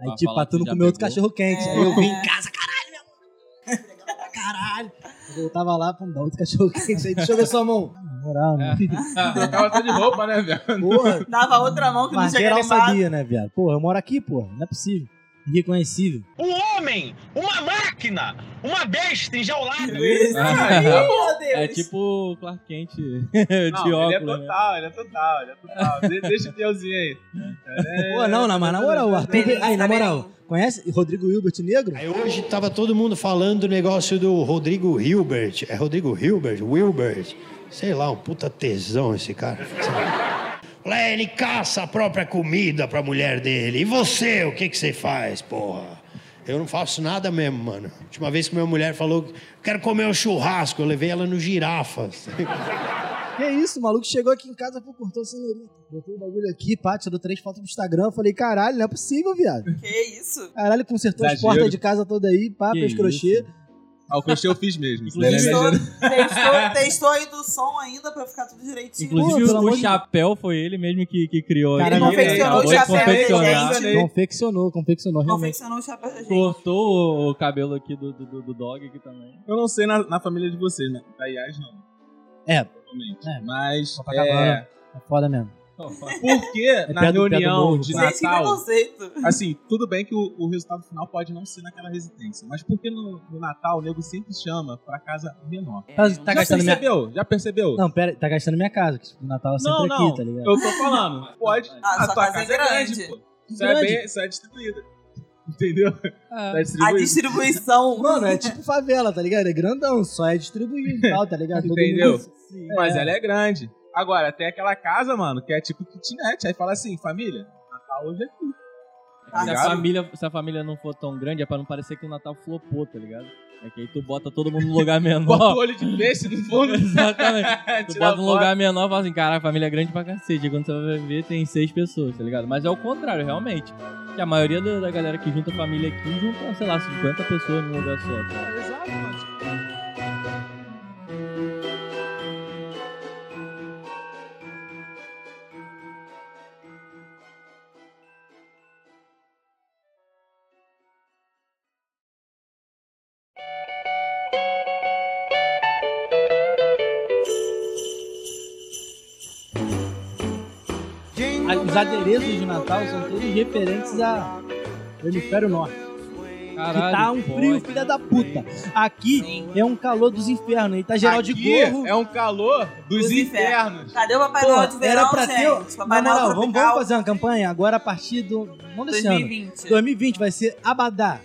Aí, 0.00 0.06
Pra 0.06 0.14
tipo, 0.16 0.34
pra 0.34 0.46
tu 0.46 0.58
que 0.58 0.64
não 0.64 0.72
comer 0.72 0.84
outro 0.86 1.00
cachorro 1.00 1.30
quente. 1.30 1.68
É. 1.68 1.72
Aí 1.72 1.78
eu 1.82 1.94
vim 1.94 2.06
em 2.06 2.22
casa, 2.22 2.50
caralho, 2.50 2.90
minha 2.90 3.02
mão. 3.04 3.88
Legal 3.88 4.16
pra 4.16 4.28
caralho. 4.30 4.92
Eu 5.30 5.42
voltava 5.42 5.76
lá 5.76 5.94
pra 5.94 6.06
me 6.06 6.12
dar 6.14 6.20
outro 6.22 6.38
cachorro 6.38 6.70
quente. 6.70 7.08
Aí, 7.08 7.14
deixa 7.14 7.32
eu 7.32 7.36
ver 7.36 7.46
sua 7.46 7.64
mão. 7.64 7.92
Moral, 8.24 8.56
né? 8.56 8.76
Trocava 9.34 9.66
até 9.66 9.82
de 9.82 9.90
roupa, 9.90 10.26
né, 10.26 10.40
velho? 10.42 10.80
Porra, 10.80 11.24
Dava 11.28 11.58
outra 11.58 11.92
mão 11.92 12.08
que 12.08 12.16
mas 12.16 12.32
não 12.32 12.38
tinha 12.38 12.48
geral 12.50 12.64
sabia, 12.64 13.10
né, 13.10 13.22
viado? 13.22 13.50
Porra, 13.50 13.74
eu 13.74 13.80
moro 13.80 13.98
aqui, 13.98 14.20
porra. 14.20 14.48
Não 14.56 14.62
é 14.64 14.66
possível. 14.66 15.08
Irreconhecível. 15.46 16.22
Um 16.38 16.50
homem, 16.52 17.14
uma 17.34 17.60
máquina, 17.62 18.34
uma 18.62 18.84
besta 18.86 19.36
enjaulada. 19.36 19.98
Isso. 19.98 20.38
Ah. 20.38 20.68
Ai, 20.70 20.80
meu 20.80 21.38
Deus. 21.38 21.52
É 21.54 21.68
tipo 21.68 21.98
o 22.32 22.36
Clark 22.38 22.60
Kent 22.66 22.90
de 22.94 23.22
Não, 23.72 23.86
ele 23.86 24.14
é 24.14 24.18
óculos, 24.18 24.40
né? 24.40 24.46
total, 24.46 24.76
ele 24.76 24.86
é 24.86 24.90
total, 24.90 25.42
ele 25.42 25.50
é 25.50 25.54
total. 25.56 26.00
De- 26.08 26.20
Deixa 26.22 26.48
o 26.48 26.52
Deusinho 26.52 26.94
aí. 26.96 27.16
Pô, 28.14 28.26
não, 28.28 28.48
não, 28.48 28.58
mas 28.58 28.72
na 28.72 28.80
moral, 28.80 29.10
o 29.10 29.14
Arthur. 29.14 29.30
Beleza, 29.32 29.64
Aí, 29.66 29.76
na 29.76 29.86
moral, 29.86 30.16
beleza. 30.22 30.34
conhece 30.48 30.90
Rodrigo 30.90 31.30
Hilbert 31.30 31.54
Negro? 31.60 31.94
Aí 31.96 32.08
hoje 32.08 32.42
tava 32.42 32.70
todo 32.70 32.94
mundo 32.94 33.14
falando 33.14 33.60
do 33.60 33.68
negócio 33.68 34.18
do 34.18 34.42
Rodrigo 34.44 34.98
Hilbert. 35.00 35.64
É 35.68 35.74
Rodrigo 35.74 36.16
Hilbert? 36.18 36.62
Wilbert? 36.62 37.34
Sei 37.70 37.92
lá, 37.92 38.10
um 38.10 38.16
puta 38.16 38.48
tesão 38.48 39.14
esse 39.14 39.34
cara. 39.34 39.66
Lá 40.84 41.08
ele 41.10 41.26
caça 41.26 41.82
a 41.82 41.86
própria 41.86 42.26
comida 42.26 42.86
pra 42.86 43.02
mulher 43.02 43.40
dele. 43.40 43.78
E 43.80 43.84
você, 43.84 44.44
o 44.44 44.54
que 44.54 44.68
que 44.68 44.76
você 44.76 44.92
faz, 44.92 45.40
porra? 45.40 46.02
Eu 46.46 46.58
não 46.58 46.66
faço 46.66 47.00
nada 47.00 47.30
mesmo, 47.30 47.56
mano. 47.64 47.90
Última 48.02 48.30
vez 48.30 48.48
que 48.48 48.54
minha 48.54 48.66
mulher 48.66 48.94
falou, 48.94 49.32
quero 49.62 49.80
comer 49.80 50.06
um 50.06 50.12
churrasco, 50.12 50.82
eu 50.82 50.86
levei 50.86 51.08
ela 51.08 51.26
no 51.26 51.40
girafas. 51.40 52.28
Que 53.36 53.50
isso, 53.50 53.80
o 53.80 53.82
maluco 53.82 54.06
chegou 54.06 54.32
aqui 54.32 54.48
em 54.48 54.54
casa, 54.54 54.80
pô, 54.80 54.94
cortou 54.94 55.20
a 55.22 55.26
cenourinha. 55.26 55.66
Botou 55.90 56.14
o 56.14 56.18
bagulho 56.20 56.48
aqui, 56.48 56.76
pá, 56.76 56.96
tirou 56.96 57.18
três 57.18 57.40
fotos 57.40 57.58
no 57.60 57.64
Instagram. 57.64 58.04
Eu 58.04 58.12
falei, 58.12 58.32
caralho, 58.32 58.78
não 58.78 58.84
é 58.84 58.86
possível, 58.86 59.34
viado. 59.34 59.64
Que 59.80 60.20
isso? 60.20 60.52
Caralho, 60.54 60.84
consertou 60.84 61.26
as 61.26 61.32
Exagero. 61.32 61.52
portas 61.54 61.70
de 61.72 61.76
casa 61.78 62.06
toda 62.06 62.28
aí, 62.28 62.48
pá, 62.56 62.70
Que 62.70 62.78
fez 62.78 62.92
isso. 62.92 63.00
crochê. 63.00 63.44
Ah, 63.44 63.63
o 64.10 64.22
crochê 64.22 64.46
eu 64.48 64.54
fiz 64.54 64.76
mesmo. 64.76 65.08
Inclusive, 65.08 65.26
Ele 65.26 65.36
é 65.36 65.50
Testou, 65.50 65.70
testou, 65.70 66.70
testou 66.74 67.08
aí 67.08 67.26
do 67.26 67.42
som 67.42 67.78
ainda 67.80 68.12
pra 68.12 68.26
ficar 68.26 68.46
tudo 68.46 68.62
direitinho. 68.62 69.06
Inclusive 69.06 69.52
Pô, 69.52 69.60
o, 69.60 69.70
o 69.70 69.76
chapéu 69.76 70.36
foi 70.36 70.56
ele 70.56 70.76
mesmo 70.76 71.06
que, 71.06 71.26
que 71.28 71.42
criou. 71.42 71.78
Cara, 71.78 71.96
Ele 71.96 72.04
ele 72.04 72.10
confeccionou 72.10 72.58
acabou 72.58 72.70
o 72.70 72.74
chapéu 72.74 72.94
da 72.94 73.04
confeccionar, 73.04 73.74
gente. 73.74 74.00
Confeccionou, 74.00 74.72
confeccionou, 74.72 75.22
realmente. 75.22 75.58
Confeccionou 75.58 75.78
o 75.78 75.82
chapéu 75.82 76.10
da 76.10 76.18
gente. 76.18 76.28
Cortou 76.28 77.30
o 77.30 77.34
cabelo 77.34 77.74
aqui 77.74 77.96
do, 77.96 78.12
do, 78.12 78.42
do 78.42 78.54
dog 78.54 78.86
aqui 78.86 78.98
também. 78.98 79.40
Eu 79.48 79.56
não 79.56 79.68
sei 79.68 79.86
na, 79.86 80.06
na 80.06 80.20
família 80.20 80.50
de 80.50 80.56
vocês, 80.56 80.92
né? 80.92 81.00
Da 81.18 81.26
Yas, 81.26 81.58
não. 81.58 81.72
É. 82.46 82.64
Provavelmente. 82.64 83.28
É. 83.28 83.40
Mas, 83.40 83.98
é... 84.12 84.66
É 84.94 85.00
foda 85.08 85.28
mesmo. 85.28 85.50
Por 86.20 86.52
que 86.52 86.86
na 86.92 87.10
reunião 87.10 87.78
de 87.78 87.92
Natal... 87.94 88.12
preconceito. 88.42 89.12
Assim, 89.24 89.56
tudo 89.68 89.88
bem 89.88 90.04
que 90.04 90.14
o, 90.14 90.34
o 90.38 90.48
resultado 90.48 90.82
final 90.84 91.06
pode 91.08 91.32
não 91.32 91.44
ser 91.44 91.62
naquela 91.62 91.88
residência, 91.88 92.46
mas 92.48 92.62
por 92.62 92.78
que 92.78 92.90
no, 92.90 93.20
no 93.30 93.40
Natal 93.40 93.78
o 93.78 93.82
nego 93.82 94.00
sempre 94.00 94.32
chama 94.34 94.78
pra 94.78 95.00
casa 95.00 95.36
menor? 95.48 95.82
Tá, 95.96 96.08
tá 96.08 96.08
Já 96.08 96.34
gastando 96.34 96.62
minha... 96.62 96.76
percebeu? 96.76 97.12
Já 97.12 97.24
percebeu? 97.24 97.76
Não, 97.76 97.90
pera, 97.90 98.14
tá 98.14 98.28
gastando 98.28 98.56
minha 98.56 98.70
casa, 98.70 98.98
que 98.98 99.06
o 99.20 99.26
Natal 99.26 99.56
é 99.56 99.58
sempre 99.58 99.88
não, 99.88 99.94
aqui, 99.96 100.04
não. 100.04 100.14
tá 100.14 100.22
ligado? 100.22 100.46
Eu 100.50 100.54
tô 100.60 100.70
falando. 100.78 101.26
Pode. 101.38 101.70
Ah, 101.82 101.96
a 102.02 102.04
sua 102.04 102.14
tua 102.14 102.26
casa 102.32 102.54
é 102.54 102.56
casa, 102.56 102.72
é 102.72 102.74
grande, 102.84 102.94
grande. 102.94 103.08
pô. 103.10 103.20
Isso 103.50 103.64
é, 103.64 103.80
bem, 103.80 104.04
isso 104.04 104.20
é 104.20 104.28
distribuída. 104.28 104.82
Entendeu? 105.48 105.92
Tá 105.92 106.52
A 106.52 106.62
distribuído. 106.62 106.98
distribuição. 106.98 107.98
Mano, 107.98 108.26
é 108.26 108.38
tipo 108.38 108.62
favela, 108.62 109.12
tá 109.12 109.20
ligado? 109.20 109.46
É 109.46 109.52
grandão, 109.52 110.02
só 110.04 110.26
é 110.28 110.38
distribuído 110.38 111.06
e 111.06 111.10
tal, 111.10 111.26
tá 111.26 111.36
ligado? 111.36 111.66
Todo 111.68 111.78
Entendeu? 111.78 112.12
mundo- 112.12 112.74
Mas 112.76 112.96
ela 112.96 113.10
é 113.10 113.20
grande. 113.20 113.70
Agora, 113.94 114.32
tem 114.32 114.46
aquela 114.46 114.74
casa, 114.74 115.16
mano, 115.16 115.40
que 115.42 115.52
é 115.52 115.60
tipo 115.60 115.84
kitnet. 115.84 116.46
Aí 116.46 116.54
fala 116.54 116.72
assim, 116.72 116.96
família, 116.98 117.46
Natal 117.70 118.06
hoje 118.06 118.22
é 118.22 118.26
aqui. 118.26 118.64
Tá 119.30 119.44
Se 119.44 119.50
a, 119.50 119.56
família, 119.70 120.10
se 120.14 120.26
a 120.26 120.30
família 120.30 120.62
não 120.64 120.76
for 120.76 120.94
tão 120.94 121.18
grande, 121.18 121.42
é 121.42 121.46
pra 121.46 121.58
não 121.58 121.64
parecer 121.64 121.96
que 121.96 122.06
o 122.06 122.08
Natal 122.08 122.34
flopou, 122.44 122.86
tá 122.86 122.98
ligado? 122.98 123.26
É 123.64 123.70
que 123.70 123.80
aí 123.80 123.88
tu 123.88 124.02
bota 124.02 124.30
todo 124.30 124.50
mundo 124.52 124.66
no 124.66 124.74
lugar 124.78 125.00
Bota 125.02 125.16
o 125.16 125.20
menor. 125.20 125.56
olho 125.56 125.74
de 125.74 125.96
peixe 125.96 126.28
no 126.28 126.36
fundo. 126.44 126.74
Exatamente. 126.76 127.94
Tu 127.94 127.98
bota 127.98 128.16
num 128.16 128.24
foto. 128.24 128.34
lugar 128.34 128.54
menor 128.56 128.86
e 128.86 128.88
fala 128.88 129.00
assim, 129.00 129.12
cara, 129.12 129.36
a 129.36 129.40
família 129.40 129.66
é 129.66 129.70
grande 129.70 129.90
pra 129.90 130.04
cacete. 130.04 130.46
E 130.46 130.50
quando 130.50 130.66
você 130.66 130.72
vai 130.72 130.98
ver, 130.98 131.24
tem 131.24 131.44
seis 131.46 131.72
pessoas, 131.72 132.16
tá 132.16 132.22
ligado? 132.22 132.46
Mas 132.46 132.64
é 132.64 132.70
o 132.70 132.76
contrário, 132.76 133.24
realmente. 133.24 133.72
Que 134.14 134.20
a 134.20 134.26
maioria 134.26 134.60
da, 134.60 134.80
da 134.80 134.90
galera 134.90 135.18
que 135.18 135.32
junta 135.32 135.50
família 135.52 135.88
aqui 135.88 136.20
junta, 136.20 136.54
sei 136.54 136.66
lá, 136.66 136.78
50 136.78 137.24
pessoas 137.24 137.64
num 137.64 137.80
lugar 137.80 137.98
só. 137.98 138.08
Tá? 138.08 138.56
Exato, 138.56 138.90
mano. 138.90 139.33
Os 161.74 161.78
adereços 161.78 162.32
de 162.32 162.46
Natal 162.46 162.86
são 162.86 163.02
todos 163.02 163.34
referentes 163.34 164.00
ao 164.00 164.40
hemisfério 165.02 165.48
norte. 165.48 165.74
Que 165.74 166.54
Caralho, 166.54 166.96
tá 166.96 167.10
um 167.10 167.20
frio, 167.20 167.54
pode. 167.54 167.66
filha 167.66 167.84
da 167.84 167.98
puta. 167.98 168.44
Aqui 168.72 169.44
é 169.56 169.64
um 169.64 169.74
calor 169.74 170.12
dos 170.12 170.28
infernos. 170.28 170.78
E 170.78 170.84
tá 170.84 170.96
geral 170.96 171.20
de 171.20 171.32
Aqui 171.32 171.64
gorro. 171.66 171.84
É 171.84 171.92
um 171.92 172.04
calor 172.04 172.68
dos, 172.88 173.02
Dos 173.02 173.10
infernos. 173.10 173.92
Cadê 173.92 174.14
o 174.14 174.20
Papai 174.20 174.42
Noel 174.46 174.68
de 174.68 174.76
verão, 174.76 175.02
era 175.02 175.08
pra 175.08 175.26
ter. 175.26 175.76
Papai 175.76 176.00
vamos, 176.00 176.34
vamos 176.36 176.54
fazer 176.54 176.94
uma 176.94 177.02
campanha 177.02 177.50
agora 177.50 177.78
a 177.78 177.80
partir 177.80 178.22
do. 178.22 178.56
Não 178.76 178.86
desse 178.86 179.04
ano. 179.08 179.18
2020. 179.18 179.68
2020 179.68 180.16
vai 180.16 180.30
ser 180.30 180.56
Abadá. 180.62 181.18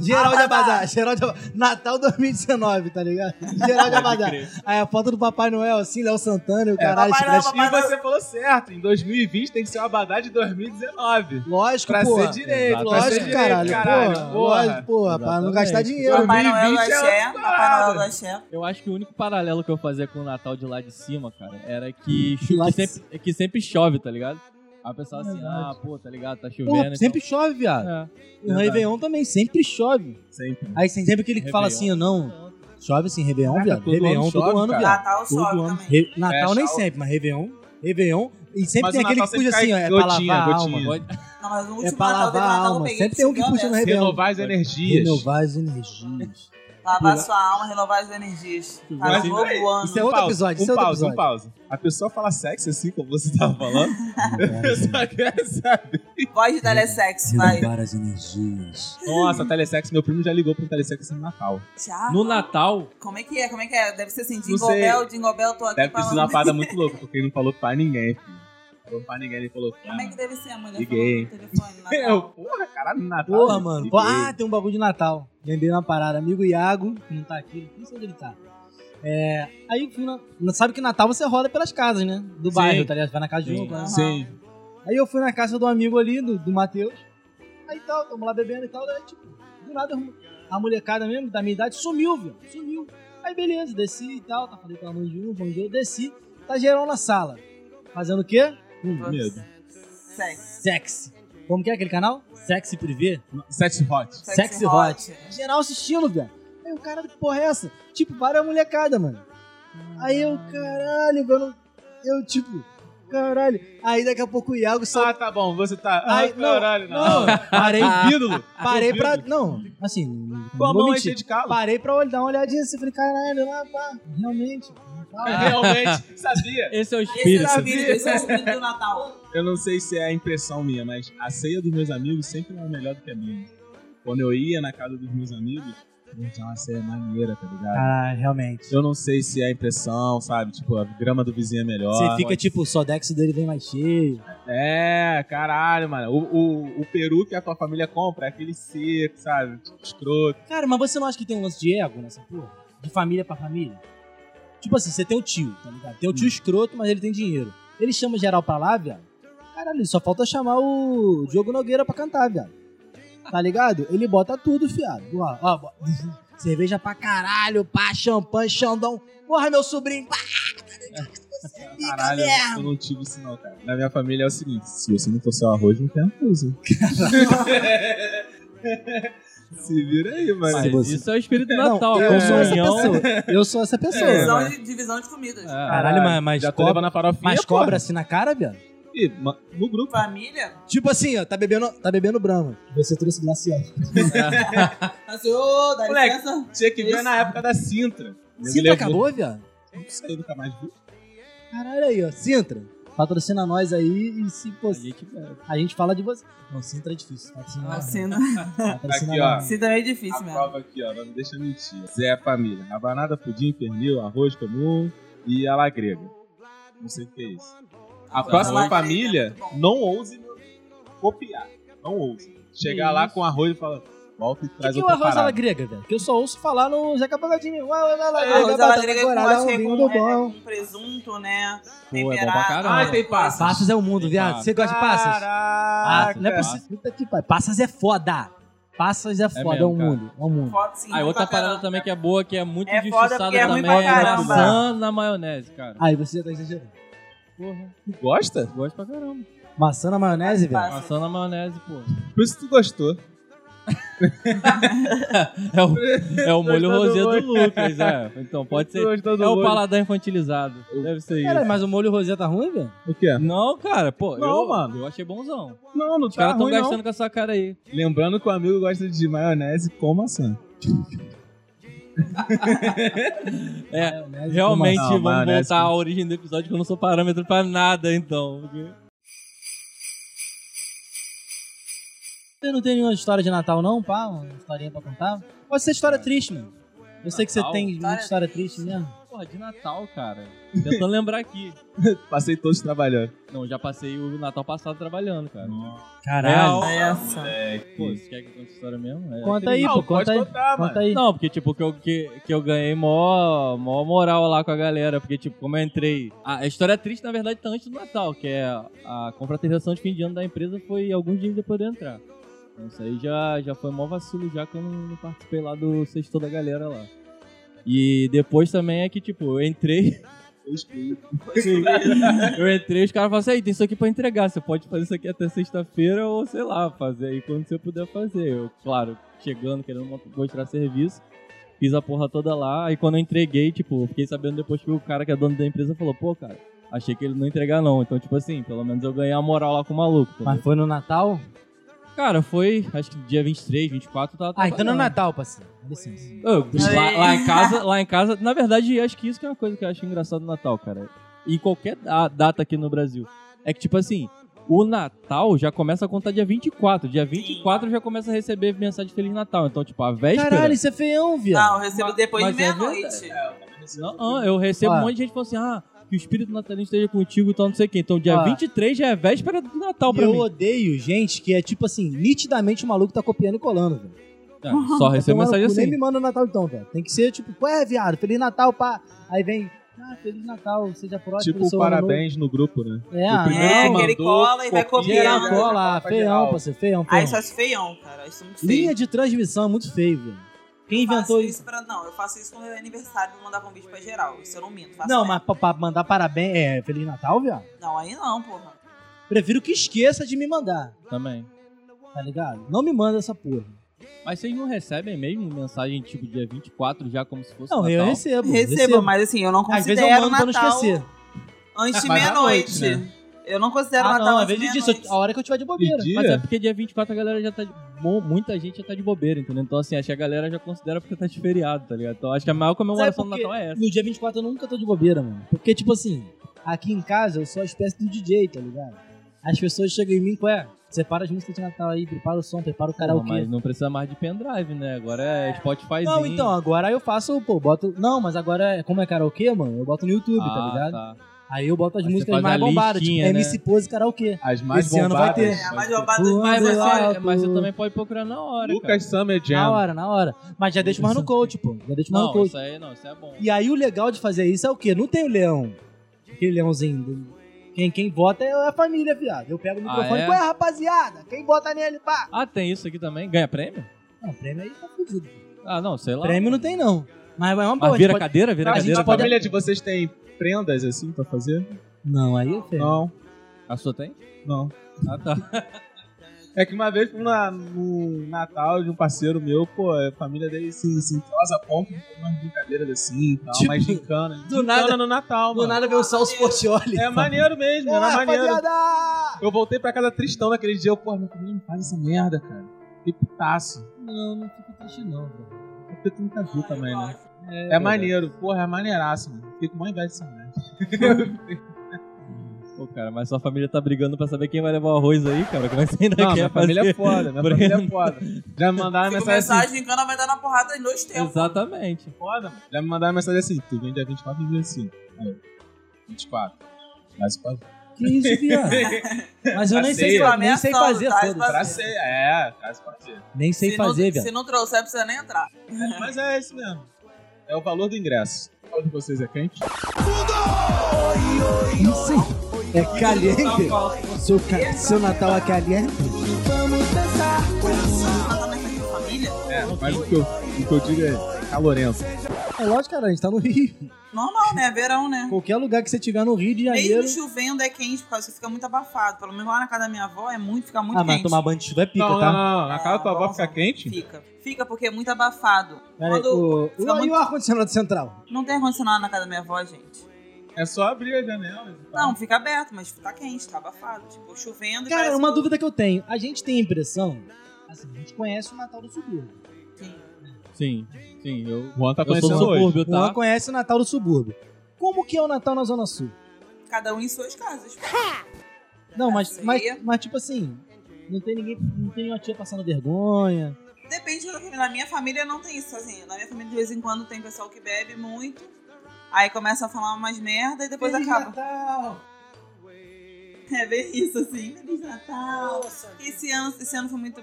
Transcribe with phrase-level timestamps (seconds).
[0.00, 1.38] Geral de Abadá, geral de Abadá.
[1.54, 3.34] Natal 2019, tá ligado?
[3.66, 4.30] Geral de Abadá.
[4.64, 7.10] Aí a foto do Papai Noel, assim, Léo Santana e o caralho.
[7.12, 10.30] Papai Noel, chiclete- E você falou certo, em 2020 tem que ser o Abadá de
[10.30, 11.42] 2019.
[11.46, 12.32] Lógico, Pra porra.
[12.32, 13.70] ser direito, pra Lógico, ser direito, caralho.
[13.70, 14.12] caralho.
[14.14, 14.62] porra, porra.
[14.64, 16.16] Lógico, porra, pra não gastar dinheiro.
[16.18, 17.32] Papai Noel do 2020 é Axé.
[17.32, 18.00] Papai Noel do.
[18.00, 18.40] Axé.
[18.52, 20.90] Eu acho que o único paralelo que eu fazia com o Natal de lá de
[20.92, 24.40] cima, cara, era que, que, sempre, que sempre chove, tá ligado?
[24.84, 25.54] Aí o pessoal assim, Verdade.
[25.54, 26.96] ah, pô, tá ligado, tá chovendo.
[26.96, 27.82] sempre chove, viado.
[27.84, 27.96] então...
[28.50, 28.52] É.
[28.54, 30.18] No Réveillon também, sempre chove.
[30.30, 30.68] Sempre.
[30.74, 31.96] Aí tem sempre aquele que fala assim, Réveillon.
[32.28, 32.52] não.
[32.80, 33.84] Chove assim, Réveillon, Caraca, viado.
[33.84, 34.78] todo Réveillon todo chove, ano, cara.
[34.78, 34.98] viado.
[35.04, 35.68] Natal Todo chove ano.
[35.68, 35.86] também.
[35.88, 37.48] Re- Natal É, nem sempre, mas Réveillon.
[37.82, 38.28] Réveillon.
[38.54, 39.76] E sempre Mas tem o aquele que puxa assim, ó.
[39.78, 40.78] É pra lavar a alma.
[40.80, 40.88] Não,
[41.50, 42.88] mas no É último pra Natal lavar a alma.
[42.88, 43.76] Sempre tem um que puxa no essa.
[43.78, 44.00] Réveillon.
[44.00, 44.98] Renovar as energias.
[44.98, 46.51] Renovar as energias.
[46.84, 48.82] Lavar sua alma, renovar as energias.
[48.98, 49.84] Tá peraí, ano.
[49.84, 51.52] Isso é outro episódio, Um isso é outro pausa, um pausa.
[51.70, 53.92] A pessoa fala sexo assim, como você tava falando.
[54.64, 56.02] Eu só quero saber.
[56.34, 57.60] Voz de telesexo, vai.
[57.64, 58.98] as energias.
[59.06, 61.60] Nossa, telesexo, meu primo já ligou pro telesexo no Natal.
[61.76, 62.10] Já?
[62.12, 63.48] No Natal, Como é que é?
[63.48, 63.92] Como é que é?
[63.96, 64.68] Deve ser assim, Jingle.
[64.68, 67.32] Bell, Jingle Bell, tô aqui Deve ter sido uma parada muito louca, porque ele não
[67.32, 68.41] falou pra ninguém, filho.
[68.92, 69.72] Falou pra ninguém, ele falou.
[69.82, 71.26] Como é que deve ser a mulher Liguei.
[71.26, 72.30] falando no telefone no Eu, Natal?
[72.36, 73.24] porra, caralho, Natal.
[73.34, 73.84] Porra, mano.
[73.86, 74.00] Liguei.
[74.00, 75.28] ah, tem um bagulho de Natal.
[75.46, 76.18] Lembrei uma parada.
[76.18, 78.34] Amigo Iago, que não tá aqui, não sei onde ele tá.
[79.02, 80.20] É, aí fui na,
[80.52, 82.22] sabe que Natal você roda pelas casas, né?
[82.38, 82.54] Do Sim.
[82.54, 83.10] bairro, tá ligado?
[83.10, 83.56] Vai na casa Sim.
[83.56, 83.72] junto.
[83.72, 83.86] né?
[83.86, 84.26] Sim.
[84.86, 86.94] Aí eu fui na casa do amigo ali, do, do Matheus.
[87.68, 88.84] Aí tal, tamo lá bebendo e tal.
[88.86, 89.22] Daí, tipo,
[89.66, 89.96] do nada
[90.50, 92.36] a molecada mesmo, da minha idade, sumiu, viu?
[92.52, 92.86] Sumiu.
[93.24, 94.46] Aí beleza, desci e tal.
[94.48, 96.12] Tá, falei com a mãe de um, bom dia, desci.
[96.46, 97.38] Tá geral na sala.
[97.94, 98.54] Fazendo o quê?
[98.84, 99.42] Hum, Medo.
[99.68, 100.62] Sexo.
[100.62, 101.12] sexy.
[101.48, 102.22] Como que é aquele canal?
[102.34, 103.20] Sexy Privé?
[103.48, 104.14] Sexy hot.
[104.16, 105.12] Sexy hot.
[105.30, 106.30] Geral assistindo, velho.
[106.64, 107.70] Aí o cara, que porra é essa?
[107.92, 109.20] Tipo, várias molecada, mano.
[110.00, 111.54] Aí eu, caralho, velho.
[112.04, 112.62] Eu, tipo,
[113.10, 113.60] caralho.
[113.82, 115.06] Aí daqui a pouco o Iago só.
[115.06, 116.02] Ah, tá bom, você tá.
[116.06, 117.26] Ai, Ai, caralho, não.
[117.26, 118.44] Não, parei, Ídolo.
[118.62, 119.16] parei pra.
[119.18, 120.98] Não, assim, não, não Com a mão mentir.
[120.98, 121.48] enchida de calo.
[121.48, 122.78] Parei pra olhar, dar uma olhadinha assim.
[122.78, 123.92] Falei, caralho, lá, pá.
[124.18, 124.68] Realmente.
[125.26, 126.68] Realmente, sabia?
[126.72, 127.42] esse é o Esse é espírito.
[127.42, 129.20] o espírito, esse é o espírito do Natal.
[129.34, 132.56] Eu não sei se é a impressão minha, mas a ceia dos meus amigos sempre
[132.56, 133.44] é melhor do que a minha.
[134.04, 135.72] Quando eu ia na casa dos meus amigos,
[136.18, 137.76] gente, é uma ceia maneira, tá ligado?
[137.76, 138.70] Ah, realmente.
[138.72, 140.52] Eu não sei se é a impressão, sabe?
[140.52, 141.92] Tipo, a grama do vizinho é melhor.
[141.94, 144.20] Você fica tipo, o Sodex dele vem mais cheio.
[144.46, 146.10] É, caralho, mano.
[146.10, 149.56] O, o, o peru que a tua família compra é aquele seco, sabe?
[149.58, 150.40] Tipo, escroto.
[150.48, 152.50] Cara, mas você não acha que tem um lance de ego nessa porra?
[152.82, 153.80] De família pra família?
[154.62, 155.98] Tipo assim, você tem o tio, tá ligado?
[155.98, 157.52] Tem o tio escroto, mas ele tem dinheiro.
[157.80, 159.00] Ele chama geral pra lá, viado.
[159.54, 162.50] Caralho, só falta chamar o Diogo Nogueira pra cantar, viado.
[163.30, 163.86] Tá ligado?
[163.90, 165.04] Ele bota tudo, fiado.
[165.14, 165.70] Ó, ó,
[166.38, 169.00] cerveja pra caralho, pá, champanhe, xandão.
[169.26, 170.16] Porra, meu sobrinho, pá!
[170.16, 172.58] Você fica Caralho, mesmo.
[172.58, 173.56] eu não tive isso não, cara.
[173.64, 176.44] Na minha família é o seguinte, se você não trouxer o arroz, não tem arroz.
[176.44, 176.56] hein?
[179.52, 180.52] Se vira aí, mano.
[180.58, 182.00] Mas você- isso é o espírito do Não, Natal.
[182.00, 183.24] eu sou essa pessoa.
[183.28, 184.10] Eu sou essa pessoa.
[184.12, 185.44] Divisão de, divisão de comidas.
[185.44, 185.48] É.
[185.48, 187.60] Caralho, mas, mas, Já tô cobra, levando a farofinha, mas porra.
[187.60, 188.56] cobra assim na cara, viado?
[188.94, 189.90] Ih, ma- no grupo.
[189.92, 190.52] Família?
[190.66, 192.58] Tipo assim, ó, tá bebendo, tá bebendo Brahma.
[192.76, 193.58] Você trouxe glacial.
[195.08, 196.16] Assim, ô, dá Moleque.
[196.16, 196.46] licença.
[196.52, 198.14] Tinha que ver na época da Sintra.
[198.42, 199.40] Sintra acabou, viado?
[199.74, 200.68] Não sei, nunca mais vi.
[201.50, 202.10] Caralho aí, ó.
[202.10, 202.60] Sintra.
[202.96, 205.06] Patrocina nós aí e se pô, A gente
[205.48, 206.24] a gente fala de você.
[206.52, 207.34] Não, Sintra é difícil.
[207.34, 207.78] Patrocina nós.
[207.78, 208.08] Assim,
[208.56, 209.58] Patrocina Aqui, ó.
[209.58, 210.38] também é difícil A mesmo.
[210.38, 211.82] prova aqui, ó, não me deixa mentir.
[211.86, 212.64] Zé Família.
[212.64, 214.90] Rabanada, pudim, pernil, arroz comum
[215.26, 216.02] e a grega.
[216.80, 217.56] Não sei o que é isso.
[218.10, 220.20] A Arroz próxima família, não ouse
[221.00, 221.48] copiar.
[221.82, 222.36] Não ouse.
[222.52, 223.80] Chegar lá com arroz e falar,
[224.22, 225.32] volta e O que, traz que é o arroz à la parada.
[225.32, 225.82] grega, velho?
[225.82, 227.66] Que eu só ouço falar no Zeca Pagodinho.
[227.66, 229.90] Ué, ué, ué, ué, Arroz à la batata grega com, que é um vinho com,
[229.90, 230.30] é, bom.
[230.30, 231.60] com presunto, né?
[231.90, 232.80] Pô, é bom pra caramba.
[232.82, 233.38] Ah, tem passas.
[233.38, 234.42] Passas é o mundo, Tem viado.
[234.42, 235.22] Você gosta de passas?
[235.22, 236.20] Ah, Caraca.
[236.20, 236.78] não é possível.
[236.96, 237.06] Que.
[237.26, 238.30] Passas é foda.
[238.78, 239.90] Passas é foda, é, mesmo, um cara.
[239.90, 240.10] mundo.
[240.18, 240.50] É um mundo.
[240.50, 242.78] Foda, sim, Ah, e ruim outra parada também que é boa, que é muito É
[242.78, 245.76] injustiçada é também, é maçã na maionese, cara.
[245.78, 246.70] Aí você já tá exagerando.
[247.36, 248.44] Porra, Tu gosta?
[248.56, 249.24] gosto pra caramba.
[249.58, 250.72] Maçã na maionese, velho?
[250.74, 251.74] Maçã na maionese, pô.
[252.14, 252.96] Por isso tu gostou.
[255.54, 255.78] É o,
[256.20, 257.20] é o molho rosé do.
[257.32, 258.10] Lucas, é.
[258.16, 258.82] Então pode ser.
[258.82, 259.42] É o molho.
[259.42, 260.54] paladar infantilizado.
[260.82, 261.28] Deve ser isso.
[261.28, 262.72] Caralho, mas o molho rosé tá ruim, velho?
[262.88, 263.16] O quê?
[263.18, 264.16] Não, cara, pô.
[264.18, 264.78] Não, eu, mano.
[264.78, 265.56] Eu achei bonzão.
[265.74, 266.82] Não, não Os caras tá tão ruim, gastando não.
[266.82, 267.56] com essa cara aí.
[267.72, 270.36] Lembrando que o amigo gosta de maionese com maçã.
[273.70, 276.76] É, Maionese realmente, Não, vamos maionese voltar à origem do episódio que eu não sou
[276.76, 278.40] parâmetro pra nada, então.
[278.42, 278.81] porque-
[282.42, 284.08] Você não tem nenhuma história de Natal, não, pá?
[284.08, 285.22] Uma historinha pra contar?
[285.48, 286.52] Pode ser história triste, mano.
[287.04, 287.52] Eu sei que você Natal?
[287.52, 288.88] tem muita História história triste mesmo.
[289.08, 290.24] Porra, de Natal, cara.
[290.52, 291.52] Tentando lembrar aqui.
[292.10, 293.12] Passei todos trabalhando.
[293.32, 295.48] Não, já passei o Natal passado trabalhando, cara.
[296.04, 296.64] Caralho.
[296.64, 297.22] Essa.
[297.76, 299.14] Pô, você quer que eu conte a história mesmo?
[299.14, 300.18] É Conta aí, pô, Não, conta pode aí.
[300.18, 300.78] contar, Conta mano.
[300.80, 300.94] aí.
[300.94, 304.56] Não, porque, tipo, que eu, que, que eu ganhei mó, mó moral lá com a
[304.56, 305.00] galera.
[305.00, 306.10] Porque, tipo, como eu entrei.
[306.24, 309.74] A, a história triste, na verdade, tá antes do Natal, que é a, a confraternização
[309.74, 312.00] de fim de ano da empresa foi alguns dias depois de eu entrar.
[312.52, 315.84] Então isso aí já, já foi mó vacilo, já que eu não, participei lá do
[315.86, 316.84] sexto da galera lá.
[317.66, 320.00] E depois também é que, tipo, eu entrei.
[322.38, 324.28] eu entrei e os caras falaram assim, aí, tem isso aqui pra entregar.
[324.28, 327.86] Você pode fazer isso aqui até sexta-feira ou, sei lá, fazer aí quando você puder
[327.86, 328.28] fazer.
[328.28, 331.00] Eu, claro, chegando, querendo mo- mostrar serviço.
[331.60, 332.66] Fiz a porra toda lá.
[332.66, 335.36] Aí quando eu entreguei, tipo, eu fiquei sabendo depois que o cara que é dono
[335.36, 336.36] da empresa falou, pô, cara,
[336.72, 337.80] achei que ele não ia entregar não.
[337.82, 340.10] Então, tipo assim, pelo menos eu ganhei a moral lá com o maluco.
[340.10, 340.24] entendeu?
[340.34, 341.20] Mas foi no Natal?
[341.96, 344.78] Cara, foi, acho que dia 23, 24, tava Ah, então no trabalhando.
[344.78, 345.50] Natal, parceiro.
[345.68, 346.04] Licença.
[346.24, 349.28] Ô, lá, lá em casa, lá em casa, na verdade, acho que isso que é
[349.28, 350.88] uma coisa que eu acho engraçado no Natal, cara.
[351.26, 353.06] E qualquer da- data aqui no Brasil.
[353.44, 354.08] É que, tipo assim,
[354.48, 356.88] o Natal já começa a contar dia 24.
[356.88, 359.46] Dia 24 já começa a receber mensagem de Feliz Natal.
[359.46, 360.30] Então, tipo, a véspera...
[360.30, 361.46] Caralho, isso é feião, viado.
[361.50, 363.08] Não, eu recebo depois de Mas é meia-noite.
[363.78, 364.78] Não, não, eu recebo Ó.
[364.78, 367.48] um monte de gente falando assim, ah, que o espírito natalino esteja contigo e tal,
[367.48, 367.80] não sei o quê.
[367.80, 368.24] Então, dia Ó.
[368.24, 370.18] 23 já é véspera do Natal pra eu mim.
[370.18, 373.92] odeio gente que é tipo assim, nitidamente o maluco tá copiando e colando, velho.
[374.42, 375.70] É, só recebo Tomar no mensagem cu, Nem assim.
[375.70, 376.66] me manda no Natal então, velho.
[376.72, 378.80] Tem que ser tipo, ué, viado, Feliz Natal, pá.
[379.10, 381.34] Aí vem, ah, Feliz Natal, seja próximo.
[381.44, 382.80] Tipo, parabéns no grupo, né?
[382.92, 385.36] É, O ah, primeiro É, que que ele mandou, cola e vai copia, Geral copiando.
[385.36, 387.04] já cola, feião, parceiro, feião, Aí feião.
[387.04, 388.08] isso é feião, cara.
[388.08, 388.50] Isso é muito feio.
[388.52, 390.31] Linha de transmissão é muito feio, velho.
[390.68, 391.30] Quem inventou isso?
[391.30, 391.60] isso pra.
[391.62, 394.18] Não, eu faço isso quando é aniversário pra mandar convite pra geral.
[394.22, 394.74] Isso eu não minto.
[394.74, 395.08] Faço Não, mesmo.
[395.14, 397.44] mas pra, pra mandar parabéns, é Feliz Natal, viado?
[397.60, 398.52] Não, aí não, porra.
[399.08, 401.26] Prefiro que esqueça de me mandar, Também.
[401.92, 402.46] tá ligado?
[402.48, 403.44] Não me manda essa porra.
[404.06, 407.70] Mas vocês não recebem mesmo mensagem, tipo, dia 24 já como se fosse Não, Natal?
[407.72, 408.30] eu recebo.
[408.32, 410.84] Recebo, mas assim, eu não Às vezes eu considero mando pra não Natal esquecer.
[411.58, 412.60] antes de meia-noite.
[412.60, 412.92] noite, né?
[413.26, 414.88] Eu não considero Ah, Natal não, às antes de vezes disso, meia-noite.
[414.90, 415.76] a hora que eu tiver de bobeira.
[415.94, 417.52] Mas é porque dia 24 a galera já tá de...
[417.82, 419.42] Muita gente já tá de bobeira, entendeu?
[419.42, 421.96] Então, assim, acho que a galera já considera porque tá de feriado, tá ligado?
[421.98, 423.60] Então, acho que a maior comemoração do Natal é essa.
[423.60, 425.20] No dia 24 eu nunca tô de bobeira, mano.
[425.30, 426.04] Porque, tipo assim,
[426.44, 428.74] aqui em casa eu sou a espécie do DJ, tá ligado?
[429.24, 430.46] As pessoas chegam em mim, qual é?
[430.68, 433.08] Separa as músicas de Natal aí, prepara o som, prepara o karaokê.
[433.08, 434.74] mas não precisa mais de pendrive, né?
[434.76, 435.84] Agora é Spotifyzinho.
[435.90, 437.74] Não, então, agora eu faço, pô, boto.
[437.76, 440.72] Não, mas agora, é- como é karaokê, mano, eu boto no YouTube, tá Ah, ligado?
[440.72, 440.96] tá.
[441.32, 443.08] Aí eu boto as você músicas mais a bombadas, tipo né?
[443.08, 444.18] MC Pose karaokê.
[444.22, 445.36] As mais Esse ano vai bombadas.
[445.38, 445.42] ter.
[445.42, 448.52] É, a mais roubada dos Mas você, mas também pode procurar na hora, cara.
[448.52, 449.50] Lucas Summer Na Jam.
[449.52, 450.14] hora, na hora.
[450.38, 451.56] Mas já deixo mais no coach, pô.
[451.66, 452.26] Já deixo mais no Não, coach.
[452.28, 453.14] isso aí não, isso é bom.
[453.18, 454.74] E aí o legal de fazer isso é o quê?
[454.74, 455.52] Não tem o leão.
[456.12, 457.06] Aquele leãozinho.
[457.54, 459.30] Quem, quem vota é a família, viado.
[459.30, 460.06] Eu pego o Ah, microfone, é?
[460.06, 461.00] qual é, rapaziada?
[461.08, 462.08] Quem bota nele, pá?
[462.12, 463.08] Ah, tem isso aqui também?
[463.10, 463.64] Ganha prêmio?
[464.02, 465.08] Não, prêmio aí tá fudido.
[465.46, 466.02] Ah, não, sei lá.
[466.06, 466.86] Prêmio não tem, não.
[467.18, 467.56] Mas é uma boa.
[467.60, 468.80] Mas a vira pode- cadeira, vira a gente cadeira.
[468.80, 469.90] A pode- família de vocês tem
[470.22, 471.44] prendas assim pra fazer?
[471.84, 472.62] Não, aí é feio.
[472.62, 472.92] Não,
[473.48, 473.94] A sua tem?
[474.26, 474.48] não.
[474.88, 475.16] Ah, tá.
[476.34, 480.30] É que uma vez fui na- no Natal de um parceiro meu, pô, a família
[480.30, 484.14] dele se, se entrosa a ponto de umas brincadeiras assim e tal, Tipo, mais gincana.
[484.16, 485.48] do Gincana nada- no Natal, Do mano.
[485.52, 486.78] nada veio o Salso Portioli.
[486.80, 488.22] É maneiro mesmo, Ô, era maneiro.
[488.24, 489.18] rapaziada!
[489.20, 492.18] Eu voltei pra casa tristão naquele dia, eu, pô, meu filho, não faz essa merda,
[492.18, 492.44] cara.
[492.82, 493.68] Que putaço.
[493.78, 495.26] Não, não fico triste não, velho.
[495.68, 496.96] É porque tu nunca viu também, né?
[497.50, 499.31] É, maneiro, porra, é maneiraço, mano.
[499.42, 500.06] Fiquei com uma inveja dessa.
[502.56, 505.24] Pô, cara, mas sua família tá brigando pra saber quem vai levar o arroz aí,
[505.24, 505.48] cara.
[505.48, 506.54] Como é que você ainda Não, quer minha fazer?
[506.54, 507.96] família é foda, minha família é foda.
[508.38, 511.10] Já me mandaram Fica mensagem assim, mensagem, engana, vai dar na porrada em dois tempos.
[511.10, 511.90] Exatamente.
[511.98, 512.42] foda, mano.
[512.52, 514.76] Já me mandaram mensagem assim, tu vem dia 24 e 25.
[515.00, 515.16] Aí,
[515.88, 516.38] 24.
[517.00, 517.40] Mas pode.
[517.74, 518.50] Que isso, viado?
[519.34, 521.32] Mas eu Pra nem sei, fa- nem sei fazer, Tá, foda-se.
[521.32, 523.02] Pra ser, é, traz pode ser.
[523.14, 524.04] Nem sei se fazer, não, viado.
[524.04, 525.26] Se não trouxer, precisa nem entrar.
[525.80, 526.70] Mas é isso mesmo.
[527.32, 528.28] É o valor do ingresso.
[528.50, 529.40] Qual de vocês é quente?
[531.62, 531.96] Não sei.
[532.52, 533.22] É caliente?
[533.98, 535.72] Seu, ca- seu Natal é caliente?
[535.82, 536.48] Natal
[538.28, 539.10] na frente da família?
[539.30, 541.82] É, mas o que eu, o que eu digo é calorento.
[542.42, 543.54] É lógico, cara, a gente tá no Rio.
[543.92, 544.50] Normal, né?
[544.50, 545.06] Verão, né?
[545.10, 546.82] Qualquer lugar que você tiver no Rio de Janeiro.
[546.82, 548.98] Mesmo chovendo é quente, por causa que fica muito abafado.
[548.98, 551.04] Pelo menos lá na casa da minha avó é muito, fica muito Ah, mas quente.
[551.04, 552.12] tomar banho de chuva é pica, não, tá?
[552.12, 553.68] não, não, Na casa da tua avó fica quente?
[553.70, 554.02] Fica.
[554.22, 555.60] Fica porque é muito abafado.
[555.78, 558.04] Pera aí, Quando o, fica o, muito- E o ar-condicionado central?
[558.10, 559.92] Não tem ar-condicionado na casa da minha avó, gente.
[560.34, 561.46] É só abrir e tal.
[561.88, 563.84] Não, fica aberto, mas tá quente, tá abafado.
[563.90, 565.84] Tipo, chovendo e Cara, uma que- dúvida que eu tenho.
[565.86, 566.98] A gente tem a impressão.
[567.48, 569.10] Assim, a gente conhece o Natal do subúrbio.
[570.42, 570.66] Sim.
[571.02, 571.28] Sim.
[571.28, 572.40] Eu, O Juan tá eu sou do hoje.
[572.40, 572.94] subúrbio, O Juan tá?
[572.94, 574.14] conhece o Natal do subúrbio.
[574.58, 575.90] Como que é o Natal na Zona Sul?
[576.48, 577.56] Cada um em suas casas.
[578.76, 580.36] Não, mas, mas, mas tipo assim,
[580.88, 583.36] não tem ninguém, não tem uma tia passando vergonha.
[583.68, 584.38] Depende da família.
[584.38, 585.84] Na minha família não tem isso, assim.
[585.86, 588.22] Na minha família, de vez em quando, tem pessoal que bebe muito.
[588.90, 591.06] Aí começa a falar umas merda e depois acaba.
[591.06, 591.80] Natal!
[593.30, 594.36] É bem isso, assim.
[594.36, 595.40] Feliz Natal.
[595.80, 597.02] Esse ano, esse ano foi muito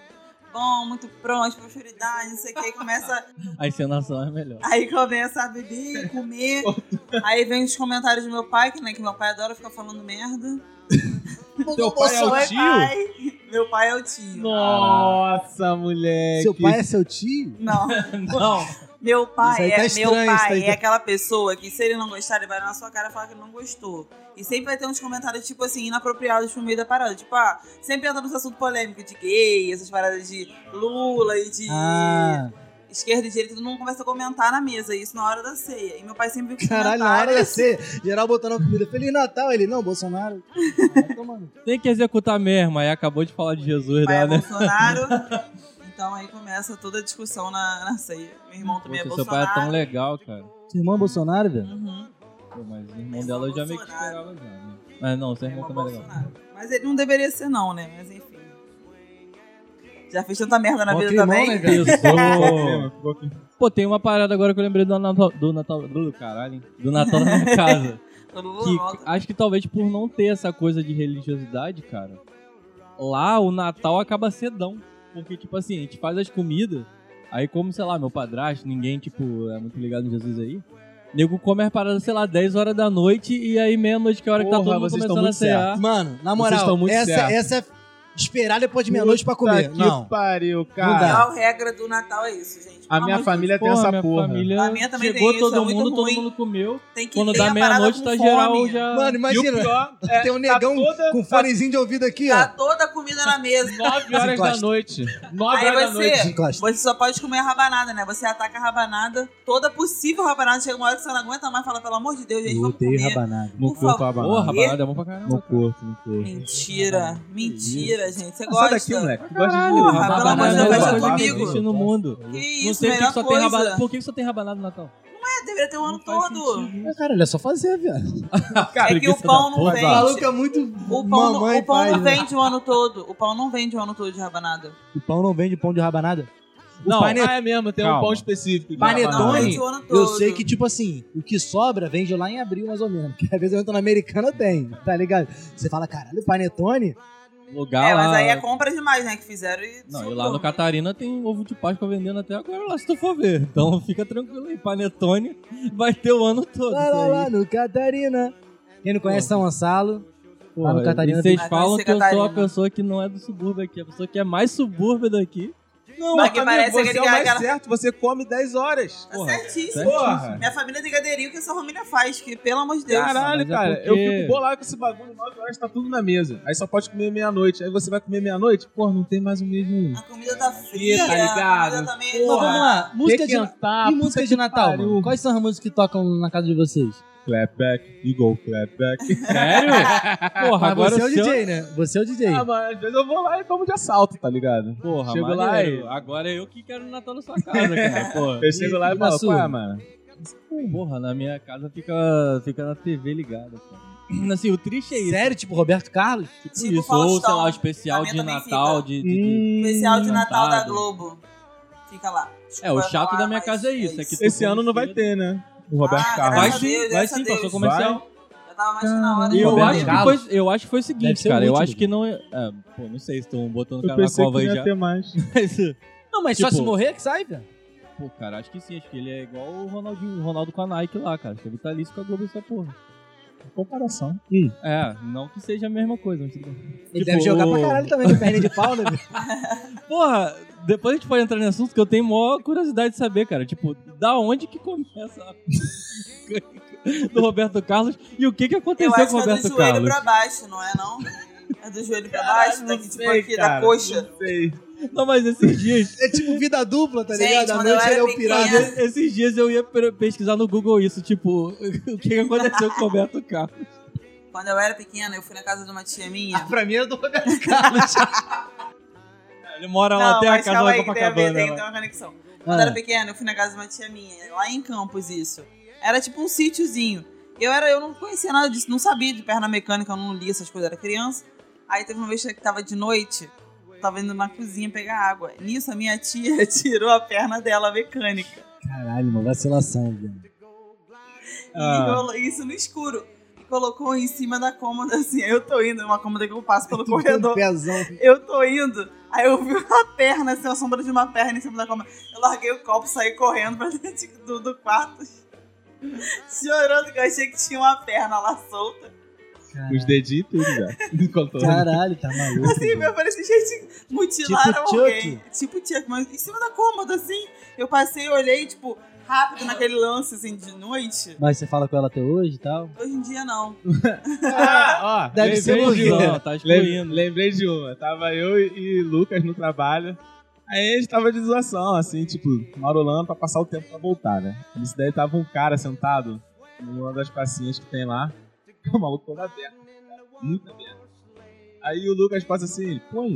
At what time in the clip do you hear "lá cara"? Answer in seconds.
230.97-231.33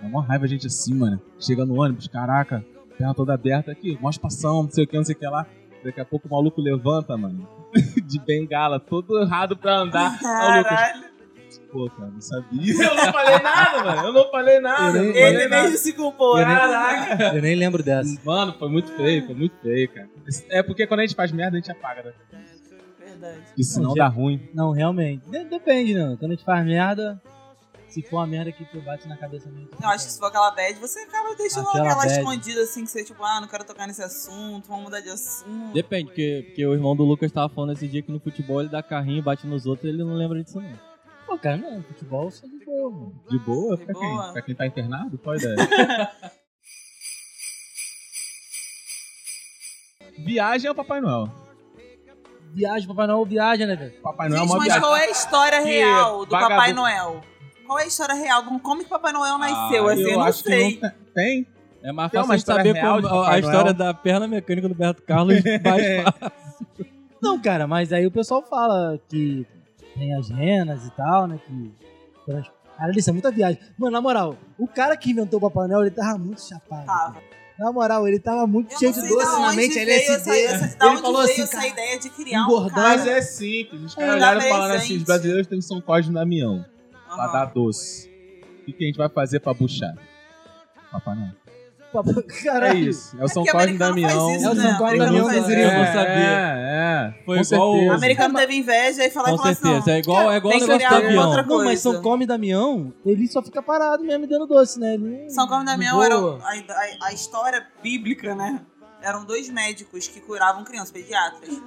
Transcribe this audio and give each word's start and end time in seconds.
dá 0.00 0.06
uma 0.08 0.22
raiva 0.22 0.44
a 0.44 0.48
gente 0.48 0.66
assim, 0.66 0.94
mano. 0.94 1.20
Chega 1.40 1.64
no 1.64 1.80
ônibus, 1.80 2.06
caraca, 2.08 2.64
perna 2.96 3.14
toda 3.14 3.34
aberta 3.34 3.72
aqui, 3.72 3.96
mó 4.00 4.10
espação, 4.10 4.62
não 4.64 4.70
sei 4.70 4.84
o 4.84 4.86
que, 4.86 4.96
não 4.96 5.04
sei 5.04 5.14
o 5.14 5.18
que 5.18 5.26
lá. 5.26 5.46
Daqui 5.84 6.00
a 6.00 6.04
pouco 6.04 6.26
o 6.28 6.30
maluco 6.30 6.60
levanta, 6.60 7.16
mano, 7.16 7.48
de 8.04 8.18
bengala, 8.20 8.80
todo 8.80 9.20
errado 9.22 9.56
pra 9.56 9.76
andar. 9.78 10.18
Aí 10.22 10.54
o 10.54 10.58
Lucas, 10.58 10.70
Caralho. 10.78 11.04
pô, 11.72 11.88
cara, 11.90 12.10
não 12.10 12.20
sabia. 12.20 12.74
Eu 12.84 12.94
não 12.96 13.12
falei 13.12 13.38
nada, 13.38 13.84
mano, 13.84 14.06
eu 14.08 14.12
não 14.12 14.30
falei 14.30 14.60
nada. 14.60 14.98
Eu 14.98 15.04
eu 15.04 15.12
nem- 15.12 15.22
Ele 15.22 15.48
nada. 15.48 15.62
mesmo 15.62 15.78
se 15.78 15.92
culpou, 15.94 16.38
Eu 16.38 16.46
nem-? 16.46 16.56
Caraca. 16.56 17.36
Eu 17.36 17.42
nem 17.42 17.54
lembro 17.54 17.82
dessa. 17.82 18.20
Mano, 18.24 18.52
foi 18.58 18.68
muito 18.68 18.90
feio, 18.96 19.24
foi 19.24 19.34
muito 19.36 19.56
feio, 19.62 19.88
cara. 19.88 20.08
É 20.50 20.62
porque 20.62 20.86
quando 20.86 21.00
a 21.00 21.06
gente 21.06 21.14
faz 21.16 21.30
merda, 21.32 21.56
a 21.56 21.60
gente 21.60 21.70
apaga, 21.70 22.02
né? 22.02 22.12
Verdade. 23.18 23.42
Porque 23.46 23.64
senão 23.64 23.88
Não, 23.88 23.94
dá 23.94 24.08
ruim. 24.08 24.48
Não, 24.54 24.70
realmente. 24.72 25.28
De- 25.28 25.44
depende, 25.44 25.94
não. 25.94 26.16
Quando 26.16 26.32
a 26.32 26.34
gente 26.34 26.44
faz 26.44 26.64
merda, 26.64 27.20
se 27.88 28.02
for 28.02 28.16
uma 28.18 28.26
merda 28.26 28.52
que 28.52 28.64
tu 28.66 28.80
bate 28.82 29.08
na 29.08 29.16
cabeça 29.16 29.48
mesmo. 29.50 29.70
Eu 29.80 29.88
acho 29.88 30.06
que 30.06 30.12
se 30.12 30.18
for 30.18 30.26
aquela 30.26 30.50
bad, 30.50 30.78
você 30.78 31.00
acaba 31.00 31.34
deixando 31.34 31.68
Aquela 31.68 31.86
aquela, 31.92 32.06
escondida 32.06 32.62
assim, 32.62 32.84
que 32.84 32.90
você, 32.90 33.02
tipo, 33.04 33.22
ah, 33.24 33.40
não 33.40 33.48
quero 33.48 33.64
tocar 33.64 33.86
nesse 33.86 34.02
assunto, 34.02 34.68
vamos 34.68 34.84
mudar 34.84 35.00
de 35.00 35.08
assunto. 35.10 35.72
Depende, 35.72 36.06
porque, 36.06 36.44
porque 36.46 36.66
o 36.66 36.74
irmão 36.74 36.94
do 36.94 37.04
Lucas 37.04 37.32
tava 37.32 37.48
falando 37.52 37.72
esse 37.72 37.88
dia 37.88 38.02
que 38.02 38.12
no 38.12 38.20
futebol 38.20 38.60
ele 38.60 38.68
dá 38.68 38.82
carrinho, 38.82 39.22
bate 39.22 39.46
nos 39.46 39.66
outros 39.66 39.88
ele 39.88 40.04
não 40.04 40.14
lembra 40.14 40.42
disso 40.42 40.60
não. 40.60 40.88
Pô, 41.26 41.38
cara, 41.38 41.56
não. 41.56 41.82
Futebol 41.82 42.30
sou 42.30 42.48
de 42.48 42.64
boa, 42.64 42.90
mano. 42.90 43.22
De 43.28 43.38
boa? 43.38 43.76
De 43.76 43.84
pra 43.84 43.92
boa. 43.94 44.22
quem? 44.24 44.32
Pra 44.32 44.42
quem 44.42 44.54
tá 44.54 44.66
internado? 44.66 45.18
Qual 45.18 45.34
a 45.34 45.36
ideia? 45.38 46.10
Viagem 50.18 50.68
ao 50.68 50.74
Papai 50.74 51.00
Noel. 51.00 51.47
Viagem, 52.54 52.88
Papai 52.88 53.06
Noel 53.06 53.24
viaja, 53.24 53.66
né, 53.66 53.76
velho? 53.76 53.92
Papai 54.02 54.28
Noel 54.28 54.38
é 54.38 54.42
Gente, 54.42 54.50
uma 54.50 54.58
mas 54.58 54.66
viagem. 54.66 54.82
qual 54.82 54.96
é 54.96 55.04
a 55.04 55.10
história 55.10 55.62
Que 55.62 55.68
real 55.68 56.24
do 56.24 56.30
vagabundo- 56.30 56.56
Papai 56.56 56.72
Noel? 56.72 57.20
Qual 57.66 57.78
é 57.78 57.82
a 57.82 57.86
história 57.86 58.14
real? 58.14 58.44
Como- 58.44 58.82
que 58.82 58.88
Papai 58.88 59.12
Noel 59.12 59.38
nasceu? 59.38 59.88
Ah, 59.88 59.92
assim, 59.92 60.02
eu, 60.02 60.18
não 60.18 60.24
acho 60.24 60.42
que 60.42 60.48
sei. 60.50 60.80
não 60.82 60.90
tem. 61.14 61.46
É 61.82 61.92
mais 61.92 62.10
fácil 62.10 62.32
a 62.32 62.38
saber 62.38 62.72
real 62.74 63.02
como- 63.02 63.08
de 63.22 63.28
a, 63.28 63.30
a 63.34 63.38
história 63.38 63.60
Noel? 63.62 63.74
da 63.74 63.94
perna 63.94 64.26
mecânica 64.26 64.68
do 64.68 64.74
Beto 64.74 65.02
Carlos 65.02 65.34
mais 65.62 66.02
fácil. 66.02 66.86
Não, 67.22 67.40
cara, 67.40 67.66
mas 67.66 67.92
aí 67.92 68.06
o 68.06 68.10
pessoal 68.10 68.42
fala 68.42 68.98
que 69.08 69.46
tem 69.94 70.14
as 70.14 70.30
renas 70.30 70.86
e 70.86 70.90
tal, 70.92 71.26
né? 71.26 71.38
Que. 71.46 71.72
Cara, 72.76 72.92
isso 72.96 73.10
é 73.10 73.12
muita 73.12 73.30
viagem. 73.30 73.60
Mano, 73.76 73.92
na 73.92 74.00
moral, 74.00 74.36
o 74.58 74.66
cara 74.68 74.96
que 74.96 75.10
inventou 75.10 75.38
o 75.38 75.42
Papai 75.50 75.66
Noel, 75.68 75.82
ele 75.82 75.90
tava 75.90 76.16
muito 76.18 76.40
chapado. 76.40 76.86
Tava. 76.86 77.16
Na 77.58 77.72
moral, 77.72 78.06
ele 78.06 78.20
tava 78.20 78.46
muito 78.46 78.72
Eu 78.72 78.78
cheio 78.78 78.92
não 78.94 79.02
de 79.02 79.08
doce 79.08 79.40
na 79.40 79.52
mente, 79.52 79.78
LSD. 79.78 80.14
essa, 80.14 80.36
essa, 80.64 80.76
da 80.78 80.86
ele 80.86 80.92
onde 80.94 81.02
falou 81.02 81.22
veio 81.22 81.32
assim, 81.32 81.42
essa 81.42 81.52
cara, 81.56 81.66
ideia 81.68 81.98
de 81.98 82.10
criar 82.10 82.40
um 82.40 82.44
engordar- 82.44 82.74
cara. 82.74 82.88
Mas 82.98 83.06
é 83.06 83.20
simples. 83.22 83.82
Os 83.82 83.94
caras 83.94 84.10
Não 84.10 84.16
olharam 84.16 84.40
e 84.40 84.48
falaram 84.48 84.74
assim: 84.76 84.96
os 84.96 85.02
brasileiros 85.02 85.46
têm 85.48 85.60
São 85.60 85.80
Cosme 85.80 86.12
e 86.12 86.14
Damião. 86.14 86.64
Pra 87.14 87.24
Aham. 87.24 87.32
dar 87.32 87.44
doce. 87.46 88.08
O 88.60 88.64
que, 88.66 88.72
que 88.72 88.84
a 88.84 88.86
gente 88.86 88.96
vai 88.96 89.08
fazer 89.08 89.40
pra 89.40 89.52
buchar? 89.54 89.94
Papai. 90.92 91.16
Papai- 91.92 92.14
É 92.18 92.42
Caralho. 92.44 92.78
isso. 92.90 93.16
É 93.18 93.24
o 93.24 93.28
São 93.28 93.42
porque 93.42 93.50
Cosme 93.58 93.72
e 93.72 93.82
americano 93.82 93.94
Damião. 94.02 94.30
É 94.30 94.50
o 94.50 94.54
né? 94.54 94.62
São 94.62 94.78
Cosme 94.78 94.96
e 94.96 94.98
Damião. 94.98 95.30
Eu 95.30 95.32
não 95.32 95.32
sabia. 95.34 96.04
É, 96.06 96.67
é. 96.98 97.22
Foi 97.24 97.38
com 97.38 97.44
igual 97.44 97.70
o- 97.70 97.72
certeza. 97.74 97.92
O 97.92 97.96
americano 97.96 98.34
teve 98.34 98.54
inveja 98.56 99.04
e 99.04 99.10
falou, 99.10 99.36
Com 99.38 99.44
assim, 99.46 99.54
certeza. 99.62 99.86
não, 99.86 99.92
É 99.94 99.98
igual, 99.98 100.32
é 100.32 100.36
igual 100.36 100.54
o 100.54 100.58
negócio 100.60 100.88
do 100.88 100.94
avião. 100.94 101.44
Não, 101.46 101.64
mas. 101.64 101.80
São 101.80 102.02
Come 102.02 102.24
e 102.24 102.26
Damião, 102.26 102.92
ele 103.06 103.26
só 103.28 103.42
fica 103.42 103.62
parado 103.62 104.02
mesmo 104.04 104.26
dando 104.26 104.46
doce, 104.46 104.78
né? 104.80 104.94
Ele 104.94 105.30
São 105.30 105.46
e 105.46 105.50
não 105.50 105.64
Damião 105.64 106.02
era 106.02 106.14
a, 106.16 106.28
a- 106.52 107.06
a 107.08 107.12
história 107.12 107.66
bíblica, 107.82 108.34
né? 108.34 108.60
Eram 109.02 109.24
dois 109.24 109.48
médicos 109.48 110.08
que 110.08 110.20
curavam 110.20 110.64
crianças, 110.64 110.90
pediatras. 110.90 111.60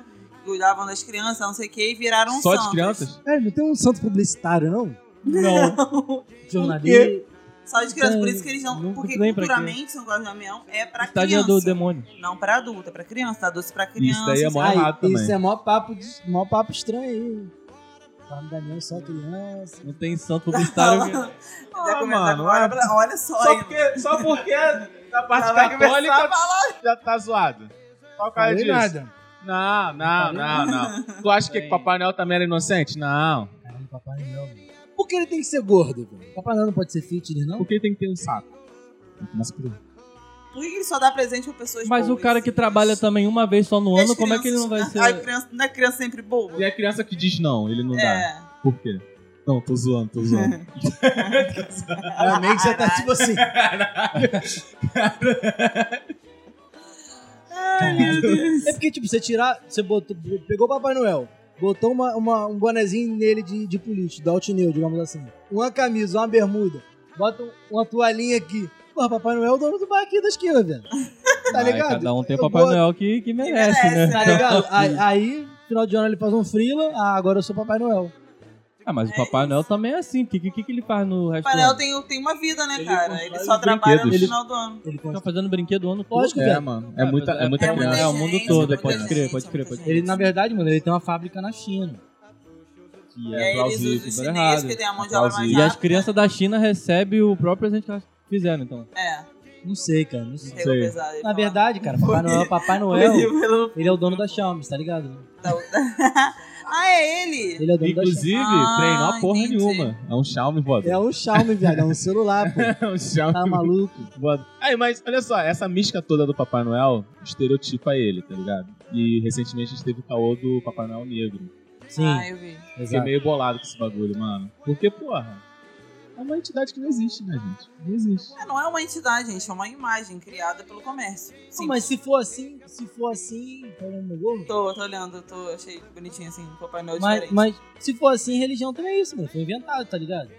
Cuidavam 0.44 0.86
das 0.88 1.04
crianças, 1.04 1.40
não 1.40 1.54
sei 1.54 1.68
o 1.68 1.70
que, 1.70 1.92
e 1.92 1.96
viraram 1.96 2.42
Só 2.42 2.52
de 2.52 2.58
santos. 2.58 2.72
crianças? 2.72 3.22
Cara, 3.24 3.40
não 3.40 3.52
tem 3.52 3.64
um 3.72 3.76
santo 3.76 4.02
publicitário, 4.02 4.72
não? 4.72 4.96
Não. 5.24 6.24
Jornalista. 6.50 7.31
Só 7.72 7.84
de 7.86 7.94
crianças, 7.94 8.20
por 8.20 8.28
isso 8.28 8.44
que 8.44 8.50
eles 8.50 8.64
não. 8.64 8.80
Nunca 8.80 9.02
Porque 9.02 9.18
culturalmente 9.18 9.92
São 9.92 10.04
Cosme 10.04 10.24
e 10.24 10.26
Damião 10.28 10.62
é 10.68 10.86
pra 10.86 11.08
Tadinha 11.08 11.42
criança. 11.44 11.48
do 11.48 11.62
demônio. 11.66 12.04
Não 12.20 12.36
pra 12.36 12.58
adulto, 12.58 12.90
é 12.90 12.92
pra 12.92 13.04
criança, 13.04 13.40
tá 13.40 13.50
doce 13.50 13.72
pra 13.72 13.88
criança. 13.88 14.20
Isso 14.20 14.26
daí 14.26 14.44
é 14.44 14.50
mó 14.50 14.66
errado 14.66 15.00
também. 15.00 15.16
Isso 15.16 15.32
é 15.32 15.38
mó 15.38 15.56
papo, 15.56 15.96
de, 15.96 16.06
mó 16.28 16.46
papo 16.46 16.72
estranho 16.72 17.04
aí. 17.04 17.62
Fala 18.28 18.42
Damião 18.50 18.80
só 18.82 19.00
criança. 19.02 19.78
Não 19.84 19.94
tem 19.94 20.18
santo 20.18 20.44
publicitário. 20.46 21.12
Já 21.12 21.30
Ah, 21.74 21.96
começa 22.00 22.06
mano, 22.22 22.44
agora, 22.44 22.66
é- 22.66 22.68
pra- 22.70 22.94
olha 22.96 23.18
só, 23.18 23.42
Só 23.42 23.52
hein? 23.54 23.60
porque, 23.60 24.00
só 24.00 24.18
porque 24.24 24.56
da 25.12 25.24
parte 25.24 25.48
Já 25.48 25.70
católica 25.70 26.30
já 26.84 26.96
tá 26.98 27.18
zoado. 27.18 27.70
Qual 28.18 28.32
cara 28.32 28.50
Falei 28.52 28.64
disso? 28.66 28.78
nada. 28.78 29.14
Não, 29.44 29.94
não, 29.94 30.34
não, 30.34 30.66
não. 30.66 31.04
Tu 31.04 31.30
acha 31.30 31.52
que. 31.52 31.62
Papai 31.64 31.98
Noel 31.98 32.14
também 32.14 32.36
era 32.36 32.44
inocente? 32.44 32.98
Não. 33.00 33.50
Caralho, 33.64 33.88
Papai 33.90 34.20
Noel. 34.20 34.48
mano. 34.48 34.71
Por 35.02 35.08
que 35.08 35.16
ele 35.16 35.26
tem 35.26 35.40
que 35.40 35.46
ser 35.46 35.62
gordo, 35.62 36.08
velho? 36.12 36.32
Papai 36.36 36.54
Noel 36.54 36.68
não 36.68 36.74
pode 36.74 36.92
ser 36.92 37.02
fitness, 37.02 37.48
não? 37.48 37.58
Por 37.58 37.66
que 37.68 37.80
tem 37.80 37.92
que 37.94 38.00
ter 38.00 38.08
um 38.12 38.16
saco? 38.16 38.48
Começa 39.32 39.52
por 39.54 39.66
aí. 39.66 39.72
Por 40.54 40.62
que 40.62 40.68
ele 40.76 40.84
só 40.84 41.00
dá 41.00 41.10
presente 41.12 41.46
pra 41.46 41.54
pessoas 41.54 41.88
Mas 41.88 42.06
o 42.06 42.10
boas? 42.10 42.22
cara 42.22 42.40
que 42.42 42.52
trabalha 42.52 42.96
também 42.96 43.26
uma 43.26 43.48
vez 43.48 43.68
só 43.68 43.80
no 43.82 43.98
E 43.98 44.02
as 44.02 44.06
ano, 44.10 44.16
como 44.16 44.34
é 44.34 44.40
que 44.40 44.48
ele 44.50 44.58
não 44.58 44.68
vai 44.70 44.82
crianças- 44.88 45.02
ser. 45.04 45.16
A 45.18 45.20
criança, 45.22 45.50
não 45.52 45.66
é 45.66 45.70
criança 45.70 45.98
sempre 45.98 46.22
boba? 46.22 46.54
E 46.60 46.64
a 46.66 46.72
criança 46.72 47.04
que 47.04 47.16
diz 47.16 47.40
não, 47.40 47.68
ele 47.68 47.84
não 47.84 47.96
dá. 47.96 48.02
É. 48.04 48.42
Por 48.62 48.74
quê? 48.80 49.00
Não, 49.48 49.60
tô 49.60 49.76
zoando, 49.76 50.10
tô 50.10 50.24
zoando. 50.24 50.60
Realmente 52.20 52.62
você 52.62 52.74
tá 52.76 52.90
tipo 52.92 53.12
assim. 53.12 53.34
Ai, 57.50 57.94
meu 57.98 58.22
Deus. 58.22 58.66
É 58.68 58.72
porque, 58.74 58.92
tipo, 58.92 59.08
você 59.08 59.20
tirar. 59.20 59.60
Você 59.68 59.82
botou, 59.82 60.16
pegou 60.48 60.66
o 60.66 60.70
Papai 60.70 60.94
Noel, 60.94 61.28
botou 61.62 61.92
uma, 61.92 62.16
uma- 62.16 62.48
um 62.48 62.58
bonezinho 62.58 63.16
nele 63.16 63.42
de, 63.44 63.68
de 63.68 63.80
político, 63.80 64.26
da 64.26 64.32
Altineu, 64.32 64.72
digamos 64.74 65.00
assim. 65.00 65.22
Uma 65.52 65.72
camisa, 65.72 66.18
uma 66.20 66.28
bermuda, 66.28 66.82
bota 67.18 67.44
um- 67.44 67.50
uma 67.72 67.86
toalhinha 67.86 68.38
aqui. 68.38 68.70
Porra, 68.94 69.10
Papai 69.10 69.36
Noel 69.36 69.52
é 69.52 69.54
o 69.54 69.58
dono 69.58 69.78
do 69.78 69.88
bar 69.88 70.02
aqui 70.02 70.22
da 70.22 70.28
esquina, 70.28 70.62
velho. 70.62 70.82
Tá 70.84 71.60
Ai, 71.60 71.64
ligado? 71.72 71.90
cada 71.92 72.14
um 72.14 72.24
tem 72.24 72.36
o 72.36 72.40
Eu 72.40 72.42
Papai 72.44 72.64
boto- 72.64 72.76
Noel 72.76 72.94
que, 72.94 73.22
que 73.22 73.34
merece, 73.34 73.82
merece, 73.82 73.96
né? 73.96 74.08
Tá 74.12 74.26
ligado? 74.26 74.66
Aí, 75.00 75.48
final 75.68 75.86
de 75.88 75.96
ano 75.96 76.08
ele 76.08 76.18
faz 76.18 76.34
um 76.34 76.44
freela, 76.44 76.92
ah, 76.96 77.16
agora 77.16 77.40
eu 77.40 77.44
sou 77.44 77.56
Papai 77.56 77.80
Noel. 77.80 78.12
Ah, 78.92 78.94
mas 78.94 79.10
o 79.10 79.14
É 79.14 79.16
Papai. 79.16 79.48
Noel 79.48 79.64
também 79.64 79.94
é 79.94 79.98
assim. 80.00 80.24
O 80.24 80.28
que, 80.28 80.40
que, 80.40 80.64
que 80.64 80.72
ele 80.72 80.82
faz 80.82 81.08
no 81.08 81.30
resto 81.30 81.44
Papai 81.44 81.54
do 81.58 81.62
Noel 81.62 81.70
ano? 81.72 81.78
tem, 81.80 82.02
tem 82.04 82.20
uma 82.20 82.36
vida, 82.40 82.68
né, 82.68 82.76
Ele 82.76 82.86
cara? 82.86 83.08
constrói 83.10 83.26
Ele 83.28 83.40
só 83.40 83.56
os 83.56 83.62
trabalha 83.62 83.96
no 83.96 84.02
brinquedos. 84.02 84.26
final 84.28 84.46
do 84.46 84.54
ano. 84.54 84.82
Ele, 84.86 84.98
Fica 84.98 85.22
fazendo 85.22 85.50
brinquedo 85.50 85.84
o 85.86 85.92
ano 85.92 86.04
todo. 86.04 86.20
Lógico, 86.20 86.40
É, 86.42 86.46
velho. 86.46 86.62
mano. 86.62 86.94
É 86.98 87.06
muita, 87.06 87.32
é 87.32 87.48
muita 87.50 87.66
É 87.66 87.70
muita 87.72 87.74
criança. 87.90 88.00
É 88.02 88.08
o 88.08 88.14
mundo 88.14 88.32
gente, 88.32 88.48
todo, 88.48 88.68
muita 88.68 88.82
pode 88.84 88.98
gente, 89.00 89.08
crer, 89.08 89.32
pode 89.32 89.46
crer, 89.48 89.56
muita 89.66 89.70
pode 89.70 89.82
crer. 89.84 89.98
ele, 89.98 90.06
na 90.08 90.16
verdade, 90.16 90.54
mano, 90.54 90.70
ele 90.70 90.82
tem 90.82 90.92
uma 90.92 91.00
fábrica 91.00 91.42
na 91.42 91.52
China. 91.52 92.00
Que 93.14 93.30
E 93.30 93.36
é 93.36 93.38
aí 93.38 93.44
eles 93.44 93.56
plausível, 93.56 93.92
usam 93.96 94.08
os 94.08 94.16
super 94.16 94.26
chineses, 94.26 94.38
errado. 94.64 94.68
que 94.68 94.76
tem 94.78 94.86
a 94.88 94.94
mão 94.94 95.08
de 95.08 95.16
obra 95.16 95.34
mais. 95.34 95.52
E 95.52 95.56
as 95.56 95.62
rápida. 95.62 95.80
crianças 95.82 96.16
da 96.16 96.30
China 96.30 96.58
recebem 96.58 97.22
o 97.22 97.36
próprio 97.36 97.70
presente 97.70 97.86
que 97.86 97.92
elas 97.92 98.04
fizeram, 98.30 98.64
então. 98.64 98.88
É, 98.96 99.20
Não 99.66 99.76
sei, 99.76 100.06
cara, 100.06 100.24
não 100.26 100.38
sei. 100.38 100.52
pegou 100.54 100.74
Sei. 100.74 100.82
pesado. 100.82 101.14
ele 101.16 101.24
Na 101.24 101.34
verdade, 101.34 101.80
cara, 101.82 101.98
Papai 102.00 102.22
Noel, 102.22 102.46
Papai 102.48 102.80
Noel, 102.80 103.72
ele 103.76 103.88
é 103.88 103.92
o 103.92 103.98
dono 103.98 104.16
da 104.18 104.28
Xiaomi, 104.28 104.66
tá 104.68 104.78
ligado? 104.78 105.18
da- 105.44 105.52
Ah, 106.72 106.88
é 106.90 107.24
ele? 107.24 107.64
Ele 107.64 107.72
é 107.72 107.78
dono 107.78 107.92
Inclusive, 107.92 108.36
Ah, 108.38 108.76
treinou 108.80 109.06
a 109.06 109.20
porra 109.20 109.40
entendi. 109.40 109.58
nenhuma. 109.58 109.98
É 110.10 110.16
um 110.16 110.24
Xiaomi, 110.24 110.62
da 110.62 110.66
voador. 110.66 110.90
É 110.92 110.98
um 110.98 111.12
Xiaomi, 111.12 111.56
viado, 111.56 111.80
é 111.80 111.84
um 111.84 111.94
celular, 111.94 112.54
pô. 112.54 112.60
É 112.86 112.88
um 112.94 112.98
Xiaomi 112.98 113.34
Tá 113.34 113.46
maluco? 113.46 113.94
voador. 114.18 114.46
Aí, 114.62 114.76
mas 114.78 115.04
olha 115.06 115.22
só, 115.22 115.40
essa 115.40 115.68
mística 115.68 116.02
toda 116.02 116.26
do 116.26 116.34
Papai 116.34 116.64
Noel 116.64 117.04
estereotipa 117.24 117.96
ele, 117.96 118.22
tá 118.22 118.36
ligado? 118.36 118.68
E 118.94 119.20
recentemente 119.22 119.74
a 119.74 119.76
gente 119.76 119.84
teve 119.86 120.00
o 120.00 120.04
caô 120.04 120.36
do 120.36 120.62
Papai 120.64 120.88
Noel 120.88 121.06
negro. 121.06 121.40
Sim, 121.88 122.06
Ah, 122.06 122.30
eu 122.30 122.38
vi. 122.38 122.56
Fiquei 122.70 122.84
exato. 122.84 123.04
meio 123.04 123.22
bolado 123.22 123.60
com 123.60 123.66
esse 123.66 123.78
bagulho, 123.78 124.18
mano. 124.18 124.50
Porque, 124.66 124.90
porra, 124.90 125.42
é 126.18 126.22
uma 126.22 126.38
entidade 126.38 126.74
que 126.74 126.80
não 126.80 126.88
existe, 126.90 127.24
né, 127.24 127.34
gente? 127.34 127.70
Não 127.86 127.94
existe. 127.96 128.34
É, 128.40 128.46
não 128.46 128.60
é 128.60 128.68
uma 128.68 128.82
entidade, 128.82 129.32
gente, 129.32 129.50
é 129.50 129.54
uma 129.54 129.68
imagem 129.68 130.20
criada 130.20 130.64
pelo 130.64 130.82
comércio. 130.82 131.36
Sim, 131.50 131.62
Não, 131.64 131.68
mas 131.70 131.84
se 131.84 131.98
for 131.98 132.18
assim, 132.18 132.60
se 132.68 132.86
for 132.88 133.12
assim, 133.12 133.72
tá 133.80 133.86
olhando 133.86 134.08
no 134.08 134.18
gorro? 134.18 134.46
tô, 134.46 134.74
tô 134.74 134.82
olhando, 134.82 135.22
tô, 135.22 135.50
achei 135.50 135.82
bonitinho 135.96 136.30
assim, 136.30 136.46
Papai 136.60 136.84
Noel 136.84 137.00
Mas, 137.00 137.14
diferente. 137.22 137.34
mas 137.34 137.56
se 137.80 137.94
for 137.94 138.10
assim, 138.14 138.38
religião 138.38 138.74
também 138.74 138.98
é 138.98 139.02
isso, 139.02 139.16
mano. 139.16 139.28
Foi 139.30 139.42
inventado, 139.42 139.86
tá 139.86 139.98
ligado? 139.98 140.30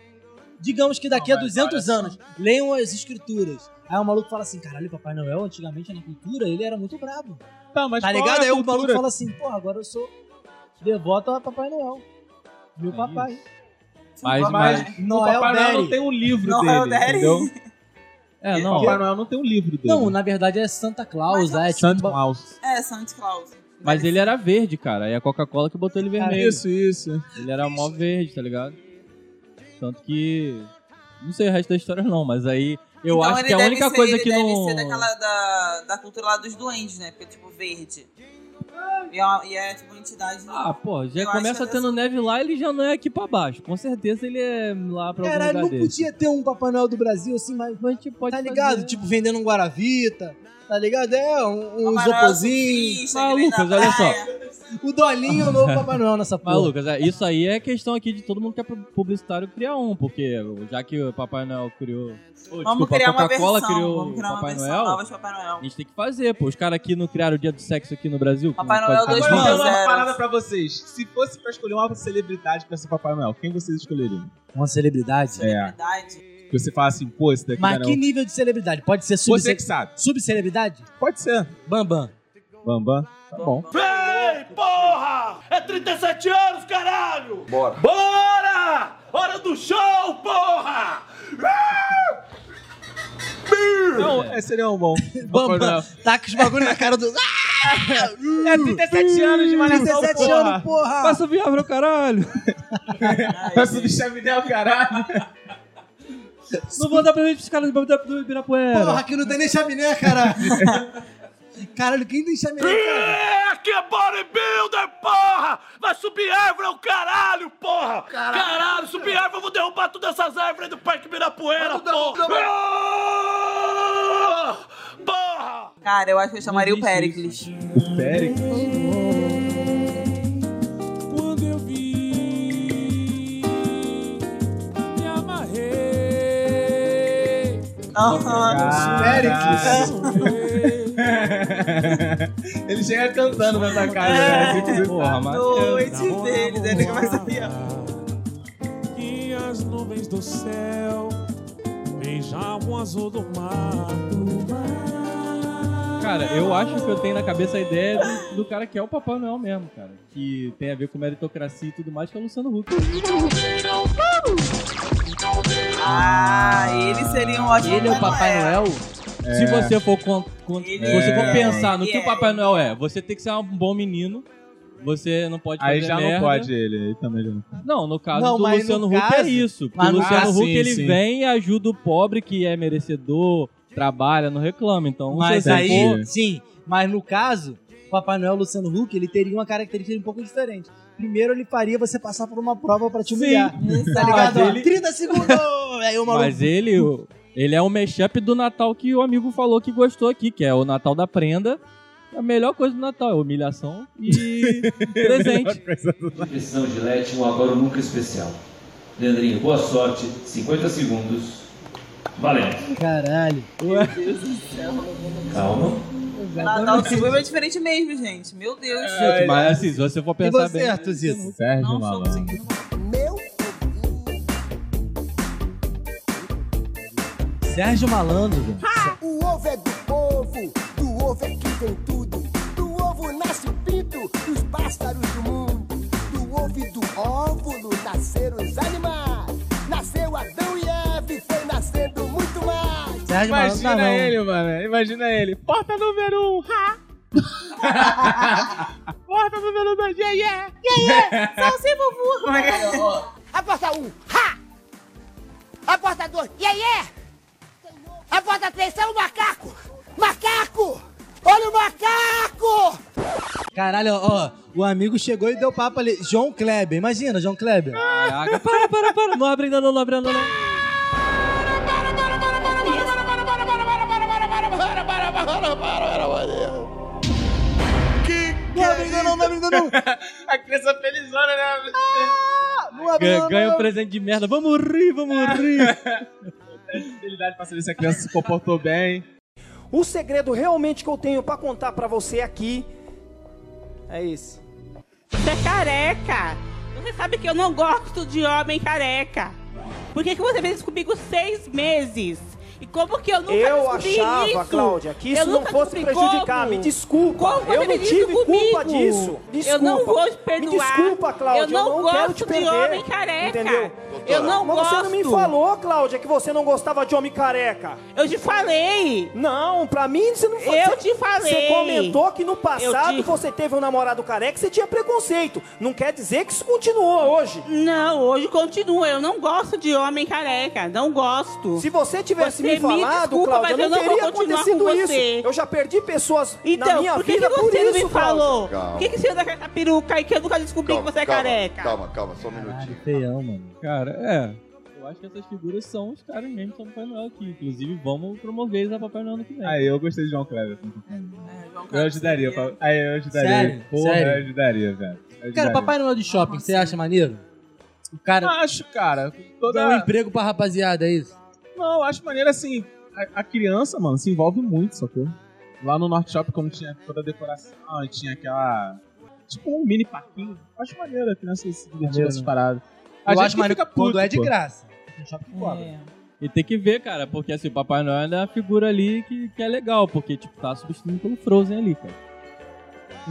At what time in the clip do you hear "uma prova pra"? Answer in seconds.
192.40-193.04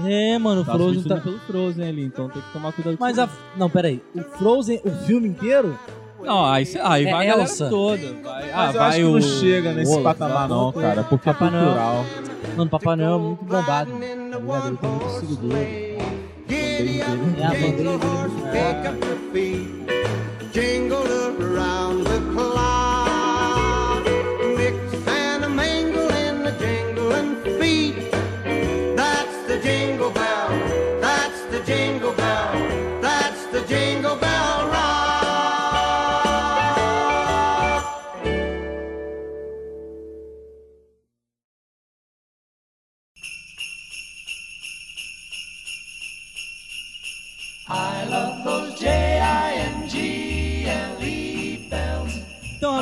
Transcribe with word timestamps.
É, 0.05 0.37
mano, 0.37 0.61
o 0.61 0.65
Tá 0.65 0.73
Frozen 0.73 0.93
substituindo 1.01 1.21
tá... 1.21 1.29
pelo 1.29 1.39
Frozen 1.39 1.87
ali, 1.87 2.03
então 2.03 2.29
tem 2.29 2.41
que 2.41 2.53
tomar 2.53 2.71
cuidado 2.73 2.97
com 2.97 3.03
Mas 3.03 3.17
isso. 3.17 3.25
a... 3.25 3.57
Não, 3.57 3.69
peraí. 3.69 4.01
O 4.13 4.21
Frozen, 4.21 4.81
o 4.83 4.91
filme 5.05 5.27
inteiro... 5.29 5.77
Não, 6.23 6.45
aí, 6.45 6.67
aí 6.83 7.05
É 7.07 7.11
vai 7.11 7.27
a 7.27 7.31
galera 7.31 7.41
Elsa. 7.49 7.69
toda. 7.69 8.13
Vai, 8.23 8.51
ah, 8.51 8.55
Mas 8.57 8.73
eu 8.75 8.79
vai 8.81 8.89
acho 8.89 8.97
que 8.97 9.03
o, 9.03 9.11
não 9.13 9.21
chega 9.21 9.73
nesse 9.73 9.95
o- 9.97 10.01
patamar, 10.03 10.47
não, 10.49 10.71
cara, 10.71 11.03
porque 11.03 11.29
é 11.29 11.33
Papai 11.33 11.49
Noel- 11.49 11.65
cultural. 11.65 12.05
Mano, 12.57 12.69
Papai 12.69 12.95
Noel 12.95 13.15
é 13.15 13.17
muito 13.17 13.43
bombado. 13.45 13.91
Tá 13.91 13.97
ligado? 13.97 14.67
Ele 14.67 14.77
tem 14.77 14.89
muito 14.89 15.09
seguidor. 15.19 15.51
É 15.57 15.97
a 17.45 17.49
bandeira 17.51 17.97
dele 17.97 19.85
é. 19.87 20.51
Jingle 20.51 21.03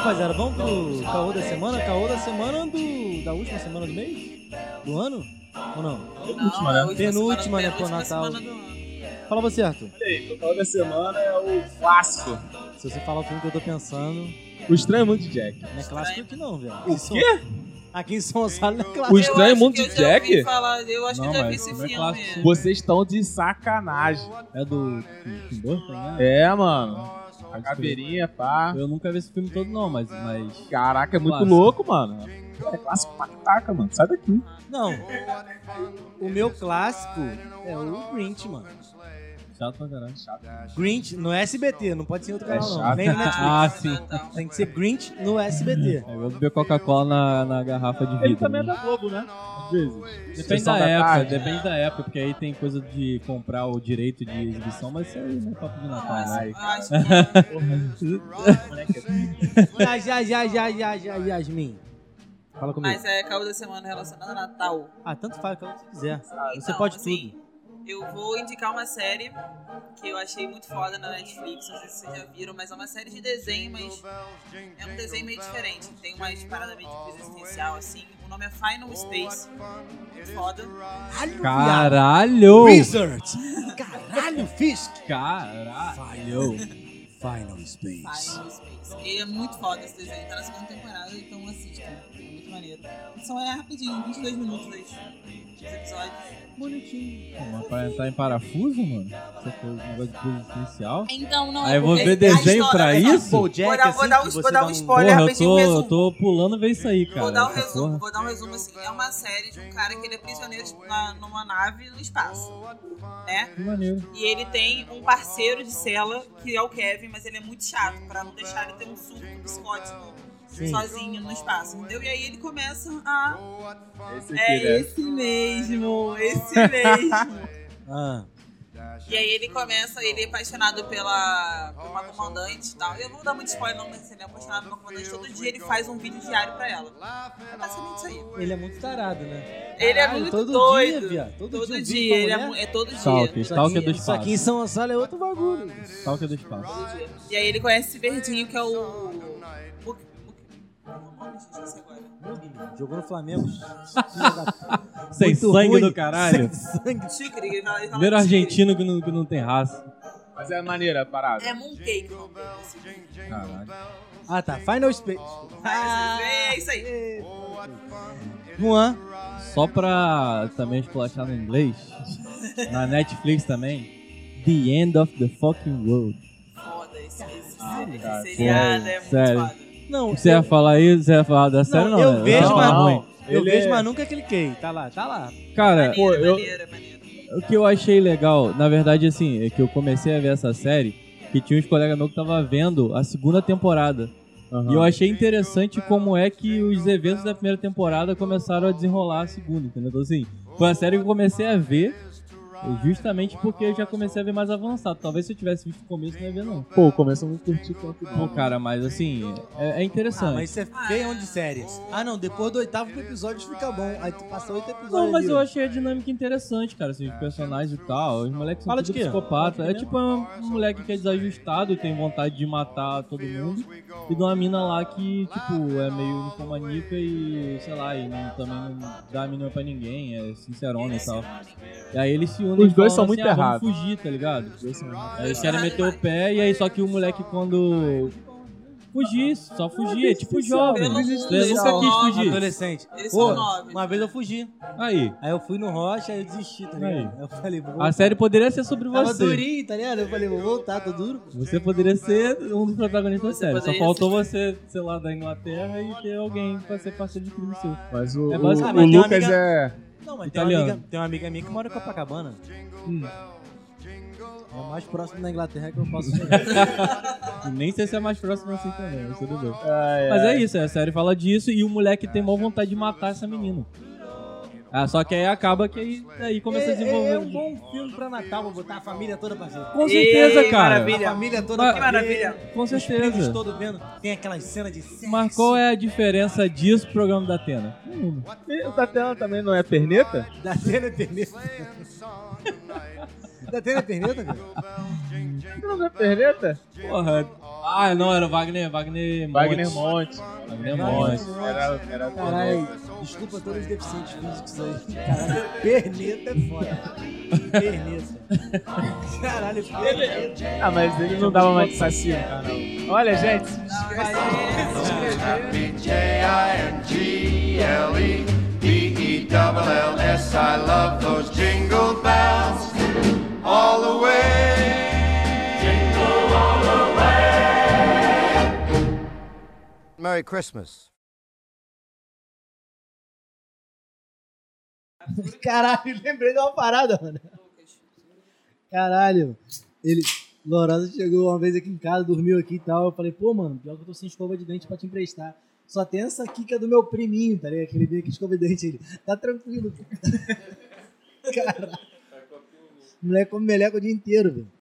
rapaziada, 0.10 0.34
vamos 0.34 0.56
pro 0.56 1.12
caô 1.12 1.32
da 1.32 1.42
semana? 1.42 1.82
Caô 1.82 2.08
da 2.08 2.18
semana 2.18 2.66
do... 2.66 3.24
da 3.24 3.34
última 3.34 3.60
semana 3.60 3.86
do 3.86 3.94
mês? 3.94 4.50
Do 4.84 4.98
ano? 5.00 5.24
Ou 5.76 5.84
não? 5.84 6.00
Penúltima, 6.26 6.74
né? 6.74 6.96
Penúltima, 6.96 7.62
né? 7.62 7.70
Por 7.72 7.88
penúltima 7.88 7.90
Natal. 8.00 8.32
Fala 9.28 9.42
você, 9.42 9.62
Arthur. 9.62 9.88
O 9.88 10.34
final 10.36 10.56
da 10.56 10.66
semana 10.66 11.20
é 11.20 11.38
o 11.38 11.64
clássico. 11.80 12.38
Se 12.80 12.90
você 12.90 13.00
falar 13.02 13.20
o 13.20 13.24
filme 13.24 13.40
que 13.42 13.48
eu 13.48 13.52
tô 13.52 13.62
pensando, 13.62 14.28
O 14.68 14.74
Estranho 14.74 15.06
Mundo 15.06 15.20
de 15.20 15.30
Jack. 15.30 15.62
não 15.62 15.80
é 15.80 15.84
clássico 15.84 16.22
aqui 16.22 16.36
não, 16.36 16.58
velho. 16.58 16.74
O 16.88 16.96
quê? 17.10 17.40
Aqui 17.94 18.16
em 18.16 18.22
São 18.22 18.42
Gonçalo 18.42 18.78
não 18.78 18.82
é 18.86 18.94
clássico. 18.94 19.16
O 19.16 19.20
Estranho 19.20 19.52
Eu 19.52 19.56
Mundo 19.58 19.74
que 19.76 19.84
de 19.84 19.90
eu 19.90 19.96
Jack? 19.96 20.44
Falar, 20.44 20.82
eu 20.90 21.06
acho 21.08 21.22
que 21.22 21.28
Não, 21.28 21.34
eu 21.36 21.40
já 21.40 21.48
vi 21.48 21.52
mas 21.52 21.62
esse 21.62 21.74
não 21.74 21.84
é 21.84 21.88
filme. 21.88 21.96
clássico. 21.96 22.42
Vocês 22.44 22.78
estão 22.80 23.06
de 23.06 23.24
sacanagem. 23.24 24.32
É 24.56 24.66
do 24.66 25.04
né? 25.04 26.16
É, 26.20 26.56
mano. 26.56 27.19
A 27.52 27.62
caveirinha, 27.62 28.28
pá. 28.28 28.74
Eu 28.76 28.88
nunca 28.88 29.12
vi 29.12 29.18
esse 29.20 29.32
filme 29.32 29.50
todo, 29.50 29.70
não, 29.70 29.90
mas. 29.90 30.10
mas... 30.10 30.68
Caraca, 30.70 31.18
é 31.18 31.20
muito 31.20 31.38
Clássico. 31.38 31.56
louco, 31.56 31.86
mano. 31.88 32.30
É 32.72 32.78
clássico 32.78 33.14
pra 33.16 33.28
taca, 33.28 33.74
mano. 33.74 33.90
Sai 33.92 34.08
daqui. 34.08 34.42
Não. 34.70 34.92
O 36.20 36.30
meu 36.30 36.52
clássico 36.52 37.22
é 37.66 37.78
o 37.78 38.12
Grinch, 38.14 38.48
mano. 38.48 38.68
Chato 39.60 39.78
pra 39.78 39.88
caralho. 39.90 40.18
Chato. 40.18 40.76
Grinch 40.78 41.18
no 41.18 41.34
SBT, 41.34 41.94
não 41.94 42.06
pode 42.06 42.24
ser 42.26 42.32
em 42.32 42.34
outro 42.36 42.50
É 42.50 42.58
canal, 42.58 42.70
não. 42.70 42.78
chato. 42.80 42.96
Nem 42.96 43.10
no 43.10 43.18
Netflix. 43.18 43.38
Ah, 43.46 43.70
sim. 43.70 43.98
Tem 44.34 44.48
que 44.48 44.56
ser 44.56 44.66
Grinch 44.68 45.14
no 45.22 45.38
SBT. 45.38 46.04
Aí 46.08 46.14
eu 46.14 46.20
vou 46.22 46.30
beber 46.30 46.50
Coca-Cola 46.52 47.06
na, 47.06 47.46
na 47.46 47.64
garrafa 47.64 48.06
de 48.06 48.14
vidro. 48.14 48.26
Ele 48.26 48.36
também 48.38 48.62
é 48.62 48.64
né? 48.64 48.74
da 48.74 48.82
Globo, 48.82 49.10
né? 49.10 49.28
Às 49.66 49.72
vezes. 49.72 49.94
Depende 49.96 50.44
Sessão 50.44 50.74
da, 50.76 50.80
da 50.80 50.88
época, 50.90 51.10
tarde. 51.12 51.30
depende 51.38 51.64
da 51.64 51.76
época, 51.76 52.04
porque 52.04 52.20
aí 52.20 52.34
tem 52.34 52.54
coisa 52.54 52.80
de 52.80 53.22
comprar 53.28 53.66
o 53.68 53.80
direito 53.82 54.24
de 54.24 54.32
exibição, 54.48 54.92
mas 54.92 55.10
isso 55.10 55.18
aí 55.20 55.36
não 55.42 55.52
é 55.52 55.56
papo 55.56 55.80
de 55.82 55.88
Natal, 55.88 56.16
né? 56.16 56.52
Acho 56.56 56.90
Já, 59.80 59.98
já, 60.00 60.24
já, 60.24 60.48
já, 60.48 60.72
já, 60.72 60.98
já, 60.98 61.16
Yasmin. 61.18 61.78
Fala 62.60 62.74
comigo. 62.74 62.94
Mas 62.94 63.06
é 63.06 63.24
caô 63.24 63.44
da 63.46 63.54
semana 63.54 63.88
relacionado 63.88 64.30
a 64.32 64.34
Natal. 64.34 64.90
Ah, 65.06 65.16
tanto 65.16 65.40
faz, 65.40 65.58
quando 65.60 65.78
você 65.78 65.86
quiser. 65.92 66.20
Você 66.22 66.34
Então, 66.58 66.78
pode 66.78 66.96
assim, 66.98 67.30
tudo. 67.30 67.49
Eu 67.90 68.06
vou 68.14 68.38
indicar 68.38 68.72
uma 68.72 68.86
série 68.86 69.32
que 70.00 70.08
eu 70.08 70.16
achei 70.16 70.48
muito 70.48 70.68
foda 70.68 71.00
na 71.00 71.10
Netflix, 71.10 71.68
não 71.70 71.80
sei 71.80 71.90
se 71.90 72.02
vocês 72.02 72.18
já 72.20 72.26
viram, 72.26 72.54
mas 72.54 72.70
é 72.70 72.76
uma 72.76 72.86
série 72.86 73.10
de 73.10 73.20
desenho, 73.20 73.72
mas 73.72 74.04
é 74.78 74.86
um 74.86 74.96
desenho 74.96 75.26
meio 75.26 75.40
diferente. 75.40 75.88
Tem 76.00 76.14
uma 76.14 76.28
parada 76.48 76.76
meio 76.76 76.88
tipo 76.88 77.18
existencial, 77.18 77.78
assim. 77.78 78.06
O 78.24 78.28
nome 78.28 78.46
é 78.46 78.50
Final 78.52 78.96
Space. 78.96 79.50
Muito 80.14 80.34
foda. 80.36 80.64
Caralho! 81.42 82.66
Wizard! 82.66 83.24
Caralho, 83.76 84.46
Fisk! 84.50 84.92
Caralho! 85.08 86.58
Final 87.20 87.58
Space. 87.66 88.04
Final 88.04 88.52
Space. 88.52 88.79
Ele 89.04 89.22
é 89.22 89.26
muito 89.26 89.58
foda 89.58 89.84
esse 89.84 89.98
desenho, 89.98 90.28
tá 90.28 90.36
na 90.36 90.44
segunda 90.44 90.66
temporada, 90.68 91.12
então 91.14 91.48
assistam. 91.48 91.84
É 91.84 92.22
muito 92.22 92.50
maneiro. 92.52 92.82
Só 93.26 93.40
é 93.40 93.50
rapidinho, 93.52 94.04
22 94.06 94.36
minutos 94.38 94.68
os 94.68 94.74
os 95.60 95.64
episódios. 95.74 96.14
Bonitinho. 96.58 97.36
Mas 97.52 97.68
pra 97.68 97.88
entrar 97.90 98.08
em 98.08 98.12
parafuso, 98.12 98.82
mano? 98.84 99.10
Você 99.10 99.52
foi 99.52 99.70
um 99.70 99.76
negócio 99.76 100.08
de 100.08 100.18
coisa 100.20 100.46
essencial? 100.52 101.06
Então, 101.10 101.52
não 101.52 101.66
Aí 101.66 101.74
é 101.74 101.78
eu 101.78 101.82
vou 101.82 101.92
porque 101.92 102.06
ver 102.06 102.16
desenho 102.18 102.64
história- 102.64 102.70
pra 102.72 102.96
isso? 102.96 103.30
Vou 103.30 103.50
dar, 103.50 103.92
vou 103.92 104.08
dar, 104.10 104.24
um, 104.26 104.30
vou 104.30 104.52
dar 104.52 104.66
um 104.66 104.70
spoiler 104.72 105.06
Porra, 105.14 105.22
eu 105.22 105.26
rapidinho, 105.26 105.50
tô, 105.50 105.56
resumo. 105.58 105.78
eu 105.80 105.84
tô 105.84 106.14
pulando 106.20 106.60
ver 106.60 106.70
isso 106.72 106.88
aí, 106.88 107.06
cara. 107.06 107.22
Vou 107.22 107.32
dar 107.32 107.50
um 107.50 107.54
resumo, 107.54 107.86
porra. 107.88 107.98
vou 108.00 108.12
dar 108.12 108.22
um 108.22 108.26
resumo 108.26 108.56
assim. 108.56 108.72
É 108.78 108.90
uma 108.90 109.12
série 109.12 109.52
de 109.52 109.60
um 109.60 109.70
cara 109.70 109.96
que 109.96 110.06
ele 110.06 110.16
é 110.16 110.18
prisioneiro 110.18 110.66
na- 110.88 111.14
numa 111.16 111.46
nave 111.46 111.90
no 111.92 112.00
espaço. 112.00 112.52
Né? 113.26 113.50
Que 113.56 113.62
maneiro. 113.62 114.12
E 114.16 114.24
ele 114.26 114.46
tem 114.46 114.86
um 114.92 115.02
parceiro 115.02 115.64
de 115.64 115.72
cela, 115.72 116.26
que 116.44 116.56
é 116.56 116.62
o 116.62 116.68
Kevin, 116.70 117.08
mas 117.08 117.26
ele 117.26 117.38
é 117.38 117.42
muito 117.42 117.64
chato, 117.64 118.00
pra 118.08 118.24
não 118.24 118.34
deixar 118.36 118.64
ele 118.70 118.74
ter 118.80 118.88
um 118.88 118.96
surto 118.96 119.26
psicótico 119.44 120.14
Sim. 120.48 120.68
sozinho 120.72 121.22
no 121.22 121.32
espaço, 121.32 121.78
entendeu? 121.78 122.02
E 122.02 122.08
aí 122.10 122.26
ele 122.26 122.38
começa 122.38 122.90
a. 123.06 123.38
Esse 124.18 124.34
aqui, 124.34 124.42
É 124.42 124.64
né? 124.64 124.80
esse 124.80 125.02
mesmo, 125.02 126.16
esse 126.18 126.56
mesmo. 126.56 127.50
Ah, 127.92 128.24
E 129.08 129.18
aí 129.18 129.30
ele 129.32 129.50
começa, 129.50 130.04
ele 130.04 130.22
é 130.22 130.26
apaixonado 130.26 130.84
pela 130.86 131.74
por 131.76 131.86
uma 131.90 132.04
comandante 132.04 132.72
e 132.72 132.76
tal. 132.76 132.96
Eu 132.98 133.10
vou 133.10 133.24
dar 133.24 133.34
muito 133.34 133.48
spoiler, 133.48 133.78
não, 133.78 133.90
mas 133.90 134.12
ele 134.12 134.22
é 134.22 134.26
apaixonado 134.26 134.64
por 134.64 134.68
uma 134.70 134.78
comandante. 134.78 135.10
Todo 135.10 135.28
dia 135.30 135.50
ele 135.50 135.60
faz 135.60 135.88
um 135.88 135.98
vídeo 135.98 136.20
diário 136.20 136.54
pra 136.54 136.70
ela. 136.70 136.92
É 137.54 137.58
basicamente 137.58 137.98
isso 137.98 138.06
aí. 138.08 138.44
ele 138.44 138.54
é 138.54 138.56
muito 138.56 138.80
tarado, 138.80 139.24
né? 139.24 139.76
Ele 139.80 139.90
é 139.92 140.02
Caralho, 140.02 140.20
muito 140.20 140.32
todo 140.32 140.52
doido. 140.52 141.00
Dia, 141.00 141.10
viado. 141.10 141.38
Todo, 141.38 141.52
Todo 141.60 141.68
dia, 141.68 141.82
dia, 141.82 142.16
ele 142.18 142.32
é, 142.34 142.64
é 142.64 142.68
todo 142.68 142.88
dia. 142.90 142.98
Stalker, 142.98 143.38
Isso 143.40 143.54
Stalker 143.54 143.78
aqui, 143.78 143.86
do 143.86 143.92
isso 143.92 144.00
espaço. 144.02 144.22
aqui 144.22 144.32
em 144.34 144.38
São 144.38 144.58
Gonçalo 144.60 144.92
é 144.92 144.98
outro 144.98 145.18
bagulho. 145.18 145.72
Stalker 145.84 146.28
do 146.28 146.36
espaço. 146.36 146.98
E 147.30 147.36
aí 147.36 147.48
ele 147.48 147.60
conhece 147.60 147.90
esse 147.90 148.00
verdinho 148.00 148.46
que 148.48 148.58
é 148.58 148.62
o. 148.64 149.09
Agora. 151.54 152.74
Jogou 152.78 152.98
no 152.98 153.04
Flamengo. 153.04 153.48
Sem 155.12 155.30
Muito 155.30 155.52
sangue 155.52 155.68
ruim. 155.70 155.82
do 155.82 155.94
caralho. 155.94 156.50
Sem 156.54 156.72
sangue. 157.00 157.08
Tigre, 157.18 157.48
ele 157.48 157.62
fala- 157.64 157.80
ele 157.80 157.88
fala 157.88 157.90
Primeiro 157.90 158.16
tigre. 158.22 158.36
argentino 158.38 158.76
que 158.76 158.84
não, 158.84 159.02
que 159.02 159.12
não 159.12 159.26
tem 159.26 159.40
raça. 159.40 159.94
Mas 160.36 160.52
é 160.52 160.62
maneira 160.62 161.02
a 161.02 161.06
parada. 161.06 161.44
É 161.44 161.54
Mooncake 161.54 162.08
o 162.14 162.18
nome 162.18 162.34
desse 162.34 163.30
Caralho. 163.30 163.68
Ah, 164.28 164.42
tá. 164.42 164.58
Final 164.60 164.94
Space. 164.94 165.20
É 165.66 166.58
isso 166.58 166.72
aí. 166.72 167.24
Juan. 168.60 168.96
Só 169.54 169.68
pra 169.68 170.50
também 170.56 170.82
esculachar 170.82 171.26
no 171.26 171.34
inglês, 171.34 171.76
na 172.72 172.86
Netflix 172.86 173.44
também, 173.44 174.42
The 174.46 174.52
End 174.52 174.98
of 174.98 175.12
the 175.18 175.28
Fucking 175.40 175.88
World. 175.90 176.18
Foda 176.56 177.00
esse, 177.00 177.24
esse 177.24 177.58
Esse 177.58 178.36
seriado 178.36 178.88
é 178.88 179.00
muito 179.00 179.10
Sério. 179.10 179.40
foda. 179.42 179.56
Não, 179.90 180.16
Você 180.16 180.30
ia 180.30 180.44
falar 180.44 180.80
isso? 180.80 181.04
Você 181.04 181.12
ia 181.14 181.24
falar 181.24 181.50
da 181.50 181.64
série? 181.64 181.90
Não, 181.90 182.00
eu 182.00 182.14
né? 182.14 182.22
vejo, 182.24 182.50
Não, 182.50 182.56
mas, 182.58 182.72
ruim. 182.74 183.02
eu 183.28 183.42
Ele 183.42 183.52
vejo, 183.52 183.68
é- 183.68 183.70
mas 183.70 183.84
nunca 183.86 184.06
cliquei. 184.06 184.52
Tá 184.62 184.72
lá, 184.72 184.90
tá 184.90 185.08
lá. 185.08 185.32
Cara, 185.56 185.92
Pô, 185.96 186.14
eu, 186.14 186.38
o 187.38 187.42
que 187.42 187.54
eu 187.56 187.66
achei 187.66 188.00
legal, 188.00 188.54
na 188.56 188.70
verdade, 188.70 189.06
assim, 189.08 189.44
é 189.44 189.50
que 189.50 189.62
eu 189.62 189.68
comecei 189.68 190.16
a 190.16 190.20
ver 190.20 190.30
essa 190.34 190.54
série, 190.54 190.96
que 191.32 191.42
tinha 191.42 191.60
uns 191.60 191.66
colegas 191.66 191.98
meus 191.98 192.10
que 192.10 192.16
tava 192.16 192.42
vendo 192.44 192.96
a 192.96 193.04
segunda 193.04 193.42
temporada. 193.42 194.10
E 194.68 194.74
eu 194.74 194.82
achei 194.82 195.08
interessante 195.08 195.80
como 195.82 196.18
é 196.18 196.28
que 196.32 196.60
os 196.64 196.88
eventos 196.88 197.24
da 197.24 197.36
primeira 197.36 197.56
temporada 197.58 198.16
começaram 198.16 198.68
a 198.68 198.72
desenrolar 198.72 199.22
a 199.22 199.28
segunda, 199.28 199.68
entendeu? 199.68 199.90
Então, 199.90 200.02
assim, 200.02 200.26
foi 200.58 200.72
a 200.72 200.74
série 200.74 200.98
que 200.98 201.04
eu 201.04 201.06
comecei 201.08 201.46
a 201.46 201.56
ver 201.56 201.96
justamente 202.84 203.38
porque 203.38 203.66
eu 203.66 203.76
já 203.76 203.86
comecei 203.86 204.22
a 204.22 204.26
ver 204.26 204.32
mais 204.32 204.50
avançado. 204.50 205.00
Talvez 205.02 205.26
se 205.26 205.34
eu 205.34 205.38
tivesse 205.38 205.66
visto 205.66 205.82
o 205.82 205.86
começo, 205.86 206.18
não 206.20 206.26
ia 206.26 206.32
ver, 206.32 206.44
não. 206.44 206.64
pô, 206.64 206.92
começou 206.92 207.28
a 207.30 207.32
não 207.32 207.38
curtir 207.38 207.74
tanto 207.74 208.06
Pô, 208.06 208.28
cara, 208.30 208.60
mas 208.60 208.86
assim, 208.86 209.34
é, 209.58 209.70
é 209.70 209.74
Ah, 209.78 209.84
interessante. 209.84 210.34
mas 210.36 210.50
isso 210.50 210.60
é 210.60 210.66
feião 210.88 211.16
de 211.16 211.26
série. 211.26 211.66
Ah, 211.92 212.04
não, 212.04 212.18
depois 212.18 212.52
do 212.52 212.60
oitavo 212.60 212.98
episódio 213.00 213.48
fica 213.48 213.72
bom. 213.72 213.98
Aí 214.02 214.12
tu 214.12 214.24
passa 214.26 214.52
oito 214.54 214.70
episódios. 214.70 214.92
Não, 214.92 215.12
mas 215.12 215.26
ali, 215.26 215.34
eu 215.34 215.40
achei 215.40 215.64
a 215.64 215.68
dinâmica 215.68 216.10
interessante, 216.12 216.76
cara, 216.76 216.92
assim, 216.92 217.08
os 217.10 217.16
personagens 217.16 217.74
e 217.74 217.78
tal. 217.86 218.22
Os 218.24 218.32
moleques 218.32 218.64
são 218.64 218.72
Fala 218.72 218.84
tudo 218.84 218.94
de 218.94 219.00
psicopata. 219.02 219.64
É 219.64 219.74
tipo 219.74 219.98
um, 219.98 220.26
um 220.42 220.50
moleque 220.50 220.84
que 220.84 220.92
é 220.92 220.96
desajustado, 220.98 221.76
tem 221.78 221.96
vontade 221.96 222.36
de 222.38 222.46
matar 222.46 223.04
todo 223.04 223.24
mundo. 223.24 223.64
E 224.10 224.16
de 224.16 224.22
uma 224.22 224.36
mina 224.36 224.64
lá 224.66 224.84
que, 224.86 225.28
tipo, 225.28 225.80
é 225.80 225.92
meio 225.92 226.24
ninfomaníaca 226.26 226.96
e, 226.96 227.60
sei 227.62 227.76
lá, 227.76 227.96
e 227.96 228.08
não- 228.08 228.30
também 228.32 228.76
não 228.76 228.94
dá 229.12 229.24
a 229.24 229.28
mínima 229.28 229.50
pra 229.50 229.62
ninguém, 229.64 230.16
é 230.16 230.36
sincerona 230.36 230.96
e 230.96 231.00
tal. 231.06 231.24
E 231.94 231.98
aí 231.98 232.12
eles 232.12 232.30
se 232.32 232.44
unem 232.54 232.68
Os 232.68 232.74
dois 232.74 232.94
são 232.94 233.06
muito 233.08 233.20
assim, 233.22 233.30
ah, 233.30 233.36
vamos 233.36 233.64
errados. 233.64 233.70
fugir, 233.82 233.98
tá 233.98 234.10
ligado? 234.10 234.52
Aí 235.18 235.26
eles 235.26 235.40
querem 235.40 235.62
meter 235.62 235.84
o 235.84 235.94
pé 235.94 236.34
e 236.34 236.42
aí 236.42 236.54
só 236.54 236.68
que 236.70 236.82
o 236.82 236.88
moleque 236.88 237.24
quando... 237.24 238.10
Fugir, 238.92 239.36
só 239.36 239.70
fugir, 239.70 240.08
é 240.08 240.16
tipo 240.16 240.42
jovem. 240.42 240.90
Mundo, 240.90 241.00
eles 241.02 241.22
nunca 241.50 241.62
são 241.62 241.80
quis 241.80 241.94
fugir. 242.16 242.30
Adolescente. 242.30 242.88
Eles 242.98 243.12
Pô, 243.12 243.36
são 243.36 243.68
uma 243.70 243.86
vez 243.86 244.02
eu 244.02 244.08
fugi. 244.10 244.50
Aí, 244.80 245.14
Aí 245.22 245.30
eu 245.30 245.40
fui 245.40 245.60
no 245.60 245.70
Rocha 245.70 246.12
e 246.12 246.18
eu 246.22 246.26
desisti, 246.26 246.66
tá 246.66 246.74
ligado? 246.80 246.92
Aí. 246.94 246.98
Aí 247.06 247.22
eu 247.22 247.28
falei, 247.28 247.62
vou 247.62 247.84
a 247.84 247.92
série 247.92 248.16
poderia 248.16 248.50
ser 248.50 248.64
sobre 248.64 248.90
Tava 248.90 249.14
você. 249.14 249.24
durinho, 249.24 249.68
tá 249.68 249.76
ligado? 249.76 250.00
Eu 250.00 250.10
falei, 250.10 250.28
vou 250.28 250.40
voltar, 250.42 250.80
tô 250.80 250.92
duro. 250.92 251.22
Você 251.36 251.60
poderia 251.60 251.96
ser 251.96 252.36
um 252.52 252.66
dos 252.66 252.76
protagonistas 252.76 253.30
da 253.30 253.36
série. 253.54 253.62
Só 253.62 253.74
faltou 253.76 254.10
você, 254.10 254.58
sei 254.68 254.82
lá, 254.82 254.98
da 254.98 255.14
Inglaterra 255.14 255.80
e 255.80 255.94
ter 256.02 256.16
alguém 256.18 256.58
pra 256.58 256.80
ser 256.80 256.92
parceiro 256.94 257.28
de 257.28 257.32
crime 257.32 257.56
seu. 257.58 257.78
Mas 257.94 258.16
o, 258.16 258.34
É 258.34 258.38
o- 258.40 258.42
basicamente- 258.42 258.98
o 258.98 259.02
Lucas 259.04 259.24
amiga- 259.24 259.36
é. 259.36 259.72
Não, 260.10 260.18
mas 260.18 260.28
Italiano. 260.28 260.64
tem 260.64 260.66
uma, 260.66 260.74
amiga, 260.74 260.88
tem 260.90 261.00
uma 261.00 261.06
amiga 261.06 261.30
minha 261.30 261.44
que 261.44 261.52
mora 261.52 261.68
em 261.68 261.72
Copacabana. 261.72 262.36
Hum. 262.88 263.04
É 264.52 264.56
o 264.56 264.70
mais 264.70 264.84
próximo 264.84 265.22
da 265.22 265.30
Inglaterra 265.30 265.72
que 265.72 265.78
eu 265.78 265.86
posso 265.86 266.10
chegar. 266.18 267.52
Nem 267.54 267.72
sei 267.72 267.86
se 267.86 267.96
é 267.96 268.00
mais 268.00 268.18
próximo 268.18 268.52
assim 268.52 268.72
também, 268.72 269.06
mas 269.08 269.20
tudo 269.20 269.38
bem. 269.38 269.52
Ai, 269.64 270.10
Mas 270.10 270.22
ai. 270.24 270.36
é 270.36 270.40
isso, 270.42 270.58
a 270.58 270.68
série 270.68 270.92
fala 270.92 271.16
disso 271.16 271.52
e 271.52 271.64
o 271.64 271.70
moleque 271.70 272.08
tem 272.08 272.22
maior 272.22 272.38
vontade 272.38 272.70
de 272.72 272.76
matar 272.76 273.12
essa 273.12 273.28
menina. 273.28 273.66
Ah, 274.72 274.88
só 274.88 275.04
que 275.04 275.16
aí 275.16 275.26
acaba 275.26 275.68
que 275.68 275.80
aí, 275.80 276.06
aí 276.20 276.40
começa 276.42 276.68
a 276.68 276.74
é, 276.74 276.76
desenvolver. 276.76 277.10
é, 277.10 277.14
é 277.14 277.20
um 277.20 277.26
bom 277.32 277.72
filme 277.72 277.92
pra 277.94 278.08
Natal, 278.10 278.44
vou 278.44 278.52
botar 278.52 278.76
a 278.78 278.82
família 278.82 279.18
toda 279.18 279.36
pra 279.36 279.48
ver. 279.48 279.66
Com 279.74 279.88
certeza, 279.90 280.42
Ei, 280.42 280.50
cara. 280.52 280.70
maravilha. 280.70 281.10
A 281.10 281.14
família 281.14 281.42
toda 281.42 281.64
Mas- 281.64 281.76
pra 281.76 281.86
Que 281.88 281.92
maravilha. 281.94 282.32
ver. 282.34 282.54
Com 282.54 282.68
certeza. 282.68 283.34
todos 283.34 283.58
vendo. 283.58 283.82
Tem 284.02 284.12
aquelas 284.12 284.44
cenas 284.44 284.72
de 284.72 284.82
sexo. 284.84 285.08
Mas 285.10 285.36
qual 285.36 285.58
é 285.58 285.70
a 285.72 285.76
diferença 285.76 286.48
disso 286.48 286.86
pro 286.86 286.94
programa 286.94 287.26
da 287.28 287.36
Atena? 287.36 287.76
Nenhuma. 287.86 288.24
O 288.68 288.72
Datena 288.72 289.16
também 289.16 289.42
não 289.42 289.56
é 289.56 289.64
perneta? 289.64 290.28
Da 290.44 290.52
Atena 290.52 290.88
é 290.88 290.92
perneta. 290.92 291.32
da 293.52 293.58
Atena 293.58 293.80
é 293.80 293.82
perneta, 293.82 294.24
cara? 294.24 294.38
Não 295.62 295.86
é 295.86 295.90
perneta? 295.90 296.60
Porra. 296.88 297.28
Ah, 297.72 297.94
não, 297.94 298.14
era 298.14 298.26
o 298.26 298.30
Wagner, 298.30 298.70
Wagner 298.72 299.28
Monte. 299.28 299.34
Wagner 299.34 299.70
Monte. 299.70 300.18
Wagner 300.48 300.78
Monte. 300.78 301.22
Era, 301.44 301.80
era 301.92 302.12
Caralho, 302.12 302.68
desculpa 303.02 303.40
todos 303.42 303.60
os 303.62 303.68
deficientes 303.68 304.14
físicos 304.14 304.60
aí. 304.60 304.76
Caralho, 304.96 305.46
perneta 305.62 306.30
é 306.30 306.36
foda. 306.50 306.76
Perneta. 307.52 308.14
Caralho, 309.22 309.64
perneta. 309.64 310.46
Ah, 310.62 310.72
mas 310.72 311.00
ele 311.00 311.18
não 311.18 311.32
dava 311.32 311.54
mais 311.54 311.70
de 311.70 311.76
saci 311.76 312.14
canal. 312.14 312.44
Olha, 312.90 313.16
gente, 313.18 313.48
se 313.50 313.60
J-I-N-G-L-E-B-E-double-L-S. 319.20 320.36
I 320.36 320.58
love 320.58 321.02
those 321.02 321.30
jingle 321.32 321.96
bells 322.02 322.72
all 323.44 323.82
the 323.82 323.98
way. 324.04 324.59
Merry 330.00 330.24
Christmas. 330.24 330.90
Caralho, 335.44 336.02
lembrei 336.04 336.34
de 336.34 336.40
uma 336.40 336.54
parada, 336.54 336.98
mano. 337.02 337.20
Caralho. 338.72 339.38
Ele. 339.84 340.02
Lourosa 340.46 340.90
chegou 340.92 341.30
uma 341.30 341.38
vez 341.38 341.56
aqui 341.56 341.70
em 341.70 341.78
casa, 341.78 342.06
dormiu 342.06 342.40
aqui 342.40 342.56
e 342.56 342.60
tal. 342.60 342.86
Eu 342.86 342.92
falei, 342.94 343.12
pô, 343.12 343.34
mano, 343.34 343.60
pior 343.60 343.76
que 343.76 343.82
eu 343.82 343.86
tô 343.88 343.94
sem 343.94 344.08
escova 344.08 344.38
de 344.38 344.46
dente 344.46 344.66
pra 344.66 344.78
te 344.78 344.86
emprestar. 344.86 345.36
Só 345.68 345.86
tem 345.86 346.02
essa 346.02 346.24
aqui 346.24 346.46
que 346.46 346.54
é 346.56 346.60
do 346.60 346.68
meu 346.68 346.84
priminho, 346.84 347.38
tá 347.38 347.50
ligado? 347.50 347.68
Aquele 347.68 347.86
veio 347.86 348.02
aqui 348.02 348.10
escova 348.10 348.38
de 348.38 348.48
dente. 348.48 348.68
Ele, 348.68 348.80
tá 349.06 349.18
tranquilo. 349.18 349.72
pô." 351.22 351.32
Caralho. 351.34 351.78
O 353.04 353.08
moleque 353.08 353.32
come 353.32 353.46
meleca 353.46 353.78
o 353.78 353.82
dia 353.82 353.92
inteiro, 353.92 354.34
velho. 354.34 354.52